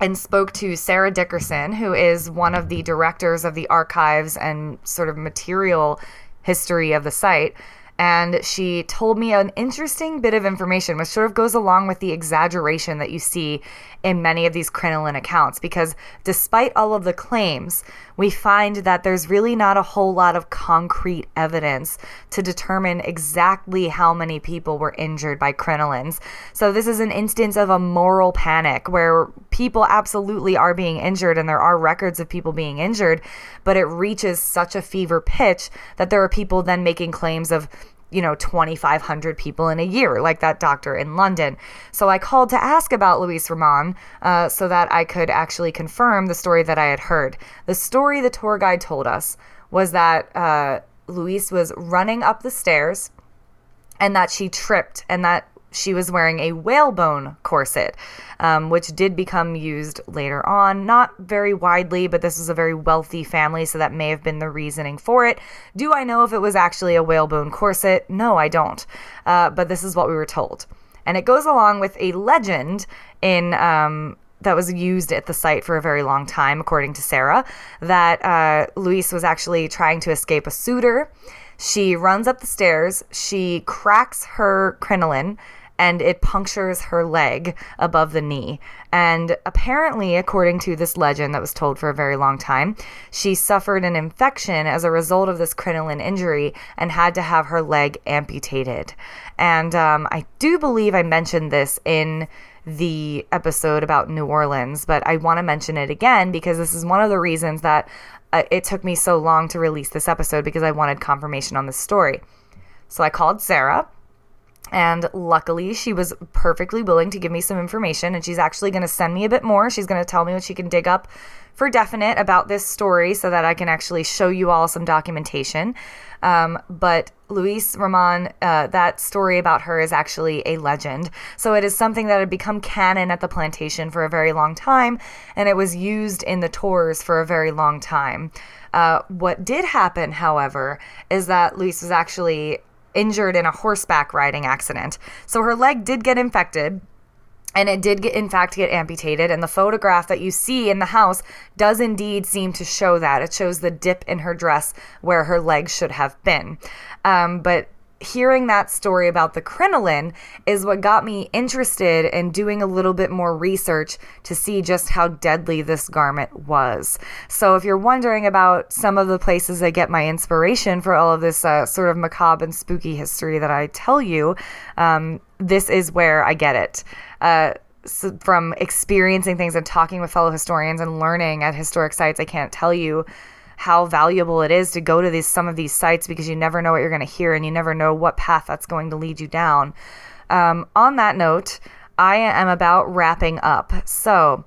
and 0.00 0.16
spoke 0.16 0.52
to 0.54 0.76
Sarah 0.76 1.10
Dickerson, 1.10 1.72
who 1.72 1.94
is 1.94 2.30
one 2.30 2.54
of 2.54 2.68
the 2.68 2.82
directors 2.82 3.44
of 3.44 3.54
the 3.54 3.68
archives 3.68 4.36
and 4.36 4.78
sort 4.84 5.08
of 5.08 5.16
material 5.16 6.00
history 6.42 6.92
of 6.92 7.04
the 7.04 7.10
site 7.10 7.54
and 8.00 8.42
she 8.42 8.84
told 8.84 9.18
me 9.18 9.34
an 9.34 9.52
interesting 9.56 10.22
bit 10.22 10.32
of 10.32 10.46
information, 10.46 10.96
which 10.96 11.08
sort 11.08 11.26
of 11.26 11.34
goes 11.34 11.52
along 11.52 11.86
with 11.86 11.98
the 11.98 12.12
exaggeration 12.12 12.96
that 12.96 13.10
you 13.10 13.18
see 13.18 13.60
in 14.02 14.22
many 14.22 14.46
of 14.46 14.54
these 14.54 14.70
crinoline 14.70 15.16
accounts. 15.16 15.58
Because 15.58 15.94
despite 16.24 16.72
all 16.74 16.94
of 16.94 17.04
the 17.04 17.12
claims, 17.12 17.84
we 18.20 18.28
find 18.28 18.76
that 18.76 19.02
there's 19.02 19.30
really 19.30 19.56
not 19.56 19.78
a 19.78 19.82
whole 19.82 20.12
lot 20.12 20.36
of 20.36 20.50
concrete 20.50 21.26
evidence 21.36 21.96
to 22.28 22.42
determine 22.42 23.00
exactly 23.00 23.88
how 23.88 24.12
many 24.12 24.38
people 24.38 24.76
were 24.76 24.94
injured 24.98 25.38
by 25.38 25.54
crinolines. 25.54 26.20
So, 26.52 26.70
this 26.70 26.86
is 26.86 27.00
an 27.00 27.10
instance 27.10 27.56
of 27.56 27.70
a 27.70 27.78
moral 27.78 28.32
panic 28.32 28.90
where 28.90 29.28
people 29.48 29.86
absolutely 29.86 30.54
are 30.54 30.74
being 30.74 30.98
injured, 30.98 31.38
and 31.38 31.48
there 31.48 31.62
are 31.62 31.78
records 31.78 32.20
of 32.20 32.28
people 32.28 32.52
being 32.52 32.76
injured, 32.76 33.22
but 33.64 33.78
it 33.78 33.86
reaches 33.86 34.38
such 34.38 34.74
a 34.76 34.82
fever 34.82 35.22
pitch 35.22 35.70
that 35.96 36.10
there 36.10 36.22
are 36.22 36.28
people 36.28 36.62
then 36.62 36.84
making 36.84 37.12
claims 37.12 37.50
of 37.50 37.70
you 38.10 38.20
know 38.22 38.34
2500 38.34 39.36
people 39.38 39.68
in 39.68 39.80
a 39.80 39.84
year 39.84 40.20
like 40.20 40.40
that 40.40 40.60
doctor 40.60 40.96
in 40.96 41.16
london. 41.16 41.56
So 41.92 42.08
i 42.08 42.18
called 42.18 42.50
to 42.50 42.62
ask 42.62 42.92
about 42.92 43.20
louise 43.20 43.48
roman 43.50 43.94
uh, 44.22 44.48
so 44.48 44.68
that 44.68 44.92
i 44.92 45.04
could 45.04 45.30
actually 45.30 45.72
confirm 45.72 46.26
the 46.26 46.34
story 46.34 46.62
that 46.62 46.78
i 46.78 46.86
had 46.86 47.00
heard. 47.00 47.36
The 47.66 47.74
story 47.74 48.20
the 48.20 48.30
tour 48.30 48.58
guide 48.58 48.80
told 48.80 49.06
us 49.06 49.36
was 49.70 49.92
that 49.92 50.34
uh, 50.36 50.80
louise 51.06 51.52
was 51.52 51.72
running 51.76 52.22
up 52.22 52.42
the 52.42 52.50
stairs 52.50 53.10
and 53.98 54.16
that 54.16 54.30
she 54.30 54.48
tripped 54.48 55.04
and 55.08 55.24
that 55.24 55.46
she 55.72 55.94
was 55.94 56.10
wearing 56.10 56.40
a 56.40 56.52
whalebone 56.52 57.36
corset, 57.42 57.96
um, 58.38 58.70
which 58.70 58.88
did 58.88 59.14
become 59.14 59.54
used 59.54 60.00
later 60.06 60.46
on. 60.48 60.86
Not 60.86 61.14
very 61.18 61.54
widely, 61.54 62.06
but 62.06 62.22
this 62.22 62.38
was 62.38 62.48
a 62.48 62.54
very 62.54 62.74
wealthy 62.74 63.24
family, 63.24 63.64
so 63.64 63.78
that 63.78 63.92
may 63.92 64.10
have 64.10 64.22
been 64.22 64.38
the 64.38 64.50
reasoning 64.50 64.98
for 64.98 65.26
it. 65.26 65.38
Do 65.76 65.92
I 65.92 66.04
know 66.04 66.24
if 66.24 66.32
it 66.32 66.38
was 66.38 66.56
actually 66.56 66.96
a 66.96 67.02
whalebone 67.02 67.50
corset? 67.50 68.08
No, 68.08 68.36
I 68.36 68.48
don't. 68.48 68.84
Uh, 69.26 69.50
but 69.50 69.68
this 69.68 69.84
is 69.84 69.94
what 69.94 70.08
we 70.08 70.14
were 70.14 70.26
told. 70.26 70.66
And 71.06 71.16
it 71.16 71.24
goes 71.24 71.46
along 71.46 71.80
with 71.80 71.96
a 72.00 72.12
legend 72.12 72.86
in. 73.22 73.54
Um, 73.54 74.16
that 74.42 74.56
was 74.56 74.72
used 74.72 75.12
at 75.12 75.26
the 75.26 75.34
site 75.34 75.64
for 75.64 75.76
a 75.76 75.82
very 75.82 76.02
long 76.02 76.24
time, 76.24 76.60
according 76.60 76.94
to 76.94 77.02
Sarah, 77.02 77.44
that 77.80 78.24
uh, 78.24 78.66
Louise 78.74 79.12
was 79.12 79.24
actually 79.24 79.68
trying 79.68 80.00
to 80.00 80.10
escape 80.10 80.46
a 80.46 80.50
suitor. 80.50 81.12
She 81.58 81.94
runs 81.94 82.26
up 82.26 82.40
the 82.40 82.46
stairs, 82.46 83.04
she 83.12 83.60
cracks 83.66 84.24
her 84.24 84.78
crinoline, 84.80 85.36
and 85.80 86.02
it 86.02 86.20
punctures 86.20 86.82
her 86.82 87.06
leg 87.06 87.56
above 87.78 88.12
the 88.12 88.20
knee. 88.20 88.60
And 88.92 89.34
apparently, 89.46 90.14
according 90.14 90.58
to 90.60 90.76
this 90.76 90.98
legend 90.98 91.34
that 91.34 91.40
was 91.40 91.54
told 91.54 91.78
for 91.78 91.88
a 91.88 91.94
very 91.94 92.16
long 92.16 92.36
time, 92.36 92.76
she 93.10 93.34
suffered 93.34 93.82
an 93.82 93.96
infection 93.96 94.66
as 94.66 94.84
a 94.84 94.90
result 94.90 95.30
of 95.30 95.38
this 95.38 95.54
crinoline 95.54 96.02
injury 96.02 96.52
and 96.76 96.92
had 96.92 97.14
to 97.14 97.22
have 97.22 97.46
her 97.46 97.62
leg 97.62 97.96
amputated. 98.06 98.92
And 99.38 99.74
um, 99.74 100.06
I 100.12 100.26
do 100.38 100.58
believe 100.58 100.94
I 100.94 101.02
mentioned 101.02 101.50
this 101.50 101.80
in 101.86 102.28
the 102.66 103.26
episode 103.32 103.82
about 103.82 104.10
New 104.10 104.26
Orleans, 104.26 104.84
but 104.84 105.04
I 105.06 105.16
want 105.16 105.38
to 105.38 105.42
mention 105.42 105.78
it 105.78 105.88
again 105.88 106.30
because 106.30 106.58
this 106.58 106.74
is 106.74 106.84
one 106.84 107.00
of 107.00 107.08
the 107.08 107.18
reasons 107.18 107.62
that 107.62 107.88
uh, 108.34 108.42
it 108.50 108.64
took 108.64 108.84
me 108.84 108.94
so 108.94 109.16
long 109.16 109.48
to 109.48 109.58
release 109.58 109.88
this 109.88 110.08
episode 110.08 110.44
because 110.44 110.62
I 110.62 110.72
wanted 110.72 111.00
confirmation 111.00 111.56
on 111.56 111.64
this 111.64 111.78
story. 111.78 112.20
So 112.88 113.02
I 113.02 113.08
called 113.08 113.40
Sarah 113.40 113.88
and 114.70 115.08
luckily, 115.12 115.74
she 115.74 115.92
was 115.92 116.12
perfectly 116.32 116.82
willing 116.82 117.10
to 117.10 117.18
give 117.18 117.32
me 117.32 117.40
some 117.40 117.58
information. 117.58 118.14
And 118.14 118.24
she's 118.24 118.38
actually 118.38 118.70
going 118.70 118.82
to 118.82 118.88
send 118.88 119.14
me 119.14 119.24
a 119.24 119.28
bit 119.28 119.42
more. 119.42 119.70
She's 119.70 119.86
going 119.86 120.00
to 120.00 120.04
tell 120.04 120.24
me 120.24 120.32
what 120.32 120.42
she 120.42 120.54
can 120.54 120.68
dig 120.68 120.86
up 120.86 121.08
for 121.54 121.68
definite 121.68 122.18
about 122.18 122.48
this 122.48 122.64
story 122.64 123.12
so 123.14 123.28
that 123.30 123.44
I 123.44 123.54
can 123.54 123.68
actually 123.68 124.04
show 124.04 124.28
you 124.28 124.50
all 124.50 124.68
some 124.68 124.84
documentation. 124.84 125.74
Um, 126.22 126.58
but 126.68 127.10
Louise 127.28 127.76
Roman, 127.78 128.32
uh, 128.42 128.66
that 128.68 129.00
story 129.00 129.38
about 129.38 129.62
her 129.62 129.80
is 129.80 129.92
actually 129.92 130.42
a 130.46 130.58
legend. 130.58 131.10
So 131.36 131.54
it 131.54 131.64
is 131.64 131.76
something 131.76 132.06
that 132.08 132.18
had 132.18 132.30
become 132.30 132.60
canon 132.60 133.10
at 133.10 133.20
the 133.20 133.28
plantation 133.28 133.90
for 133.90 134.04
a 134.04 134.08
very 134.08 134.32
long 134.32 134.54
time, 134.54 134.98
and 135.36 135.48
it 135.48 135.56
was 135.56 135.74
used 135.74 136.22
in 136.24 136.40
the 136.40 136.48
tours 136.48 137.02
for 137.02 137.20
a 137.20 137.26
very 137.26 137.52
long 137.52 137.80
time. 137.80 138.32
Uh, 138.72 139.02
what 139.08 139.44
did 139.44 139.64
happen, 139.64 140.12
however, 140.12 140.78
is 141.08 141.26
that 141.26 141.58
Louise 141.58 141.82
was 141.82 141.90
actually 141.90 142.58
injured 142.94 143.36
in 143.36 143.46
a 143.46 143.50
horseback 143.50 144.12
riding 144.12 144.46
accident. 144.46 144.98
So 145.26 145.42
her 145.42 145.54
leg 145.54 145.84
did 145.84 146.04
get 146.04 146.18
infected 146.18 146.80
and 147.54 147.68
it 147.68 147.82
did 147.82 148.02
get 148.02 148.14
in 148.14 148.28
fact 148.28 148.56
get 148.56 148.70
amputated. 148.70 149.30
And 149.30 149.42
the 149.42 149.48
photograph 149.48 150.08
that 150.08 150.20
you 150.20 150.30
see 150.30 150.70
in 150.70 150.78
the 150.78 150.86
house 150.86 151.22
does 151.56 151.80
indeed 151.80 152.26
seem 152.26 152.52
to 152.54 152.64
show 152.64 152.98
that. 152.98 153.22
It 153.22 153.32
shows 153.32 153.60
the 153.60 153.70
dip 153.70 154.04
in 154.06 154.20
her 154.20 154.34
dress 154.34 154.72
where 155.00 155.24
her 155.24 155.40
leg 155.40 155.68
should 155.68 155.90
have 155.90 156.22
been. 156.22 156.58
Um, 157.04 157.40
but 157.40 157.68
hearing 158.00 158.46
that 158.46 158.70
story 158.70 159.08
about 159.08 159.34
the 159.34 159.42
crinoline 159.42 160.12
is 160.46 160.64
what 160.64 160.80
got 160.80 161.04
me 161.04 161.28
interested 161.32 162.06
in 162.06 162.30
doing 162.30 162.62
a 162.62 162.66
little 162.66 162.94
bit 162.94 163.10
more 163.10 163.36
research 163.36 163.98
to 164.22 164.34
see 164.34 164.62
just 164.62 164.88
how 164.88 165.08
deadly 165.08 165.60
this 165.60 165.88
garment 165.88 166.46
was. 166.46 166.98
So, 167.28 167.56
if 167.56 167.64
you're 167.64 167.76
wondering 167.76 168.26
about 168.26 168.72
some 168.72 168.96
of 168.96 169.08
the 169.08 169.18
places 169.18 169.62
I 169.62 169.70
get 169.70 169.90
my 169.90 170.08
inspiration 170.08 170.80
for 170.80 170.94
all 170.94 171.12
of 171.12 171.20
this 171.20 171.44
uh, 171.44 171.66
sort 171.66 171.90
of 171.90 171.96
macabre 171.96 172.44
and 172.44 172.54
spooky 172.54 172.96
history 172.96 173.38
that 173.38 173.50
I 173.50 173.66
tell 173.68 174.00
you, 174.00 174.34
um, 174.78 175.20
this 175.38 175.68
is 175.68 175.92
where 175.92 176.24
I 176.24 176.34
get 176.34 176.56
it. 176.56 176.84
Uh, 177.20 177.54
so 177.84 178.16
from 178.20 178.54
experiencing 178.58 179.36
things 179.36 179.54
and 179.54 179.64
talking 179.64 180.00
with 180.00 180.10
fellow 180.10 180.30
historians 180.30 180.80
and 180.80 180.98
learning 180.98 181.42
at 181.42 181.54
historic 181.54 181.92
sites, 181.92 182.20
I 182.20 182.24
can't 182.24 182.52
tell 182.52 182.74
you 182.74 183.04
how 183.60 183.84
valuable 183.84 184.40
it 184.40 184.50
is 184.50 184.70
to 184.70 184.80
go 184.80 185.02
to 185.02 185.10
these 185.10 185.26
some 185.26 185.46
of 185.46 185.54
these 185.54 185.70
sites 185.70 186.06
because 186.06 186.26
you 186.26 186.34
never 186.34 186.62
know 186.62 186.72
what 186.72 186.78
you're 186.78 186.88
going 186.88 187.06
to 187.06 187.14
hear 187.14 187.34
and 187.34 187.44
you 187.44 187.50
never 187.50 187.74
know 187.74 187.92
what 187.92 188.16
path 188.16 188.46
that's 188.46 188.64
going 188.64 188.88
to 188.88 188.96
lead 188.96 189.20
you 189.20 189.28
down. 189.28 189.74
Um, 190.30 190.64
on 190.74 190.96
that 190.96 191.14
note, 191.14 191.60
I 191.98 192.16
am 192.16 192.48
about 192.48 192.84
wrapping 192.84 193.38
up. 193.42 193.74
So, 193.84 194.46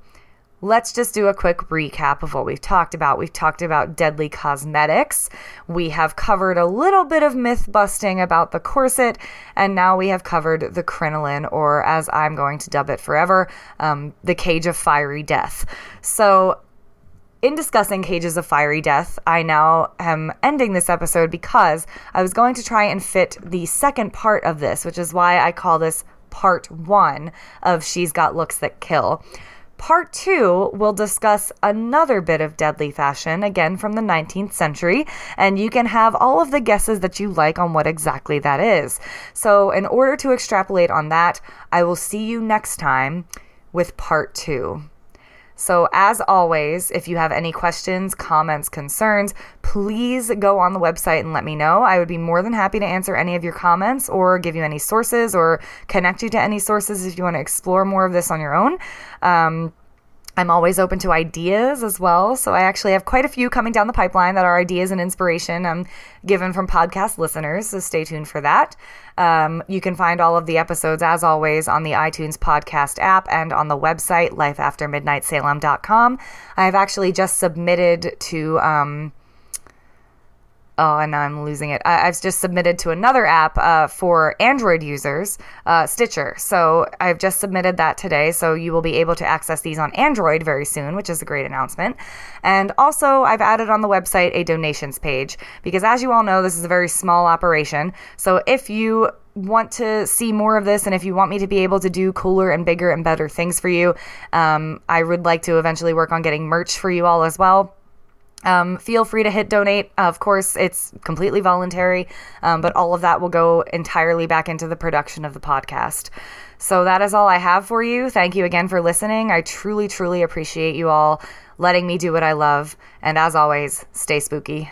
let's 0.61 0.91
just 0.91 1.13
do 1.13 1.27
a 1.27 1.33
quick 1.35 1.57
recap 1.57 2.23
of 2.23 2.33
what 2.33 2.43
we've 2.43 2.59
talked 2.59 2.95
about. 2.95 3.19
We've 3.19 3.31
talked 3.31 3.61
about 3.61 3.95
deadly 3.95 4.29
cosmetics. 4.29 5.29
We 5.67 5.89
have 5.89 6.15
covered 6.15 6.57
a 6.57 6.65
little 6.65 7.05
bit 7.05 7.21
of 7.21 7.35
myth 7.35 7.71
busting 7.71 8.19
about 8.19 8.51
the 8.51 8.59
corset, 8.59 9.19
and 9.55 9.75
now 9.75 9.95
we 9.95 10.07
have 10.07 10.23
covered 10.23 10.73
the 10.73 10.81
crinoline, 10.81 11.45
or 11.45 11.85
as 11.85 12.09
I'm 12.11 12.33
going 12.33 12.57
to 12.57 12.69
dub 12.71 12.89
it 12.89 12.99
forever, 12.99 13.47
um, 13.79 14.15
the 14.23 14.33
cage 14.33 14.65
of 14.65 14.75
fiery 14.75 15.21
death. 15.21 15.67
So, 16.01 16.57
in 17.43 17.55
discussing 17.55 18.01
Cages 18.01 18.37
of 18.37 18.45
Fiery 18.45 18.79
Death, 18.79 19.19
I 19.27 19.43
now 19.43 19.91
am 19.99 20.31
ending 20.41 20.71
this 20.71 20.89
episode 20.89 21.29
because 21.29 21.85
I 22.13 22.21
was 22.21 22.31
going 22.31 22.55
to 22.55 22.63
try 22.63 22.85
and 22.85 23.03
fit 23.03 23.37
the 23.43 23.65
second 23.65 24.13
part 24.13 24.45
of 24.45 24.61
this, 24.61 24.85
which 24.85 24.97
is 24.97 25.13
why 25.13 25.41
I 25.41 25.51
call 25.51 25.77
this 25.77 26.05
part 26.29 26.71
one 26.71 27.33
of 27.61 27.83
She's 27.83 28.13
Got 28.13 28.33
Looks 28.33 28.59
That 28.59 28.79
Kill. 28.79 29.21
Part 29.77 30.13
two 30.13 30.71
will 30.73 30.93
discuss 30.93 31.51
another 31.61 32.21
bit 32.21 32.39
of 32.39 32.55
deadly 32.55 32.91
fashion, 32.91 33.43
again 33.43 33.75
from 33.75 33.91
the 33.91 34.01
19th 34.01 34.53
century, 34.53 35.05
and 35.35 35.59
you 35.59 35.69
can 35.69 35.87
have 35.87 36.15
all 36.15 36.41
of 36.41 36.49
the 36.49 36.61
guesses 36.61 37.01
that 37.01 37.19
you 37.19 37.27
like 37.27 37.59
on 37.59 37.73
what 37.73 37.87
exactly 37.87 38.39
that 38.39 38.61
is. 38.61 39.01
So, 39.33 39.69
in 39.71 39.85
order 39.85 40.15
to 40.15 40.31
extrapolate 40.31 40.91
on 40.91 41.09
that, 41.09 41.41
I 41.73 41.83
will 41.83 41.97
see 41.97 42.25
you 42.25 42.39
next 42.41 42.77
time 42.77 43.25
with 43.73 43.97
part 43.97 44.33
two. 44.33 44.83
So, 45.55 45.87
as 45.93 46.21
always, 46.27 46.91
if 46.91 47.07
you 47.07 47.17
have 47.17 47.31
any 47.31 47.51
questions, 47.51 48.15
comments, 48.15 48.69
concerns, 48.69 49.33
please 49.61 50.31
go 50.39 50.59
on 50.59 50.73
the 50.73 50.79
website 50.79 51.19
and 51.19 51.33
let 51.33 51.43
me 51.43 51.55
know. 51.55 51.83
I 51.83 51.99
would 51.99 52.07
be 52.07 52.17
more 52.17 52.41
than 52.41 52.53
happy 52.53 52.79
to 52.79 52.85
answer 52.85 53.15
any 53.15 53.35
of 53.35 53.43
your 53.43 53.53
comments 53.53 54.09
or 54.09 54.39
give 54.39 54.55
you 54.55 54.63
any 54.63 54.79
sources 54.79 55.35
or 55.35 55.61
connect 55.87 56.23
you 56.23 56.29
to 56.29 56.39
any 56.39 56.59
sources 56.59 57.05
if 57.05 57.17
you 57.17 57.23
want 57.23 57.35
to 57.35 57.39
explore 57.39 57.85
more 57.85 58.05
of 58.05 58.13
this 58.13 58.31
on 58.31 58.39
your 58.39 58.55
own. 58.55 58.77
Um, 59.21 59.73
I'm 60.35 60.49
always 60.49 60.79
open 60.79 60.97
to 60.99 61.11
ideas 61.11 61.83
as 61.83 61.99
well. 61.99 62.35
So 62.35 62.53
I 62.53 62.61
actually 62.61 62.93
have 62.93 63.05
quite 63.05 63.23
a 63.23 63.29
few 63.29 63.49
coming 63.51 63.71
down 63.71 63.85
the 63.85 63.93
pipeline 63.93 64.33
that 64.35 64.45
are 64.45 64.59
ideas 64.59 64.89
and 64.89 64.99
inspiration 64.99 65.65
I'm 65.65 65.85
given 66.25 66.53
from 66.53 66.67
podcast 66.67 67.19
listeners. 67.19 67.67
So 67.67 67.79
stay 67.79 68.03
tuned 68.03 68.27
for 68.27 68.41
that. 68.41 68.75
Um, 69.17 69.63
you 69.67 69.81
can 69.81 69.95
find 69.95 70.19
all 70.19 70.37
of 70.37 70.45
the 70.45 70.57
episodes, 70.57 71.03
as 71.03 71.23
always, 71.23 71.67
on 71.67 71.83
the 71.83 71.91
iTunes 71.91 72.37
podcast 72.37 72.99
app 72.99 73.27
and 73.29 73.53
on 73.53 73.67
the 73.67 73.77
website, 73.77 74.31
lifeaftermidnightsalem.com. 74.31 76.19
I 76.57 76.65
have 76.65 76.75
actually 76.75 77.11
just 77.11 77.37
submitted 77.37 78.15
to. 78.19 78.59
Um, 78.59 79.13
Oh, 80.77 80.97
and 80.97 81.15
I'm 81.15 81.43
losing 81.45 81.69
it. 81.69 81.83
I, 81.85 82.05
have 82.05 82.19
just 82.19 82.39
submitted 82.39 82.79
to 82.79 82.89
another 82.89 83.27
app 83.27 83.57
uh, 83.59 83.85
for 83.87 84.35
Android 84.41 84.81
users, 84.81 85.37
uh, 85.67 85.85
Stitcher. 85.85 86.33
So 86.39 86.87
I've 86.99 87.19
just 87.19 87.39
submitted 87.39 87.77
that 87.77 87.95
today. 87.95 88.31
So 88.31 88.55
you 88.55 88.73
will 88.73 88.81
be 88.81 88.95
able 88.95 89.13
to 89.15 89.25
access 89.25 89.61
these 89.61 89.77
on 89.77 89.93
Android 89.93 90.41
very 90.41 90.65
soon, 90.65 90.95
which 90.95 91.11
is 91.11 91.21
a 91.21 91.25
great 91.25 91.45
announcement. 91.45 91.95
And 92.41 92.71
also, 92.79 93.21
I've 93.21 93.41
added 93.41 93.69
on 93.69 93.81
the 93.81 93.87
website 93.87 94.31
a 94.33 94.43
donations 94.43 94.97
page 94.97 95.37
because, 95.61 95.83
as 95.83 96.01
you 96.01 96.11
all 96.11 96.23
know, 96.23 96.41
this 96.41 96.57
is 96.57 96.65
a 96.65 96.69
very 96.69 96.89
small 96.89 97.27
operation. 97.27 97.93
So 98.17 98.41
if 98.47 98.67
you 98.67 99.11
want 99.35 99.71
to 99.73 100.07
see 100.07 100.31
more 100.31 100.57
of 100.57 100.65
this 100.65 100.85
and 100.85 100.95
if 100.95 101.03
you 101.03 101.13
want 101.13 101.29
me 101.29 101.37
to 101.39 101.47
be 101.47 101.59
able 101.59 101.79
to 101.81 101.89
do 101.89 102.13
cooler 102.13 102.49
and 102.51 102.65
bigger 102.65 102.89
and 102.91 103.03
better 103.03 103.29
things 103.29 103.59
for 103.59 103.69
you, 103.69 103.93
um, 104.31 104.81
I 104.89 105.03
would 105.03 105.23
like 105.23 105.43
to 105.43 105.59
eventually 105.59 105.93
work 105.93 106.11
on 106.11 106.23
getting 106.23 106.47
merch 106.47 106.79
for 106.79 106.89
you 106.89 107.05
all 107.05 107.23
as 107.23 107.37
well. 107.37 107.75
Um, 108.43 108.77
feel 108.77 109.05
free 109.05 109.23
to 109.23 109.31
hit 109.31 109.49
donate. 109.49 109.91
Of 109.97 110.19
course, 110.19 110.55
it's 110.55 110.93
completely 111.03 111.41
voluntary, 111.41 112.07
um, 112.41 112.61
but 112.61 112.75
all 112.75 112.93
of 112.93 113.01
that 113.01 113.21
will 113.21 113.29
go 113.29 113.61
entirely 113.73 114.27
back 114.27 114.49
into 114.49 114.67
the 114.67 114.75
production 114.75 115.25
of 115.25 115.33
the 115.33 115.39
podcast. 115.39 116.09
So 116.57 116.83
that 116.83 117.01
is 117.01 117.13
all 117.13 117.27
I 117.27 117.37
have 117.37 117.65
for 117.65 117.83
you. 117.83 118.09
Thank 118.09 118.35
you 118.35 118.45
again 118.45 118.67
for 118.67 118.81
listening. 118.81 119.31
I 119.31 119.41
truly, 119.41 119.87
truly 119.87 120.21
appreciate 120.21 120.75
you 120.75 120.89
all 120.89 121.21
letting 121.57 121.85
me 121.87 121.97
do 121.97 122.11
what 122.11 122.23
I 122.23 122.33
love. 122.33 122.75
And 123.01 123.17
as 123.17 123.35
always, 123.35 123.85
stay 123.91 124.19
spooky. 124.19 124.69